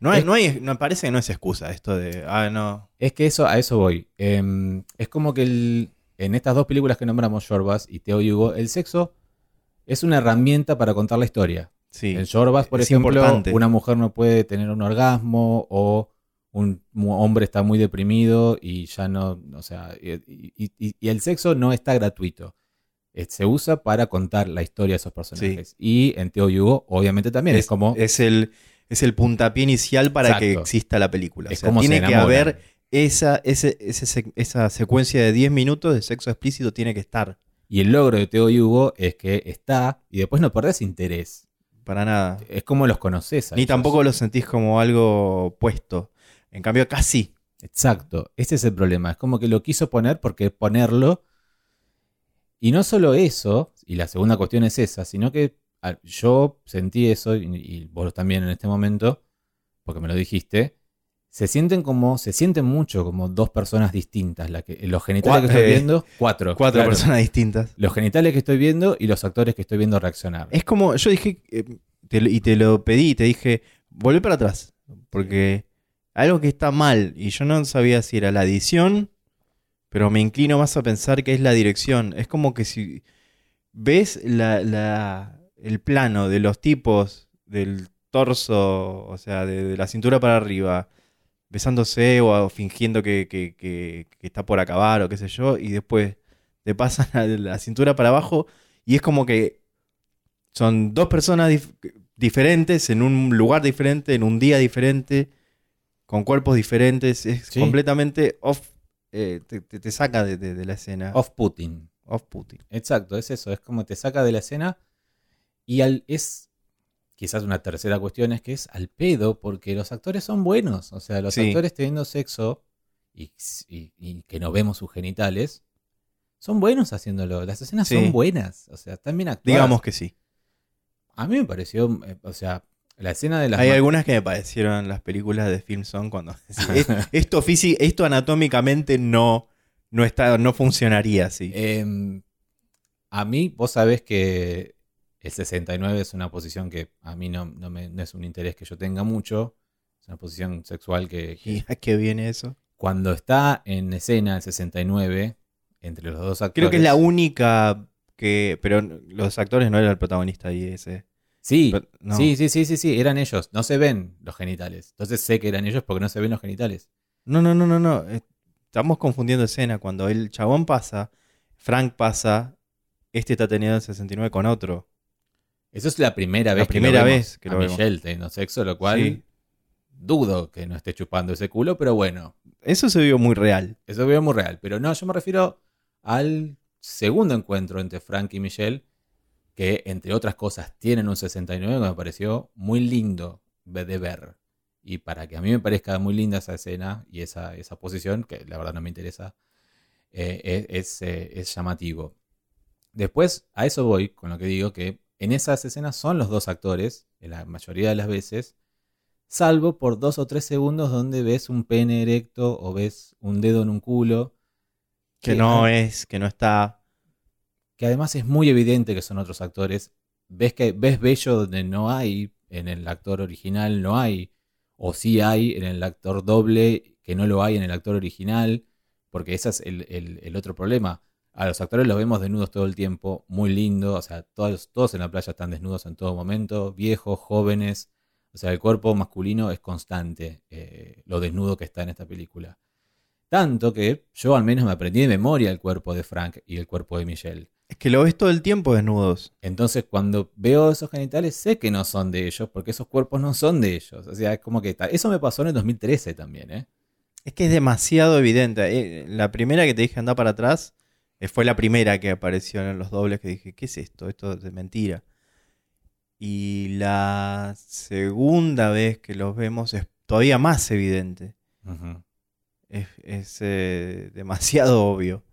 No, 0.00 0.10
hay, 0.10 0.18
Es- 0.20 0.24
no 0.24 0.32
hay, 0.32 0.58
no 0.60 0.76
parece 0.78 1.06
que 1.06 1.10
no 1.12 1.18
es 1.18 1.30
excusa 1.30 1.70
esto 1.70 1.96
de, 1.96 2.24
ah, 2.26 2.50
no. 2.50 2.90
es 2.98 3.12
que 3.12 3.26
eso, 3.26 3.46
a 3.46 3.58
eso 3.58 3.78
voy. 3.78 4.08
Em, 4.18 4.82
es 4.98 5.08
como 5.08 5.32
que 5.32 5.42
el- 5.42 5.90
en 6.18 6.34
estas 6.34 6.56
dos 6.56 6.66
películas 6.66 6.96
que 6.98 7.06
nombramos, 7.06 7.44
Shorbas 7.44 7.86
y 7.88 8.00
Teo 8.00 8.20
y 8.20 8.32
Hugo, 8.32 8.54
el 8.54 8.68
sexo 8.68 9.14
es 9.86 10.02
una 10.02 10.16
herramienta 10.18 10.76
para 10.76 10.92
contar 10.94 11.18
la 11.20 11.24
historia. 11.24 11.70
Sí. 11.90 12.16
En 12.16 12.24
Shorbas, 12.24 12.66
por 12.66 12.80
es 12.80 12.86
ejemplo, 12.90 13.10
importante. 13.20 13.52
una 13.52 13.68
mujer 13.68 13.96
no 13.96 14.12
puede 14.12 14.42
tener 14.44 14.70
un 14.70 14.82
orgasmo 14.82 15.66
o 15.70 16.08
un 16.52 16.82
hombre 17.08 17.44
está 17.44 17.62
muy 17.62 17.78
deprimido 17.78 18.58
y 18.60 18.86
ya 18.86 19.08
no, 19.08 19.40
o 19.54 19.62
sea, 19.62 19.96
y, 20.00 20.12
y- 20.26 20.72
y- 20.78 20.94
y 21.00 21.08
el 21.08 21.20
sexo 21.20 21.54
no 21.54 21.72
está 21.72 21.94
gratuito. 21.94 22.54
Eh, 23.14 23.26
Se 23.28 23.44
usa 23.44 23.82
para 23.82 24.06
contar 24.06 24.48
la 24.48 24.62
historia 24.62 24.92
de 24.94 24.96
esos 24.96 25.12
personajes. 25.12 25.74
Y 25.78 26.14
en 26.16 26.30
Teo 26.30 26.48
y 26.50 26.60
Hugo, 26.60 26.84
obviamente 26.88 27.30
también. 27.30 27.56
Es, 27.56 27.66
como. 27.66 27.94
es 27.96 28.20
el, 28.20 28.52
es 28.88 29.02
el 29.02 29.14
puntapié 29.14 29.64
inicial 29.64 30.12
para 30.12 30.38
que 30.38 30.52
exista 30.54 30.98
la 30.98 31.10
película. 31.10 31.50
Es 31.50 31.58
O 31.58 31.60
sea, 31.60 31.68
como 31.70 31.82
se 31.82 31.88
tiene 31.88 32.06
que 32.06 32.14
haber 32.14 32.60
esa, 32.90 33.40
ese, 33.44 33.76
ese 33.80 34.32
esa 34.34 34.68
secuencia 34.70 35.22
de 35.22 35.32
10 35.32 35.50
minutos 35.50 35.94
de 35.94 36.02
sexo 36.02 36.30
explícito 36.30 36.72
tiene 36.72 36.94
que 36.94 37.00
estar. 37.00 37.38
Y 37.68 37.80
el 37.80 37.92
logro 37.92 38.18
de 38.18 38.26
Teo 38.26 38.50
y 38.50 38.60
Hugo 38.60 38.92
es 38.98 39.14
que 39.14 39.42
está 39.46 40.02
y 40.10 40.18
después 40.18 40.40
no 40.42 40.52
perdés 40.52 40.82
interés. 40.82 41.48
Para 41.84 42.04
nada. 42.04 42.38
Es 42.48 42.62
como 42.64 42.86
los 42.86 42.98
conoces. 42.98 43.52
Ni 43.56 43.66
tampoco 43.66 44.02
lo 44.04 44.12
sentís 44.12 44.44
como 44.46 44.78
algo 44.80 45.56
puesto. 45.58 46.10
En 46.52 46.62
cambio, 46.62 46.84
acá 46.84 47.02
sí. 47.02 47.34
Exacto. 47.62 48.30
Ese 48.36 48.56
es 48.56 48.64
el 48.64 48.74
problema. 48.74 49.12
Es 49.12 49.16
como 49.16 49.38
que 49.38 49.48
lo 49.48 49.62
quiso 49.62 49.90
poner 49.90 50.20
porque 50.20 50.50
ponerlo. 50.50 51.24
Y 52.60 52.70
no 52.70 52.84
solo 52.84 53.14
eso, 53.14 53.72
y 53.86 53.96
la 53.96 54.06
segunda 54.06 54.36
cuestión 54.36 54.62
es 54.62 54.78
esa, 54.78 55.04
sino 55.04 55.32
que 55.32 55.58
yo 56.04 56.60
sentí 56.64 57.10
eso, 57.10 57.34
y, 57.34 57.44
y 57.56 57.84
vos 57.86 58.14
también 58.14 58.44
en 58.44 58.50
este 58.50 58.68
momento, 58.68 59.24
porque 59.82 60.00
me 60.00 60.08
lo 60.08 60.14
dijiste. 60.14 60.76
Se 61.28 61.46
sienten 61.46 61.82
como, 61.82 62.18
se 62.18 62.32
sienten 62.32 62.66
mucho 62.66 63.04
como 63.04 63.28
dos 63.28 63.48
personas 63.48 63.90
distintas. 63.90 64.50
La 64.50 64.62
que, 64.62 64.86
los 64.86 65.02
genitales 65.02 65.40
que 65.40 65.46
estoy 65.46 65.62
eh, 65.62 65.74
viendo, 65.74 66.04
cuatro. 66.18 66.54
Cuatro 66.56 66.80
claro. 66.80 66.90
personas 66.90 67.18
distintas. 67.18 67.72
Los 67.76 67.94
genitales 67.94 68.32
que 68.32 68.38
estoy 68.40 68.58
viendo 68.58 68.96
y 68.98 69.06
los 69.06 69.24
actores 69.24 69.54
que 69.54 69.62
estoy 69.62 69.78
viendo 69.78 69.98
reaccionar. 69.98 70.48
Es 70.50 70.62
como, 70.62 70.94
yo 70.94 71.10
dije, 71.10 71.42
eh, 71.50 71.64
te 72.08 72.18
y 72.18 72.40
te 72.42 72.54
lo 72.54 72.84
pedí, 72.84 73.14
te 73.14 73.24
dije, 73.24 73.62
volvé 73.88 74.20
para 74.20 74.34
atrás. 74.34 74.74
Porque 75.08 75.64
algo 76.14 76.40
que 76.40 76.48
está 76.48 76.70
mal, 76.70 77.14
y 77.16 77.30
yo 77.30 77.44
no 77.44 77.64
sabía 77.64 78.02
si 78.02 78.16
era 78.18 78.32
la 78.32 78.44
edición, 78.44 79.10
pero 79.88 80.10
me 80.10 80.20
inclino 80.20 80.58
más 80.58 80.76
a 80.76 80.82
pensar 80.82 81.24
que 81.24 81.34
es 81.34 81.40
la 81.40 81.52
dirección. 81.52 82.14
Es 82.16 82.28
como 82.28 82.54
que 82.54 82.64
si 82.64 83.02
ves 83.72 84.20
la, 84.24 84.62
la- 84.62 85.40
el 85.58 85.80
plano 85.80 86.28
de 86.28 86.40
los 86.40 86.60
tipos 86.60 87.28
del 87.46 87.88
torso, 88.10 89.06
o 89.06 89.18
sea, 89.18 89.46
de, 89.46 89.64
de 89.64 89.76
la 89.76 89.86
cintura 89.88 90.20
para 90.20 90.36
arriba, 90.36 90.88
besándose 91.50 92.20
o, 92.22 92.48
fingiendo 92.50 93.02
que, 93.02 93.28
que- 93.30 93.54
que- 93.56 94.08
que 94.18 94.26
está 94.26 94.44
por 94.46 94.60
acabar 94.60 95.02
o 95.02 95.08
qué 95.08 95.16
sé 95.18 95.28
yo, 95.28 95.58
y 95.58 95.70
después 95.70 96.16
te 96.64 96.74
pasan 96.74 97.08
a 97.14 97.26
la 97.26 97.58
cintura 97.58 97.96
para 97.96 98.10
abajo, 98.10 98.46
y 98.86 98.96
es 98.96 99.02
como 99.02 99.26
que 99.26 99.60
son 100.54 100.94
dos 100.94 101.08
personas 101.08 101.50
dif- 101.50 101.74
diferentes 102.16 102.90
en 102.90 103.02
un 103.02 103.36
lugar 103.36 103.62
diferente, 103.62 104.14
en 104.14 104.22
un 104.22 104.38
día 104.38 104.58
diferente, 104.58 105.30
con 106.12 106.24
cuerpos 106.24 106.56
diferentes. 106.56 107.24
Es 107.24 107.46
Sí. 107.46 107.58
completamente 107.58 108.36
off. 108.42 108.68
eh, 109.14 109.40
te, 109.46 109.60
te- 109.60 109.90
saca 109.92 110.24
de, 110.24 110.36
de- 110.38 110.54
de 110.54 110.64
la 110.66 110.72
escena. 110.74 111.12
Off-putting. 111.14 111.88
Off-putting. 112.04 112.60
Exacto, 112.70 113.16
es 113.18 113.30
eso, 113.30 113.50
es 113.52 113.60
como 113.60 113.84
te 113.86 113.94
saca 113.96 114.22
de 114.24 114.32
la 114.32 114.38
escena 114.38 114.78
y 115.66 115.82
al, 115.82 116.02
es 116.08 116.48
quizás 117.14 117.42
una 117.42 117.62
tercera 117.62 117.98
cuestión 117.98 118.32
es 118.32 118.40
que 118.42 118.52
es 118.54 118.68
al 118.72 118.88
pedo 118.88 119.38
porque 119.38 119.74
los 119.74 119.92
actores 119.92 120.24
son 120.24 120.44
buenos, 120.44 120.92
o 120.94 121.00
sea, 121.00 121.20
los 121.20 121.34
Sí. 121.34 121.48
actores 121.48 121.74
teniendo 121.74 122.04
sexo 122.06 122.62
y, 123.14 123.32
y- 123.68 123.92
y 123.98 124.22
que 124.22 124.40
no 124.40 124.50
vemos 124.52 124.78
sus 124.78 124.90
genitales 124.90 125.62
son 126.38 126.58
buenos 126.58 126.92
haciéndolo, 126.94 127.44
las 127.44 127.60
escenas 127.62 127.88
Sí. 127.88 127.94
son 127.96 128.12
buenas, 128.12 128.68
o 128.70 128.76
sea, 128.78 128.94
están 128.94 129.16
bien 129.18 129.28
actuadas. 129.28 129.58
Digamos 129.60 129.80
que 129.82 129.92
sí. 129.92 130.16
A 131.16 131.26
mí 131.26 131.36
me 131.36 131.44
pareció, 131.44 132.00
eh, 132.06 132.18
o 132.22 132.32
sea, 132.32 132.64
la 132.96 133.10
escena 133.12 133.40
de 133.40 133.48
las 133.48 133.60
Hay 133.60 133.70
algunas 133.70 134.04
que 134.04 134.12
me 134.12 134.22
parecieron 134.22 134.88
las 134.88 135.00
películas 135.00 135.50
de 135.50 135.60
Film 135.60 135.84
Son 135.84 136.10
cuando 136.10 136.34
es- 136.74 136.86
esto, 137.12 137.42
físi- 137.42 137.76
esto 137.80 138.04
anatómicamente 138.04 138.98
no, 138.98 139.48
no, 139.90 140.04
está, 140.04 140.38
no 140.38 140.52
funcionaría 140.52 141.26
así. 141.26 141.50
Em, 141.54 142.22
a 143.10 143.24
mí, 143.24 143.52
vos 143.56 143.72
sabés 143.72 144.02
que 144.02 144.76
el 145.20 145.30
69 145.30 146.00
es 146.00 146.14
una 146.14 146.30
posición 146.30 146.70
que 146.70 146.90
a 147.02 147.14
mí 147.16 147.28
no, 147.28 147.44
no 147.46 147.70
me- 147.70 147.88
no 147.88 148.02
es 148.02 148.14
un 148.14 148.24
interés 148.24 148.56
que 148.56 148.64
yo 148.64 148.76
tenga 148.78 149.02
mucho. 149.04 149.56
Es 150.00 150.08
una 150.08 150.16
posición 150.16 150.64
sexual 150.64 151.08
que, 151.08 151.36
que 151.36 151.50
¿Y 151.50 151.64
a 151.68 151.76
qué 151.76 151.96
viene 151.96 152.28
eso? 152.28 152.56
cuando 152.76 153.12
está 153.12 153.62
en 153.64 153.92
escena 153.92 154.34
el 154.36 154.42
69, 154.42 155.36
entre 155.80 156.10
los 156.10 156.18
dos 156.20 156.42
actores. 156.42 156.54
Creo 156.54 156.70
que 156.70 156.78
es 156.78 156.82
la 156.82 156.96
única 156.96 157.86
que. 158.16 158.58
Pero 158.60 158.80
los 158.82 159.38
actores 159.38 159.70
no 159.70 159.78
eran 159.78 159.92
el 159.92 159.98
protagonista 159.98 160.48
ahí 160.48 160.64
ese. 160.64 161.06
Sí, 161.42 161.74
no. 162.00 162.16
sí, 162.16 162.36
sí, 162.36 162.48
sí, 162.48 162.64
sí, 162.64 162.76
sí, 162.76 162.98
eran 163.00 163.18
ellos. 163.18 163.50
No 163.52 163.62
se 163.64 163.76
ven 163.76 164.16
los 164.22 164.34
genitales. 164.36 164.90
Entonces 164.92 165.20
sé 165.20 165.38
que 165.40 165.48
eran 165.48 165.66
ellos 165.66 165.82
porque 165.82 166.00
no 166.00 166.08
se 166.08 166.20
ven 166.20 166.30
los 166.30 166.40
genitales. 166.40 166.88
No, 167.24 167.42
no, 167.42 167.54
no, 167.54 167.66
no, 167.66 167.78
no. 167.78 168.08
Eh, 168.08 168.22
Estamos 168.66 168.96
confundiendo 168.96 169.44
escena. 169.44 169.76
Cuando 169.78 170.08
el 170.08 170.30
chabón 170.30 170.64
pasa, 170.64 171.10
Frank 171.56 171.94
pasa, 171.94 172.56
este 173.12 173.34
está 173.34 173.46
teniendo 173.46 173.76
el 173.76 173.82
69 173.82 174.30
con 174.30 174.46
otro. 174.46 174.88
Eso 175.72 175.88
es 175.88 175.98
la 175.98 176.14
primera 176.14 176.52
La 176.52 176.54
vez 176.54 176.68
primera 176.68 176.92
que 176.92 176.98
lo 177.00 177.04
vez 177.04 177.14
vemos 177.14 177.38
que 177.38 177.48
a 177.48 177.52
lo 177.52 177.58
vemos. 177.58 177.72
Michelle 177.78 177.98
teniendo 178.00 178.30
sexo, 178.30 178.64
lo 178.64 178.78
cual 178.78 178.98
Sí. 179.00 179.22
dudo 179.90 180.50
que 180.50 180.66
no 180.66 180.76
esté 180.76 180.94
chupando 180.94 181.32
ese 181.34 181.48
culo, 181.50 181.76
pero 181.76 181.94
bueno, 181.94 182.34
Eso 182.60 182.88
se 182.88 183.00
vio 183.02 183.18
muy 183.18 183.34
real. 183.34 183.76
eso 183.86 184.06
veo 184.06 184.22
muy 184.22 184.32
real. 184.32 184.58
Pero 184.62 184.80
no, 184.80 184.92
yo 184.92 185.06
me 185.06 185.12
refiero 185.12 185.60
al 186.02 186.56
segundo 186.80 187.34
encuentro 187.34 187.78
entre 187.80 188.00
Frank 188.00 188.32
y 188.34 188.40
Michelle, 188.40 188.84
que 189.54 189.82
entre 189.86 190.14
otras 190.14 190.34
cosas 190.34 190.78
tienen 190.78 191.08
un 191.08 191.16
69 191.16 191.74
que 191.74 191.80
me 191.80 191.94
pareció 191.94 192.50
muy 192.54 192.80
lindo 192.80 193.42
de 193.64 193.98
ver. 193.98 194.36
Y 194.82 194.98
para 194.98 195.28
que 195.28 195.36
a 195.36 195.40
mí 195.40 195.50
me 195.50 195.60
parezca 195.60 195.98
muy 195.98 196.14
linda 196.14 196.38
esa 196.38 196.54
escena 196.54 197.06
y 197.10 197.20
esa, 197.20 197.54
esa 197.56 197.76
posición, 197.78 198.24
que 198.24 198.44
la 198.46 198.58
verdad 198.58 198.74
no 198.74 198.80
me 198.80 198.88
interesa, 198.88 199.36
eh, 200.10 200.66
es, 200.68 201.00
es, 201.00 201.02
eh, 201.02 201.40
es 201.40 201.54
llamativo. 201.54 202.16
Después, 202.92 203.46
a 203.54 203.66
eso 203.66 203.84
voy 203.84 204.10
con 204.10 204.30
lo 204.30 204.38
que 204.38 204.46
digo, 204.46 204.72
que 204.72 205.00
en 205.18 205.32
esas 205.32 205.64
escenas 205.64 205.96
son 205.96 206.18
los 206.18 206.28
dos 206.28 206.48
actores, 206.48 207.06
en 207.20 207.30
la 207.30 207.44
mayoría 207.44 207.90
de 207.90 207.94
las 207.94 208.08
veces, 208.08 208.56
salvo 209.28 209.78
por 209.78 209.98
dos 209.98 210.18
o 210.18 210.26
tres 210.26 210.44
segundos 210.44 210.90
donde 210.90 211.22
ves 211.22 211.48
un 211.48 211.64
pene 211.64 212.02
erecto 212.02 212.58
o 212.60 212.72
ves 212.72 213.16
un 213.20 213.40
dedo 213.40 213.62
en 213.62 213.70
un 213.70 213.80
culo, 213.80 214.34
Que 215.20 215.36
no 215.36 215.68
es, 215.68 216.04
que 216.06 216.18
no 216.18 216.26
está. 216.26 216.81
Que 217.82 217.86
además 217.86 218.14
es 218.14 218.24
muy 218.24 218.48
evidente 218.48 218.94
que 218.94 219.02
son 219.02 219.18
otros 219.18 219.40
actores. 219.40 219.90
Ves 220.28 220.54
que 220.54 220.70
ves 220.70 221.00
bello 221.00 221.34
donde 221.34 221.64
no 221.64 221.90
hay, 221.90 222.32
en 222.48 222.68
el 222.68 222.86
actor 222.86 223.20
original 223.20 223.82
no 223.82 223.98
hay, 223.98 224.30
o 224.76 224.94
sí 224.94 225.20
hay 225.20 225.54
en 225.54 225.64
el 225.64 225.82
actor 225.82 226.24
doble, 226.24 226.96
que 227.02 227.16
no 227.16 227.26
lo 227.26 227.42
hay 227.42 227.56
en 227.56 227.64
el 227.64 227.72
actor 227.72 227.96
original, 227.96 228.64
porque 229.10 229.34
ese 229.34 229.48
es 229.48 229.60
el, 229.62 229.84
el- 230.22 230.36
otro 230.36 230.54
problema. 230.54 231.02
A 231.32 231.48
los 231.48 231.60
actores 231.60 231.88
los 231.88 231.96
vemos 231.96 232.20
desnudos 232.20 232.52
todo 232.52 232.66
el 232.66 232.76
tiempo, 232.76 233.24
muy 233.26 233.50
lindo, 233.52 233.94
o 233.94 234.02
sea, 234.02 234.22
todos, 234.22 234.70
todos 234.70 234.94
en 234.94 235.00
la 235.00 235.10
playa 235.10 235.32
están 235.32 235.50
desnudos 235.50 235.84
en 235.86 235.96
todo 235.96 236.14
momento, 236.14 236.72
viejos, 236.74 237.18
jóvenes, 237.18 237.90
o 238.32 238.38
sea, 238.38 238.52
el 238.52 238.60
cuerpo 238.60 238.94
masculino 238.94 239.50
es 239.50 239.58
constante, 239.58 240.44
eh, 240.50 241.02
lo 241.04 241.18
desnudo 241.18 241.56
que 241.56 241.64
está 241.64 241.82
en 241.82 241.88
esta 241.88 242.06
película. 242.06 242.60
Tanto 243.28 243.72
que 243.72 244.06
yo 244.12 244.36
al 244.36 244.44
menos 244.44 244.64
me 244.66 244.72
aprendí 244.72 245.00
de 245.00 245.08
memoria 245.08 245.50
el 245.50 245.58
cuerpo 245.58 245.94
de 245.94 246.04
Frank 246.04 246.38
y 246.46 246.58
el 246.58 246.66
cuerpo 246.66 246.98
de 246.98 247.06
Michelle. 247.06 247.50
Es 247.72 247.78
que 247.78 247.88
lo 247.88 248.02
ves 248.02 248.14
todo 248.18 248.28
el 248.28 248.42
tiempo 248.42 248.74
desnudos. 248.74 249.32
Entonces, 249.40 249.84
cuando 249.88 250.30
veo 250.36 250.70
esos 250.70 250.90
genitales, 250.90 251.34
sé 251.36 251.58
que 251.58 251.70
no 251.70 251.84
son 251.86 252.10
de 252.10 252.26
ellos, 252.26 252.50
porque 252.50 252.72
esos 252.72 252.86
cuerpos 252.86 253.18
no 253.18 253.32
son 253.32 253.62
de 253.62 253.76
ellos. 253.76 254.06
O 254.06 254.14
sea, 254.14 254.34
es 254.34 254.40
como 254.40 254.60
que 254.60 254.68
está. 254.68 254.84
Eso 254.84 255.08
me 255.08 255.18
pasó 255.18 255.40
en 255.40 255.48
el 255.48 255.54
2013 255.54 256.12
también, 256.12 256.50
¿eh? 256.50 256.66
Es 257.24 257.32
que 257.32 257.46
es 257.46 257.50
demasiado 257.50 258.18
evidente. 258.18 258.60
Eh, 258.78 259.06
La 259.08 259.32
primera 259.32 259.64
que 259.64 259.72
te 259.72 259.80
dije 259.80 259.98
anda 259.98 260.14
para 260.14 260.30
atrás 260.30 260.74
eh, 261.18 261.28
fue 261.28 261.46
la 261.46 261.56
primera 261.56 261.98
que 261.98 262.10
apareció 262.10 262.60
en 262.60 262.78
los 262.78 262.90
dobles 262.90 263.20
que 263.20 263.28
dije, 263.28 263.54
¿qué 263.54 263.64
es 263.64 263.78
esto? 263.78 264.06
Esto 264.10 264.34
es 264.34 264.42
de 264.42 264.50
mentira. 264.50 265.02
Y 266.18 266.76
la 266.76 267.54
segunda 267.56 268.68
vez 268.68 268.98
que 268.98 269.14
los 269.14 269.34
vemos 269.34 269.72
es 269.72 269.86
todavía 270.04 270.36
más 270.36 270.70
evidente. 270.70 271.36
Es, 272.68 272.88
es, 273.02 273.38
eh, 273.40 274.10
demasiado 274.12 274.84
obvio. 274.84 275.24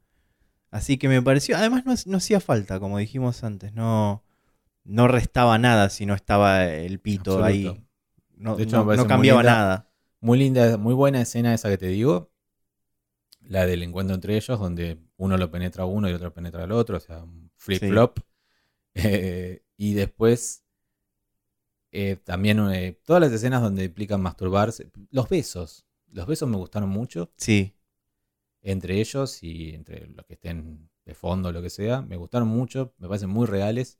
Así 0.71 0.97
que 0.97 1.07
me 1.09 1.21
pareció. 1.21 1.57
Además, 1.57 1.85
no, 1.85 1.93
no 2.05 2.17
hacía 2.17 2.39
falta, 2.39 2.79
como 2.79 2.97
dijimos 2.97 3.43
antes. 3.43 3.73
No, 3.73 4.23
no 4.83 5.07
restaba 5.07 5.57
nada 5.57 5.89
si 5.89 6.05
no 6.05 6.13
estaba 6.13 6.65
el 6.67 6.99
pito 6.99 7.43
ahí. 7.43 7.83
No, 8.37 8.55
De 8.55 8.63
hecho, 8.63 8.77
no- 8.77 8.85
muy 8.85 9.07
cambiaba 9.07 9.41
linda. 9.41 9.55
nada. 9.55 9.89
Muy 10.21 10.37
linda, 10.37 10.77
muy 10.77 10.93
buena 10.93 11.21
escena 11.21 11.53
esa 11.53 11.69
que 11.69 11.77
te 11.77 11.87
digo. 11.87 12.31
La 13.41 13.65
del 13.65 13.81
encuentro 13.83 14.13
entre 14.15 14.35
ellos, 14.37 14.59
donde 14.59 14.99
uno 15.17 15.37
lo 15.37 15.49
penetra 15.49 15.83
a 15.83 15.87
uno 15.87 16.07
y 16.07 16.11
el 16.11 16.17
otro 16.17 16.33
penetra 16.33 16.63
al 16.65 16.71
otro. 16.71 16.97
O 16.97 16.99
sea, 16.99 17.19
un 17.23 17.51
flip-flop. 17.57 18.19
Eh, 18.95 19.61
y 19.77 19.93
después. 19.93 20.63
eh, 21.91 22.17
también 22.23 22.59
eh, 22.71 22.99
todas 23.05 23.21
las 23.21 23.31
escenas 23.31 23.61
donde 23.61 23.85
implican 23.85 24.21
masturbarse. 24.21 24.89
Los 25.11 25.29
besos. 25.29 25.85
Los 26.11 26.27
besos 26.27 26.49
me 26.49 26.57
gustaron 26.57 26.89
mucho. 26.89 27.31
Sí. 27.37 27.73
Entre 28.61 28.99
ellos 28.99 29.41
y 29.43 29.73
entre 29.75 30.07
los 30.07 30.25
que 30.25 30.33
estén 30.33 30.89
de 31.05 31.13
fondo, 31.15 31.51
lo 31.51 31.61
que 31.61 31.69
sea, 31.69 32.01
me 32.01 32.17
gustaron 32.17 32.47
mucho, 32.47 32.93
me 32.97 33.07
parecen 33.07 33.29
muy 33.29 33.47
reales. 33.47 33.99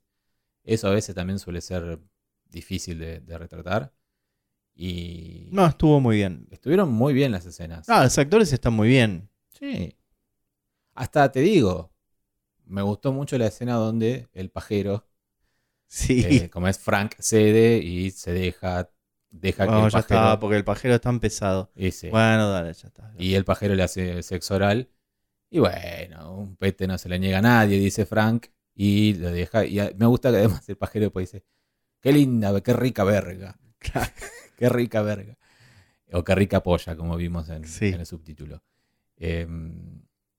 Eso 0.62 0.88
a 0.88 0.92
veces 0.92 1.14
también 1.14 1.38
suele 1.38 1.60
ser 1.60 1.98
difícil 2.44 2.98
de, 2.98 3.20
de 3.20 3.38
retratar. 3.38 3.92
Y 4.74 5.48
No, 5.52 5.66
estuvo 5.66 6.00
muy 6.00 6.16
bien. 6.16 6.46
estuvieron 6.50 6.90
muy 6.92 7.12
bien 7.12 7.32
las 7.32 7.44
escenas. 7.46 7.88
Ah, 7.88 8.04
los 8.04 8.16
actores 8.18 8.52
están 8.52 8.72
muy 8.74 8.88
bien. 8.88 9.28
Sí. 9.58 9.96
Hasta 10.94 11.30
te 11.32 11.40
digo, 11.40 11.92
me 12.64 12.82
gustó 12.82 13.12
mucho 13.12 13.36
la 13.38 13.46
escena 13.46 13.74
donde 13.74 14.28
el 14.32 14.50
pajero, 14.50 15.06
Sí. 15.86 16.22
eh, 16.24 16.50
como 16.50 16.68
es 16.68 16.78
Frank, 16.78 17.14
cede 17.18 17.78
y 17.78 18.10
se 18.12 18.32
deja, 18.32 18.90
deja 19.30 19.64
que 19.64 19.70
Bueno, 19.70 19.86
el 19.86 19.92
ya 19.92 19.98
pajero... 20.02 20.20
está, 20.20 20.40
porque 20.40 20.56
el 20.56 20.64
pajero 20.64 20.94
es 20.94 21.00
tan 21.00 21.20
pesado. 21.20 21.70
ese, 21.74 22.10
Bueno, 22.10 22.50
dale, 22.50 22.72
ya 22.72 22.88
está. 22.88 23.12
Y 23.18 23.34
el 23.34 23.44
pajero 23.44 23.74
le 23.74 23.82
hace 23.82 24.22
sexo 24.22 24.54
oral. 24.54 24.88
Y 25.50 25.58
bueno, 25.58 26.32
un 26.36 26.56
pete 26.56 26.86
no 26.86 26.96
se 26.98 27.08
le 27.08 27.18
niega 27.18 27.38
a 27.38 27.42
nadie, 27.42 27.78
dice 27.78 28.06
Frank. 28.06 28.46
Y 28.74 29.14
lo 29.14 29.30
deja. 29.30 29.64
Y 29.66 29.78
me 29.96 30.06
gusta 30.06 30.30
que 30.30 30.36
además 30.38 30.68
el 30.68 30.76
pajero 30.76 31.06
después 31.06 31.30
dice: 31.30 31.44
Qué 32.00 32.12
linda, 32.12 32.58
qué 32.60 32.72
rica 32.72 33.04
verga. 33.04 33.58
qué 34.56 34.68
rica 34.68 35.02
verga. 35.02 35.36
O 36.12 36.24
qué 36.24 36.34
rica 36.34 36.62
polla, 36.62 36.96
como 36.96 37.16
vimos 37.16 37.48
en, 37.50 37.64
Sí. 37.66 37.86
en 37.88 38.00
el 38.00 38.06
subtítulo. 38.06 38.62
Eh, 39.16 39.46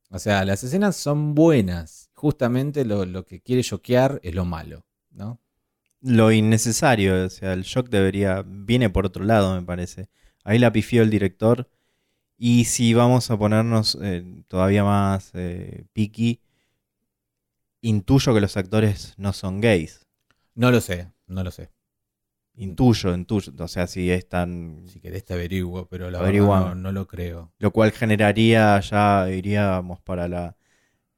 o 0.10 0.20
sea, 0.20 0.44
las 0.46 0.64
escenas 0.64 0.96
son 0.96 1.34
buenas. 1.36 2.10
Justamente 2.14 2.84
lo, 2.86 3.06
lo 3.06 3.26
que 3.26 3.42
quiere 3.42 3.64
choquear 3.64 4.20
es 4.24 4.34
lo 4.36 4.44
malo, 4.46 4.86
¿no? 5.12 5.40
Lo 6.02 6.32
innecesario, 6.32 7.26
o 7.26 7.30
sea, 7.30 7.54
el 7.54 7.64
shock 7.64 7.90
debería. 7.90 8.44
viene 8.46 8.90
por 8.90 9.06
otro 9.06 9.24
lado, 9.24 9.56
me 9.56 9.66
parece. 9.66 10.10
Ahí 10.44 10.58
la 10.60 10.72
pifió 10.72 11.04
el 11.04 11.10
director. 11.10 11.70
Y 12.38 12.66
si 12.66 12.96
vamos 12.96 13.30
a 13.30 13.38
ponernos 13.38 13.98
eh, 14.02 14.26
todavía 14.48 14.84
más 14.84 15.30
eh, 15.36 15.86
picky, 15.94 16.42
intuyo 17.82 18.34
que 18.34 18.42
los 18.42 18.58
actores 18.58 19.14
no 19.18 19.32
son 19.32 19.62
gays. 19.62 20.08
No 20.56 20.72
lo 20.72 20.82
sé, 20.82 21.12
no 21.28 21.44
lo 21.44 21.52
sé. 21.52 21.70
Intuyo, 22.56 23.14
intuyo. 23.14 23.54
O 23.60 23.68
sea, 23.68 23.86
si 23.86 24.10
están. 24.10 24.84
Si 24.88 25.00
querés 25.00 25.24
te 25.24 25.34
averiguo, 25.34 25.88
pero 25.88 26.10
la 26.10 26.20
verdad 26.20 26.76
no 26.76 26.92
lo 26.92 27.08
creo. 27.08 27.54
Lo 27.60 27.72
cual 27.72 27.92
generaría, 27.92 28.80
ya 28.80 29.30
iríamos 29.30 30.02
para 30.02 30.28
la, 30.28 30.58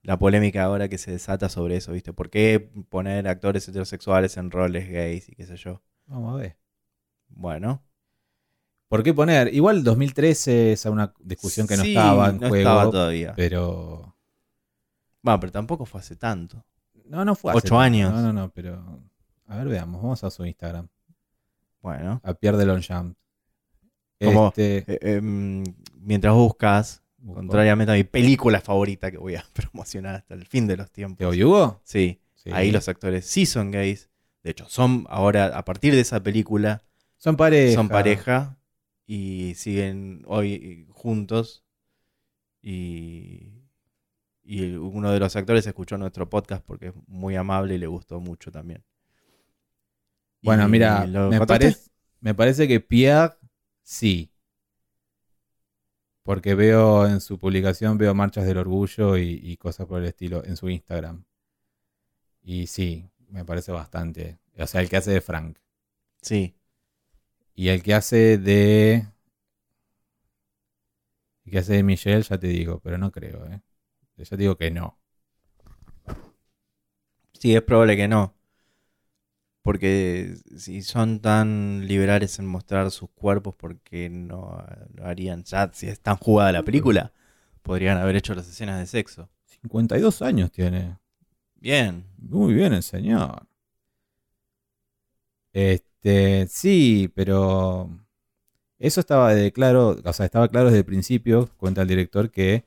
la 0.03 0.17
polémica 0.19 0.63
ahora 0.63 0.87
que 0.89 0.97
se 0.97 1.11
desata 1.11 1.49
sobre 1.49 1.77
eso, 1.77 1.91
¿viste? 1.93 2.13
¿Por 2.13 2.29
qué 2.29 2.69
poner 2.89 3.27
actores 3.27 3.67
heterosexuales 3.67 4.37
en 4.37 4.51
roles 4.51 4.89
gays 4.89 5.29
y 5.29 5.35
qué 5.35 5.45
sé 5.45 5.55
yo? 5.57 5.81
Vamos 6.05 6.33
a 6.33 6.37
ver. 6.37 6.57
Bueno. 7.29 7.81
¿Por 8.89 9.01
qué 9.01 9.13
poner? 9.13 9.53
Igual 9.53 9.83
2013 9.83 10.73
es 10.73 10.85
una 10.85 11.13
discusión 11.19 11.65
que 11.67 11.77
no 11.77 11.83
Sí, 11.83 11.89
estaba 11.95 12.29
en 12.29 12.35
no 12.39 12.49
juego. 12.49 12.55
estaba 12.69 12.91
todavía. 12.91 13.33
pero. 13.35 14.15
Bueno, 15.21 15.39
pero 15.39 15.51
tampoco 15.51 15.85
fue 15.85 16.01
hace 16.01 16.15
tanto. 16.15 16.63
No, 17.05 17.23
no 17.25 17.33
fue 17.35 17.51
hace 17.51 17.59
Ocho 17.59 17.79
años. 17.79 18.11
No, 18.13 18.21
no, 18.21 18.33
no, 18.33 18.49
pero. 18.49 19.01
A 19.47 19.57
ver, 19.57 19.67
veamos. 19.67 20.01
Vamos 20.01 20.23
a 20.23 20.29
su 20.29 20.45
Instagram. 20.45 20.87
Bueno. 21.81 22.19
A 22.23 22.33
Pierre 22.33 22.57
de 22.57 22.65
Longchamp. 22.65 23.17
Como- 24.21 24.47
Este, 24.49 24.77
Eh, 24.87 25.15
em, 25.17 25.63
mientras 25.99 26.33
buscas, 26.33 27.02
contrariamente 27.25 27.91
a 27.91 27.95
mi 27.95 28.03
película 28.03 28.59
favorita 28.61 29.11
que 29.11 29.17
voy 29.17 29.35
a 29.35 29.45
promocionar 29.53 30.15
hasta 30.15 30.33
el 30.33 30.45
fin 30.45 30.67
de 30.67 30.77
los 30.77 30.87
¿Te 30.89 30.95
tiempos. 30.95 31.25
oyugo? 31.27 31.81
Sí, 31.83 32.19
Sí. 32.35 32.49
ahí 32.51 32.71
los 32.71 32.89
actores 32.89 33.25
sí 33.25 33.45
son 33.45 33.71
gays. 33.71 34.09
De 34.43 34.51
hecho, 34.51 34.67
son 34.67 35.05
ahora, 35.09 35.57
a 35.57 35.63
partir 35.63 35.93
de 35.95 36.01
esa 36.01 36.21
película, 36.21 36.83
Son 37.17 37.37
pareja. 37.37 37.75
son 37.75 37.87
pareja 37.87 38.57
y 39.05 39.53
siguen 39.55 40.23
hoy 40.27 40.85
juntos. 40.91 41.63
Y, 42.61 43.61
y 44.43 44.73
uno 44.75 45.11
de 45.11 45.19
los 45.19 45.35
actores 45.37 45.65
escuchó 45.67 45.97
nuestro 45.97 46.29
podcast 46.29 46.63
porque 46.65 46.87
es 46.87 46.93
muy 47.07 47.35
amable 47.37 47.75
y 47.75 47.77
le 47.77 47.87
gustó 47.87 48.19
mucho 48.19 48.51
también. 48.51 48.83
Bueno, 50.41 50.67
Y 50.67 50.71
mira, 50.71 51.05
¿lo 51.07 51.29
me, 51.29 51.39
me 52.19 52.33
parece 52.35 52.67
que 52.67 52.79
Pierre 52.81 53.35
sí. 53.81 54.32
Porque 56.23 56.55
veo 56.55 57.05
en 57.07 57.21
su 57.21 57.37
publicación, 57.37 57.97
veo 57.97 58.13
marchas 58.13 58.45
del 58.45 58.57
orgullo 58.57 59.17
y, 59.17 59.39
y 59.43 59.57
cosas 59.57 59.87
por 59.87 60.01
el 60.01 60.07
estilo 60.07 60.43
en 60.45 60.55
su 60.55 60.69
Instagram. 60.69 61.25
Y 62.41 62.67
sí, 62.67 63.09
me 63.29 63.45
parece 63.45 63.71
bastante. 63.71 64.39
O 64.57 64.67
sea, 64.67 64.81
el 64.81 64.89
que 64.89 64.97
hace 64.97 65.11
de 65.11 65.21
Frank. 65.21 65.57
Sí. 66.21 66.55
Y 67.55 67.69
el 67.69 67.83
que 67.83 67.93
hace 67.93 68.37
de. 68.37 69.07
El 71.45 71.51
que 71.51 71.59
hace 71.59 71.73
de 71.73 71.83
Michelle, 71.83 72.21
ya 72.21 72.37
te 72.37 72.47
digo, 72.47 72.79
pero 72.79 72.97
no 72.97 73.11
creo, 73.11 73.45
¿eh? 73.47 73.61
Ya 74.17 74.25
te 74.25 74.37
digo 74.37 74.55
que 74.57 74.71
no. 74.71 74.97
Sí, 77.33 77.55
es 77.55 77.61
probable 77.61 77.97
que 77.97 78.07
no. 78.07 78.33
Porque 79.63 80.35
si 80.57 80.81
son 80.83 81.21
tan 81.21 81.87
liberales 81.87 82.37
en 82.37 82.45
mostrar 82.45 82.91
sus 82.91 83.09
cuerpos, 83.09 83.55
¿por 83.55 83.79
qué 83.79 84.09
no 84.09 84.63
lo 84.93 85.05
harían 85.05 85.43
ya? 85.45 85.71
Si 85.73 85.87
es 85.87 86.01
tan 86.01 86.17
jugada 86.17 86.51
la 86.51 86.63
película, 86.63 87.13
podrían 87.61 87.97
haber 87.97 88.17
hecho 88.17 88.35
las 88.35 88.47
escenas 88.47 88.77
de 88.79 88.85
sexo. 88.85 89.29
52 89.45 90.21
años 90.21 90.51
tiene. 90.51 90.97
Bien. 91.55 92.05
Muy 92.17 92.53
bien 92.53 92.73
el 92.73 92.83
señor. 92.83 93.47
Este, 95.53 96.45
sí, 96.49 97.09
pero 97.15 97.89
eso 98.79 98.99
estaba 98.99 99.33
de 99.33 99.53
claro, 99.53 99.97
o 100.03 100.13
sea, 100.13 100.25
estaba 100.25 100.49
claro 100.49 100.65
desde 100.65 100.79
el 100.79 100.85
principio, 100.85 101.49
cuenta 101.55 101.83
el 101.83 101.87
director, 101.87 102.31
que 102.31 102.65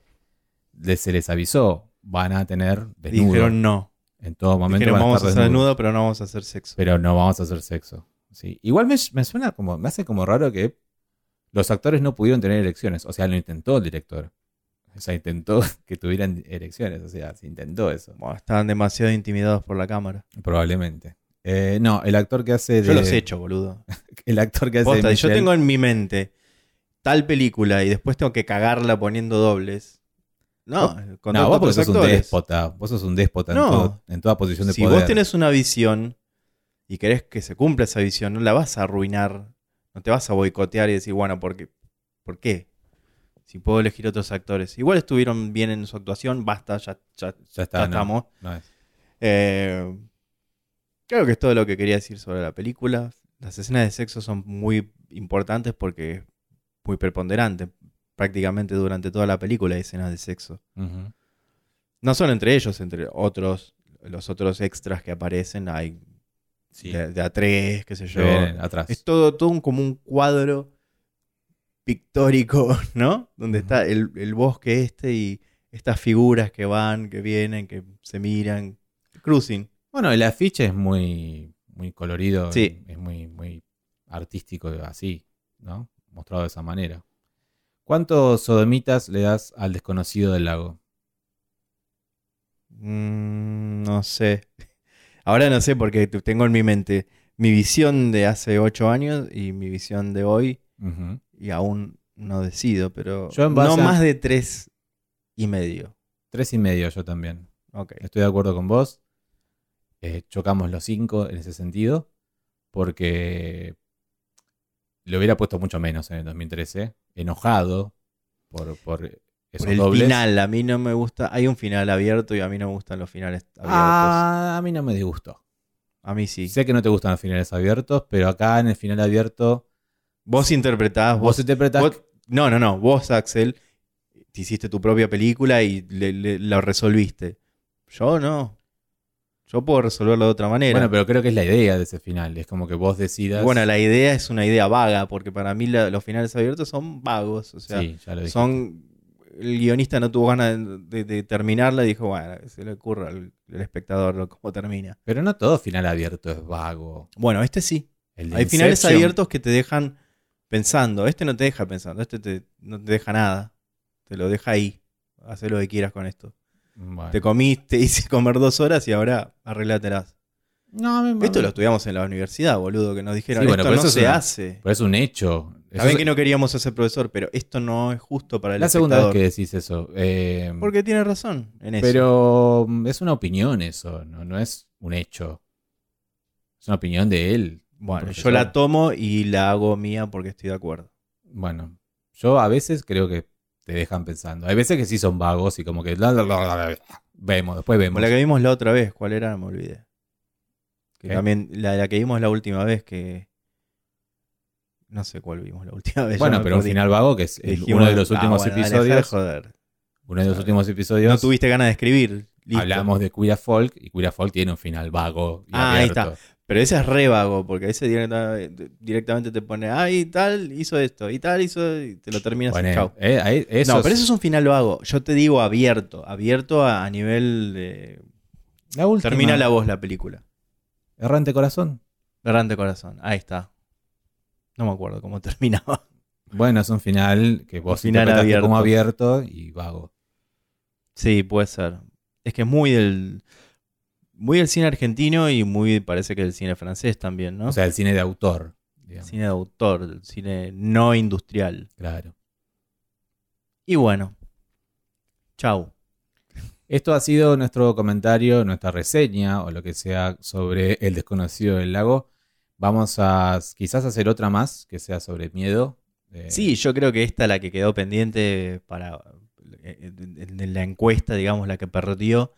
se 0.95 1.11
les 1.11 1.29
avisó, 1.29 1.91
van 2.01 2.31
a 2.31 2.45
tener 2.45 2.87
desnudo. 2.97 3.25
Dijeron 3.27 3.61
no. 3.61 3.91
En 4.19 4.35
todo 4.35 4.57
momento 4.57 4.79
Dijeron 4.79 4.99
vamos 4.99 5.15
a 5.15 5.17
estar 5.17 5.29
hacer 5.31 5.43
desnudos, 5.43 5.65
desnudo, 5.67 5.75
pero 5.77 5.91
no 5.93 5.99
vamos 6.03 6.21
a 6.21 6.23
hacer 6.25 6.43
sexo. 6.43 6.73
pero 6.77 6.97
no 6.97 7.15
vamos 7.15 7.39
a 7.39 7.43
hacer 7.43 7.61
sexo. 7.61 8.05
Sí. 8.31 8.59
Igual 8.61 8.87
me, 8.87 8.95
me 9.13 9.23
suena 9.23 9.51
como, 9.51 9.77
me 9.77 9.87
hace 9.87 10.05
como 10.05 10.25
raro 10.25 10.51
que 10.51 10.77
los 11.51 11.71
actores 11.71 12.01
no 12.01 12.13
pudieron 12.15 12.41
tener 12.41 12.59
erecciones, 12.59 13.05
o 13.05 13.13
sea, 13.13 13.27
lo 13.27 13.35
intentó 13.35 13.77
el 13.77 13.83
director. 13.83 14.31
O 14.95 14.99
sea, 14.99 15.13
intentó 15.13 15.61
que 15.85 15.95
tuvieran 15.95 16.43
erecciones, 16.47 17.01
o 17.01 17.09
sea, 17.09 17.35
se 17.35 17.47
intentó 17.47 17.91
eso, 17.91 18.13
Bueno, 18.17 18.35
estaban 18.35 18.67
demasiado 18.67 19.11
intimidados 19.11 19.63
por 19.63 19.77
la 19.77 19.87
cámara. 19.87 20.25
probablemente. 20.43 21.15
Eh, 21.43 21.77
no, 21.79 22.01
el 22.03 22.15
actor 22.15 22.43
que 22.43 22.51
hace 22.51 22.81
de, 22.81 22.87
Yo 22.87 22.93
los 22.93 23.09
he 23.11 23.17
hecho, 23.17 23.37
boludo. 23.37 23.85
el 24.25 24.37
actor 24.39 24.69
que 24.69 24.79
hace 24.79 24.85
Posta, 24.85 25.07
de 25.09 25.15
yo 25.15 25.29
Michelle- 25.29 25.33
tengo 25.37 25.53
en 25.53 25.65
mi 25.65 25.77
mente 25.77 26.33
tal 27.01 27.25
película 27.25 27.85
y 27.85 27.89
después 27.89 28.17
tengo 28.17 28.33
que 28.33 28.43
cagarla 28.43 28.99
poniendo 28.99 29.37
dobles. 29.37 29.96
No, 30.67 30.95
No, 31.33 31.59
vos 31.59 31.75
sos 31.75 31.87
un 31.87 32.01
déspota. 32.01 32.67
Vos 32.67 32.89
sos 32.89 33.01
un 33.03 33.15
déspota 33.15 33.53
en, 33.53 33.57
No. 33.57 33.69
todo- 33.69 34.03
en 34.07 34.21
toda 34.21 34.37
posición 34.37 34.67
de 34.67 34.73
Si 34.73 34.83
poder. 34.83 34.99
vos 34.99 35.07
tenés 35.07 35.33
una 35.33 35.49
visión 35.49 36.17
y 36.87 36.97
querés 36.97 37.23
que 37.23 37.41
se 37.41 37.55
cumpla 37.55 37.85
esa 37.85 38.01
visión, 38.01 38.33
no 38.33 38.39
la 38.41 38.53
vas 38.53 38.77
a 38.77 38.83
arruinar. 38.83 39.47
No 39.93 40.01
te 40.01 40.11
vas 40.11 40.29
a 40.29 40.33
boicotear 40.33 40.89
y 40.89 40.93
decir, 40.93 41.13
bueno, 41.13 41.39
¿por 41.39 41.55
qué? 41.55 41.69
¿Por 42.23 42.39
qué? 42.39 42.69
Si 43.45 43.59
puedo 43.59 43.79
elegir 43.79 44.05
otros 44.07 44.31
actores. 44.33 44.77
Igual 44.77 44.97
estuvieron 44.97 45.53
bien 45.53 45.69
en 45.71 45.87
su 45.87 45.95
actuación, 45.95 46.43
basta, 46.43 46.77
ya, 46.77 46.99
ya, 47.15 47.33
Ya 47.53 47.63
está, 47.63 47.77
ya 47.79 47.83
estamos. 47.85 48.25
no 48.41 48.53
es. 48.53 48.65
Eh, 49.21 49.97
creo 51.07 51.25
que 51.25 51.31
es 51.31 51.39
todo 51.39 51.55
lo 51.55 51.65
que 51.65 51.77
quería 51.77 51.95
decir 51.95 52.19
sobre 52.19 52.41
la 52.41 52.51
película. 52.53 53.11
Las 53.39 53.57
escenas 53.57 53.85
de 53.85 53.91
sexo 53.91 54.19
son 54.21 54.43
muy 54.45 54.91
importantes 55.09 55.73
porque 55.73 56.11
es 56.11 56.23
muy 56.83 56.97
preponderante. 56.97 57.69
Prácticamente 58.17 58.75
durante 58.75 59.11
toda 59.11 59.25
la 59.25 59.39
película 59.39 59.75
hay 59.75 59.81
escenas 59.81 60.11
de 60.11 60.17
sexo. 60.17 60.59
No 62.01 62.13
solo 62.15 62.33
entre 62.33 62.53
ellos, 62.55 62.81
entre 62.81 63.07
otros, 63.13 63.73
los 64.01 64.29
otros 64.29 64.59
extras 64.59 65.01
que 65.03 65.11
aparecen, 65.11 65.69
hay 65.69 65.97
Sí. 66.71 66.91
de, 66.91 67.13
de 67.13 67.21
a 67.21 67.29
tres, 67.31 67.85
qué 67.85 67.95
sé 67.95 68.07
yo. 68.07 68.21
atrás. 68.59 68.89
Es 68.89 69.03
todo, 69.03 69.33
todo 69.35 69.49
un- 69.49 69.61
como 69.61 69.81
un 69.81 69.95
cuadro 69.95 70.69
pictórico, 71.83 72.67
¿no? 72.93 73.31
Donde 73.37 73.59
está 73.59 73.85
el, 73.85 74.11
el 74.15 74.33
bosque 74.35 74.81
este 74.83 75.13
y 75.13 75.41
estas 75.71 75.99
figuras 75.99 76.51
que 76.51 76.65
van, 76.65 77.09
que 77.09 77.21
vienen, 77.21 77.67
que 77.67 77.83
se 78.01 78.19
miran. 78.19 78.77
Cruising. 79.21 79.69
Bueno, 79.91 80.11
el 80.11 80.21
afiche 80.23 80.65
es 80.65 80.73
muy, 80.73 81.53
muy 81.67 81.91
colorido. 81.91 82.51
Sí. 82.51 82.83
Es 82.87 82.97
muy, 82.97 83.27
muy 83.27 83.63
artístico, 84.07 84.69
así, 84.83 85.25
¿no? 85.59 85.89
Mostrado 86.11 86.43
de 86.43 86.47
esa 86.47 86.61
manera. 86.61 87.03
¿Cuántos 87.87 88.43
sodomitas 88.43 89.07
le 89.07 89.21
das 89.21 89.53
al 89.55 89.71
desconocido 89.71 90.33
del 90.33 90.43
lago? 90.43 90.77
Mm, 92.69 93.83
no 93.83 94.03
sé. 94.03 94.41
Ahora 95.23 95.49
no 95.49 95.61
sé 95.61 95.77
porque 95.77 96.05
te- 96.07 96.21
tengo 96.21 96.45
en 96.45 96.51
mi 96.51 96.63
mente 96.63 97.07
mi 97.37 97.49
visión 97.49 98.11
de 98.11 98.25
hace 98.25 98.59
ocho 98.59 98.89
años 98.89 99.29
y 99.31 99.53
mi 99.53 99.69
visión 99.69 100.13
de 100.13 100.25
hoy 100.25 100.59
y 101.39 101.51
aún 101.51 101.97
no 102.15 102.41
decido, 102.41 102.91
pero 102.91 103.29
Yo 103.29 103.49
no 103.49 103.73
a- 103.73 103.77
más 103.77 104.01
de 104.01 104.15
tres 104.15 104.69
y 105.37 105.47
medio. 105.47 105.95
Tres 106.29 106.51
y 106.51 106.57
medio 106.57 106.89
yo 106.89 107.05
también. 107.05 107.47
Ok. 107.71 107.93
Estoy 108.01 108.21
de 108.23 108.27
acuerdo 108.27 108.53
con 108.53 108.67
vos. 108.67 108.99
Eh, 110.01 110.23
chocamos 110.27 110.69
los 110.71 110.83
cinco 110.83 111.29
en 111.29 111.37
ese 111.37 111.53
sentido. 111.53 112.11
Porque 112.71 113.75
le 115.07 115.17
hubiera 115.17 115.37
puesto 115.37 115.59
mucho 115.59 115.79
menos 115.79 116.11
en 116.11 116.17
el 116.17 116.25
2013. 116.25 116.93
Enojado 117.15 117.93
por, 118.49 118.77
por 118.77 119.05
esos 119.05 119.65
Por 119.65 119.69
el 119.69 119.77
dobles. 119.77 120.03
final, 120.03 120.37
a 120.39 120.47
mí 120.47 120.63
no 120.63 120.77
me 120.79 120.93
gusta. 120.93 121.29
Hay 121.33 121.47
un 121.47 121.55
final 121.57 121.89
abierto 121.89 122.35
y 122.35 122.41
a 122.41 122.49
mí 122.49 122.57
no 122.57 122.67
me 122.67 122.73
gustan 122.73 122.99
los 122.99 123.09
finales 123.09 123.45
abiertos. 123.57 123.73
Ah, 123.75 124.55
a 124.57 124.61
mí 124.61 124.71
no 124.71 124.83
me 124.83 124.93
disgustó. 124.93 125.43
a 126.03 126.13
mí 126.13 126.27
sí. 126.27 126.47
Sé 126.49 126.65
que 126.65 126.73
no 126.73 126.81
te 126.81 126.89
gustan 126.89 127.11
los 127.11 127.19
finales 127.19 127.51
abiertos, 127.53 128.03
pero 128.09 128.29
acá 128.29 128.59
en 128.59 128.67
el 128.67 128.75
final 128.75 128.99
abierto 128.99 129.65
Vos 130.23 130.51
interpretás, 130.51 131.13
vos 131.15 131.21
vos, 131.21 131.39
interpretás 131.39 131.81
vos- 131.81 132.03
No, 132.27 132.49
no, 132.49 132.59
no. 132.59 132.77
Vos, 132.79 133.11
Axel, 133.11 133.55
te 134.33 134.41
hiciste 134.41 134.67
tu 134.69 134.81
propia 134.81 135.09
película 135.09 135.63
y 135.63 135.81
le, 135.83 136.11
le- 136.13 136.39
lo 136.39 136.59
resolviste. 136.61 137.39
Yo 137.87 138.19
no. 138.19 138.56
Yo 139.47 139.63
puedo 139.63 139.81
resolverlo 139.81 140.25
de 140.25 140.31
otra 140.31 140.49
manera. 140.49 140.73
Bueno, 140.77 140.91
pero 140.91 141.05
creo 141.05 141.21
que 141.21 141.29
es 141.29 141.33
la 141.33 141.45
idea 141.45 141.77
de 141.77 141.83
ese 141.83 141.99
final. 141.99 142.37
Es 142.37 142.47
como 142.47 142.67
que 142.67 142.75
vos 142.75 142.97
decidas. 142.97 143.43
Bueno, 143.43 143.65
la 143.65 143.79
idea 143.79 144.13
es 144.13 144.29
una 144.29 144.45
idea 144.45 144.67
vaga, 144.67 145.07
porque 145.07 145.31
para 145.31 145.53
mí 145.53 145.67
la- 145.67 145.89
los 145.89 146.03
finales 146.03 146.35
abiertos 146.35 146.67
son 146.69 147.01
vagos. 147.01 147.53
O 147.53 147.59
sea, 147.59 147.79
sí, 147.79 147.97
ya 148.05 148.13
lo 148.15 148.21
dije. 148.21 148.31
son. 148.31 148.83
El 149.39 149.59
guionista 149.59 149.99
no 149.99 150.09
tuvo 150.09 150.27
ganas 150.27 150.57
de, 150.89 151.21
terminarla 151.23 151.83
y 151.83 151.87
dijo, 151.89 152.07
bueno, 152.07 152.37
se 152.47 152.65
le 152.65 152.71
ocurra 152.71 153.09
al, 153.09 153.31
al 153.53 153.61
espectador 153.61 154.27
cómo 154.27 154.51
termina. 154.51 154.97
Pero 155.03 155.21
no 155.21 155.35
todo 155.35 155.59
final 155.59 155.85
abierto 155.85 156.31
es 156.31 156.43
vago. 156.43 157.09
Bueno, 157.17 157.43
este 157.43 157.61
sí. 157.61 157.87
El 158.15 158.33
Hay 158.35 158.45
finales 158.45 158.83
abiertos 158.83 159.27
que 159.27 159.39
te 159.39 159.51
dejan 159.51 159.97
pensando. 160.47 161.05
Este 161.05 161.23
no 161.23 161.35
te 161.37 161.43
deja 161.43 161.67
pensando, 161.67 162.01
este 162.01 162.17
te- 162.19 162.43
no 162.59 162.83
te 162.83 162.91
deja 162.91 163.13
nada. 163.13 163.53
Te 164.05 164.17
lo 164.17 164.27
deja 164.27 164.51
ahí. 164.51 164.81
Haz 165.23 165.43
lo 165.43 165.59
que 165.59 165.67
quieras 165.67 165.91
con 165.91 166.07
esto. 166.07 166.33
Bueno. 166.79 167.09
Te 167.11 167.21
comiste, 167.21 167.77
hice 167.77 168.07
comer 168.07 168.37
dos 168.39 168.59
horas 168.59 168.87
y 168.87 168.91
ahora 168.93 169.33
arreglátelas. 169.43 170.15
No, 170.71 171.01
me- 171.15 171.25
Esto 171.25 171.41
lo 171.41 171.47
estudiamos 171.47 171.87
en 171.87 171.95
la 171.95 172.03
universidad, 172.03 172.57
boludo, 172.59 172.93
que 172.93 173.01
nos 173.01 173.15
dijeron, 173.15 173.41
Sí, 173.43 173.47
bueno, 173.47 173.61
esto 173.63 173.69
pero 173.71 173.81
no 173.81 173.87
eso 173.87 173.91
se 173.91 174.01
una- 174.05 174.15
hace. 174.15 174.59
Pero 174.61 174.73
es 174.73 174.79
un 174.81 174.95
hecho. 174.95 175.53
Saben 175.73 175.91
es- 175.93 175.97
que 175.97 176.05
no 176.05 176.15
queríamos 176.15 176.51
ser 176.51 176.73
profesor, 176.73 177.09
pero 177.11 177.29
esto 177.33 177.59
no 177.59 177.91
es 177.93 177.99
justo 177.99 178.39
para 178.39 178.55
el 178.55 178.61
la 178.61 178.69
segunda 178.69 179.03
vez 179.05 179.13
que 179.13 179.23
decís 179.23 179.53
eso. 179.53 179.89
Eh, 179.95 180.53
Porque 180.59 180.83
tiene 180.83 181.03
razón 181.03 181.51
en 181.61 181.75
eso. 181.75 181.81
pero 181.81 182.65
mm, 182.67 182.87
es 182.87 183.01
una 183.01 183.13
opinión 183.13 183.61
eso, 183.61 184.05
no, 184.05 184.23
no 184.23 184.37
es 184.39 184.67
un 184.79 184.93
hecho. 184.93 185.41
Es 186.59 186.67
una 186.67 186.75
opinión 186.75 187.09
de 187.09 187.33
él. 187.33 187.61
bueno, 187.79 188.11
yo 188.11 188.31
la 188.31 188.51
tomo 188.51 188.91
y 188.93 189.23
la 189.25 189.51
hago 189.51 189.75
mía 189.77 190.07
porque 190.07 190.29
estoy 190.29 190.49
de 190.49 190.55
acuerdo. 190.55 190.91
Bueno, 191.23 191.77
yo 192.13 192.39
a 192.39 192.47
veces 192.47 192.83
creo 192.83 193.07
que 193.07 193.27
te 193.67 193.73
dejan 193.73 194.05
pensando. 194.05 194.47
Hay 194.47 194.55
veces 194.55 194.77
que 194.77 194.85
sí 194.85 194.97
son 194.97 195.19
vagos 195.19 195.59
y 195.59 195.65
como 195.65 195.83
que... 195.83 195.97
la, 195.97 196.13
la, 196.13 196.23
la, 196.23 196.39
la, 196.39 196.55
la, 196.69 196.77
vemos, 197.15 197.57
después 197.57 197.77
vemos. 197.77 198.01
La 198.01 198.07
que 198.07 198.15
vimos 198.15 198.41
la 198.41 198.51
otra 198.51 198.71
vez, 198.71 198.93
¿cuál 198.93 199.11
era? 199.11 199.31
No 199.31 199.39
me 199.39 199.45
olvidé. 199.47 199.85
Que 200.97 201.09
¿Qué? 201.09 201.13
también, 201.13 201.49
la, 201.51 201.75
la 201.75 201.89
que 201.89 201.99
vimos 201.99 202.21
la 202.21 202.29
última 202.29 202.63
vez, 202.63 202.83
que. 202.85 203.27
No 204.87 205.03
sé 205.03 205.19
cuál 205.19 205.41
vimos 205.41 205.65
la 205.65 205.73
última 205.73 206.05
vez. 206.05 206.17
Bueno, 206.17 206.41
pero 206.41 206.55
un 206.55 206.63
final 206.63 206.87
vago 206.87 207.17
que 207.17 207.23
es 207.23 207.39
el- 207.39 207.61
uno 207.67 207.85
de 207.85 207.93
los 207.93 208.09
"Ah, 208.09 208.13
últimos 208.13 208.45
dale, 208.45 208.61
episodios. 208.61 209.09
joder. 209.09 209.53
Uno 210.07 210.21
de 210.23 210.29
los 210.29 210.37
últimos 210.39 210.69
episodios. 210.69 211.11
No 211.11 211.19
tuviste 211.19 211.49
ganas 211.49 211.67
de 211.67 211.71
escribir. 211.71 212.29
Listo. 212.45 212.61
Hablamos 212.61 212.99
de 213.01 213.11
Queer 213.11 213.35
Folk 213.37 213.73
y 213.75 213.89
Queer 213.89 214.13
Folk 214.13 214.31
tiene 214.31 214.51
un 214.51 214.57
final 214.57 214.89
vago 214.91 215.43
y 215.45 215.51
Ah, 215.51 215.73
ahí 215.73 215.89
abierto. 215.89 216.17
Pero 216.47 216.61
ese 216.61 216.77
es 216.77 216.85
re 216.85 217.09
vago, 217.09 217.45
porque 217.45 217.69
ese 217.69 217.87
directa- 217.89 218.37
directamente 218.79 219.31
te 219.31 219.41
pone, 219.41 219.69
ah, 219.69 219.91
y 219.91 220.05
tal 220.05 220.51
hizo 220.53 220.79
esto, 220.79 221.09
y 221.09 221.19
tal 221.19 221.41
hizo, 221.41 221.81
y 221.83 221.97
te 221.97 222.09
lo 222.11 222.21
terminas 222.21 222.53
Bueno, 222.53 222.73
chau. 222.73 222.91
eh, 222.97 223.45
eso 223.49 223.75
no, 223.75 223.83
pero 223.83 223.93
eso 223.93 224.05
es 224.05 224.09
un 224.09 224.19
final 224.19 224.47
vago. 224.47 224.81
Yo 224.83 225.03
te 225.03 225.13
digo 225.13 225.41
abierto, 225.41 226.07
abierto 226.07 226.63
a, 226.65 226.85
a 226.85 226.89
nivel 226.89 227.51
de... 227.53 228.01
la 228.77 228.87
última. 228.87 229.09
Termina 229.09 229.35
la 229.35 229.49
voz 229.49 229.67
la 229.67 229.79
película. 229.81 230.23
Errante 230.97 231.33
Corazón. 231.33 231.81
Errante 232.23 232.55
corazón, 232.57 232.97
ahí 233.03 233.17
está. 233.17 233.51
No 234.57 234.65
me 234.65 234.71
acuerdo 234.71 235.01
cómo 235.01 235.19
terminaba. 235.21 235.87
Bueno, 236.31 236.61
es 236.61 236.69
un 236.69 236.79
final 236.79 237.45
que 237.47 237.59
vos 237.59 237.83
Un 237.83 237.89
final 237.89 238.09
abierto. 238.11 238.41
como 238.41 238.57
abierto 238.57 239.21
y 239.23 239.51
vago. 239.51 239.93
Sí, 240.95 241.23
puede 241.23 241.47
ser. 241.47 241.77
Es 242.23 242.33
que 242.33 242.41
es 242.41 242.47
muy 242.47 242.71
del... 242.71 243.23
Muy 244.17 244.39
del 244.39 244.47
cine 244.47 244.65
argentino 244.65 245.29
y 245.29 245.43
muy, 245.43 245.79
parece 245.79 246.15
que 246.15 246.23
del 246.23 246.33
cine 246.33 246.55
francés 246.55 246.97
también, 246.97 247.37
¿no? 247.37 247.49
O 247.49 247.51
sea, 247.51 247.65
el 247.65 247.73
cine 247.73 247.93
de 247.93 247.99
autor. 247.99 248.55
digamos. 248.83 249.09
cine 249.09 249.23
de 249.23 249.29
autor, 249.29 249.83
el 249.83 250.03
cine 250.03 250.51
no 250.51 250.95
industrial. 250.95 251.69
Claro. 251.77 252.15
Y 253.65 253.75
bueno, 253.75 254.15
chau. 255.37 255.71
Esto 256.67 256.93
ha 256.93 256.99
sido 256.99 257.37
nuestro 257.37 257.75
comentario, 257.75 258.43
nuestra 258.43 258.71
reseña 258.71 259.43
o 259.43 259.51
lo 259.51 259.63
que 259.63 259.73
sea 259.73 260.17
sobre 260.19 260.73
El 260.81 260.95
desconocido 260.95 261.57
del 261.57 261.71
lago. 261.71 262.09
Vamos 262.57 262.97
a 262.99 263.39
quizás 263.55 263.85
hacer 263.85 264.09
otra 264.09 264.29
más 264.29 264.65
que 264.65 264.79
sea 264.79 264.99
sobre 264.99 265.29
miedo. 265.29 265.77
Eh, 266.11 266.31
Sí, 266.31 266.55
yo 266.55 266.73
creo 266.73 266.91
que 266.91 267.03
esta 267.03 267.27
la 267.27 267.39
que 267.39 267.51
quedó 267.51 267.73
pendiente 267.73 268.61
para 268.67 269.01
eh, 269.63 269.91
en 269.97 270.39
en 270.41 270.53
la 270.53 270.63
encuesta, 270.63 271.15
digamos, 271.15 271.47
la 271.47 271.57
que 271.57 271.67
perdió, 271.67 272.33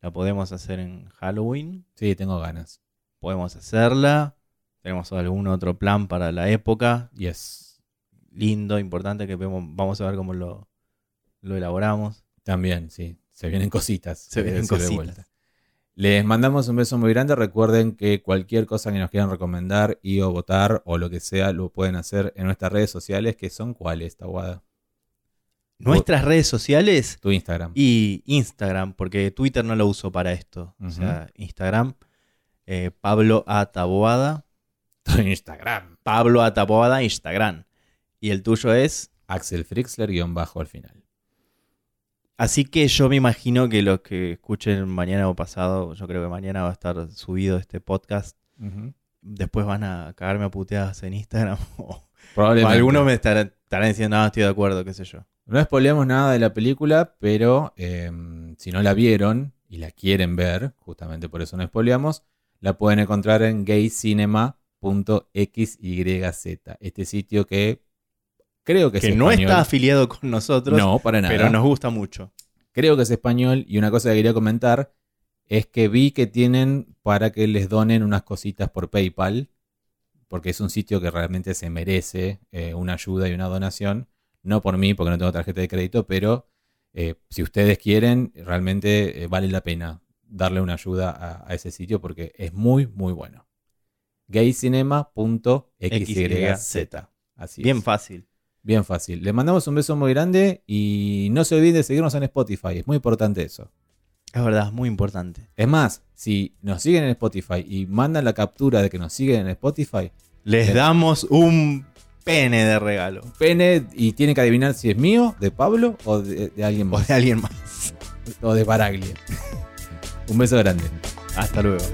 la 0.00 0.12
podemos 0.12 0.52
hacer 0.52 0.78
en 0.78 1.08
Halloween. 1.10 1.84
Sí, 1.94 2.14
tengo 2.14 2.38
ganas. 2.40 2.80
Podemos 3.18 3.54
hacerla. 3.56 4.36
Tenemos 4.82 5.12
algún 5.12 5.46
otro 5.46 5.78
plan 5.78 6.08
para 6.08 6.32
la 6.32 6.48
época. 6.50 7.10
Yes. 7.14 7.82
Lindo, 8.30 8.78
importante, 8.78 9.26
que 9.26 9.36
vemos, 9.36 9.62
vamos 9.66 10.00
a 10.00 10.06
ver 10.06 10.16
cómo 10.16 10.32
lo, 10.32 10.68
lo 11.42 11.56
elaboramos. 11.56 12.24
También, 12.42 12.90
sí. 12.90 13.18
Se 13.30 13.48
vienen 13.48 13.70
cositas. 13.70 14.18
Se 14.18 14.42
vienen 14.42 14.62
decir 14.62 14.78
de 14.78 14.84
cositas. 14.84 14.96
vuelta. 14.96 15.26
Les 15.94 16.24
mandamos 16.24 16.68
un 16.68 16.76
beso 16.76 16.96
muy 16.96 17.10
grande. 17.12 17.34
Recuerden 17.34 17.94
que 17.94 18.22
cualquier 18.22 18.64
cosa 18.64 18.92
que 18.92 18.98
nos 18.98 19.10
quieran 19.10 19.30
recomendar 19.30 19.98
y 20.02 20.20
o 20.20 20.30
votar 20.30 20.82
o 20.86 20.96
lo 20.96 21.10
que 21.10 21.20
sea, 21.20 21.52
lo 21.52 21.70
pueden 21.70 21.96
hacer 21.96 22.32
en 22.36 22.46
nuestras 22.46 22.72
redes 22.72 22.90
sociales, 22.90 23.36
que 23.36 23.50
son 23.50 23.74
cuáles, 23.74 24.16
Taguada. 24.16 24.62
Nuestras 25.80 26.24
redes 26.24 26.46
sociales 26.46 27.18
Tu 27.20 27.30
Instagram. 27.32 27.72
y 27.74 28.22
Instagram, 28.26 28.92
porque 28.94 29.30
Twitter 29.30 29.64
no 29.64 29.74
lo 29.76 29.86
uso 29.86 30.12
para 30.12 30.32
esto. 30.32 30.74
O 30.80 30.90
sea, 30.90 31.28
Instagram, 31.34 31.94
eh, 32.66 32.90
Pablo 33.00 33.44
A. 33.46 33.66
Taboada. 33.66 34.44
Tu 35.02 35.20
Instagram. 35.20 35.96
Pablo 36.02 36.42
A. 36.42 36.52
Taboada, 36.54 37.02
Instagram. 37.02 37.64
Y 38.20 38.30
el 38.30 38.42
tuyo 38.42 38.72
es. 38.74 39.10
Axel 39.26 39.64
Frixler 39.64 40.10
guion 40.10 40.34
bajo 40.34 40.60
al 40.60 40.66
final. 40.66 41.04
Así 42.36 42.64
que 42.64 42.88
yo 42.88 43.08
me 43.08 43.16
imagino 43.16 43.68
que 43.68 43.82
los 43.82 44.00
que 44.00 44.32
escuchen 44.32 44.88
mañana 44.88 45.28
o 45.28 45.36
pasado, 45.36 45.94
yo 45.94 46.06
creo 46.08 46.22
que 46.22 46.28
mañana 46.28 46.62
va 46.62 46.70
a 46.70 46.72
estar 46.72 47.10
subido 47.12 47.58
este 47.58 47.80
podcast. 47.80 48.36
Después 49.22 49.66
van 49.66 49.84
a 49.84 50.12
cagarme 50.16 50.44
a 50.46 50.50
puteadas 50.50 51.02
en 51.02 51.14
Instagram. 51.14 51.58
o 51.76 52.08
Probablemente. 52.34 52.76
algunos 52.76 53.04
me 53.04 53.12
estarán, 53.14 53.52
estarán 53.62 53.88
diciendo, 53.88 54.16
no, 54.16 54.26
estoy 54.26 54.42
de 54.42 54.48
acuerdo, 54.48 54.84
qué 54.84 54.94
sé 54.94 55.04
yo. 55.04 55.26
No 55.50 55.62
spoileamos 55.62 56.06
nada 56.06 56.32
de 56.32 56.38
la 56.38 56.54
película, 56.54 57.16
pero 57.18 57.72
eh, 57.76 58.10
si 58.58 58.70
no 58.70 58.82
la 58.82 58.94
vieron 58.94 59.52
y 59.68 59.78
la 59.78 59.90
quieren 59.90 60.36
ver, 60.36 60.74
justamente 60.78 61.28
por 61.28 61.42
eso 61.42 61.56
no 61.56 61.66
spoileamos, 61.66 62.22
la 62.60 62.78
pueden 62.78 63.00
encontrar 63.00 63.42
en 63.42 63.64
gaycinema.xyz. 63.64 65.78
Este 66.80 67.04
sitio 67.04 67.46
que 67.46 67.82
creo 68.62 68.90
que, 68.92 68.98
es 68.98 69.04
Que 69.04 69.14
no 69.14 69.30
español. 69.30 69.50
está 69.50 69.60
afiliado 69.62 70.08
con 70.08 70.30
nosotros, 70.30 70.78
No, 70.78 70.98
para 70.98 71.20
nada. 71.20 71.34
pero 71.34 71.50
nos 71.50 71.64
gusta 71.64 71.90
mucho. 71.90 72.32
Creo 72.72 72.96
que 72.96 73.02
es 73.02 73.10
español 73.10 73.64
y 73.66 73.78
una 73.78 73.90
cosa 73.90 74.10
que 74.10 74.16
quería 74.16 74.34
comentar 74.34 74.92
es 75.46 75.66
que 75.66 75.88
vi 75.88 76.12
que 76.12 76.26
tienen 76.28 76.94
para 77.02 77.32
que 77.32 77.48
les 77.48 77.68
donen 77.68 78.04
unas 78.04 78.22
cositas 78.22 78.70
por 78.70 78.90
PayPal, 78.90 79.50
porque 80.28 80.50
es 80.50 80.60
un 80.60 80.70
sitio 80.70 81.00
que 81.00 81.10
realmente 81.10 81.54
se 81.54 81.70
merece 81.70 82.38
eh, 82.52 82.74
una 82.74 82.92
ayuda 82.94 83.28
y 83.28 83.32
una 83.32 83.46
donación. 83.46 84.06
No 84.42 84.62
por 84.62 84.78
mí, 84.78 84.94
porque 84.94 85.10
no 85.10 85.18
tengo 85.18 85.32
tarjeta 85.32 85.60
de 85.60 85.68
crédito, 85.68 86.06
pero 86.06 86.48
eh, 86.92 87.14
si 87.28 87.42
ustedes 87.42 87.78
quieren, 87.78 88.32
realmente 88.34 89.22
eh, 89.22 89.26
vale 89.26 89.48
la 89.48 89.62
pena 89.62 90.02
darle 90.22 90.60
una 90.60 90.74
ayuda 90.74 91.10
a, 91.10 91.50
a 91.50 91.54
ese 91.54 91.70
sitio 91.70 92.00
porque 92.00 92.32
es 92.36 92.52
muy, 92.52 92.86
muy 92.86 93.12
bueno. 93.12 93.46
gaycinema.xyz. 94.28 97.04
Así 97.36 97.62
Bien 97.62 97.78
es. 97.78 97.84
fácil. 97.84 98.26
Bien 98.62 98.84
fácil. 98.84 99.22
Les 99.22 99.32
mandamos 99.32 99.66
un 99.66 99.74
beso 99.74 99.96
muy 99.96 100.12
grande 100.12 100.62
y 100.66 101.28
no 101.32 101.44
se 101.44 101.54
olviden 101.56 101.74
de 101.76 101.82
seguirnos 101.82 102.14
en 102.14 102.24
Spotify. 102.24 102.78
Es 102.78 102.86
muy 102.86 102.96
importante 102.96 103.42
eso. 103.42 103.70
Es 104.32 104.44
verdad, 104.44 104.66
es 104.68 104.72
muy 104.72 104.88
importante. 104.88 105.48
Es 105.56 105.66
más, 105.66 106.02
si 106.14 106.56
nos 106.60 106.82
siguen 106.82 107.04
en 107.04 107.10
Spotify 107.10 107.64
y 107.66 107.86
mandan 107.86 108.24
la 108.24 108.34
captura 108.34 108.82
de 108.82 108.90
que 108.90 108.98
nos 108.98 109.12
siguen 109.12 109.40
en 109.42 109.48
Spotify, 109.48 110.12
Les 110.44 110.74
damos 110.74 111.24
un 111.24 111.86
pene 112.24 112.64
de 112.64 112.78
regalo. 112.78 113.22
pene 113.38 113.84
y 113.92 114.12
tienen 114.12 114.34
que 114.34 114.40
adivinar 114.40 114.74
si 114.74 114.90
es 114.90 114.96
mío, 114.96 115.34
de 115.40 115.50
Pablo 115.50 115.96
o 116.04 116.20
de, 116.20 116.48
de 116.48 116.64
alguien 116.64 116.88
O 116.88 116.98
más. 116.98 117.08
de 117.08 117.14
alguien 117.14 117.40
más. 117.40 117.52
O 118.42 118.54
de 118.54 118.64
Baraglia. 118.64 119.14
un 120.28 120.38
beso 120.38 120.56
grande. 120.58 120.84
Hasta 121.36 121.62
luego. 121.62 121.84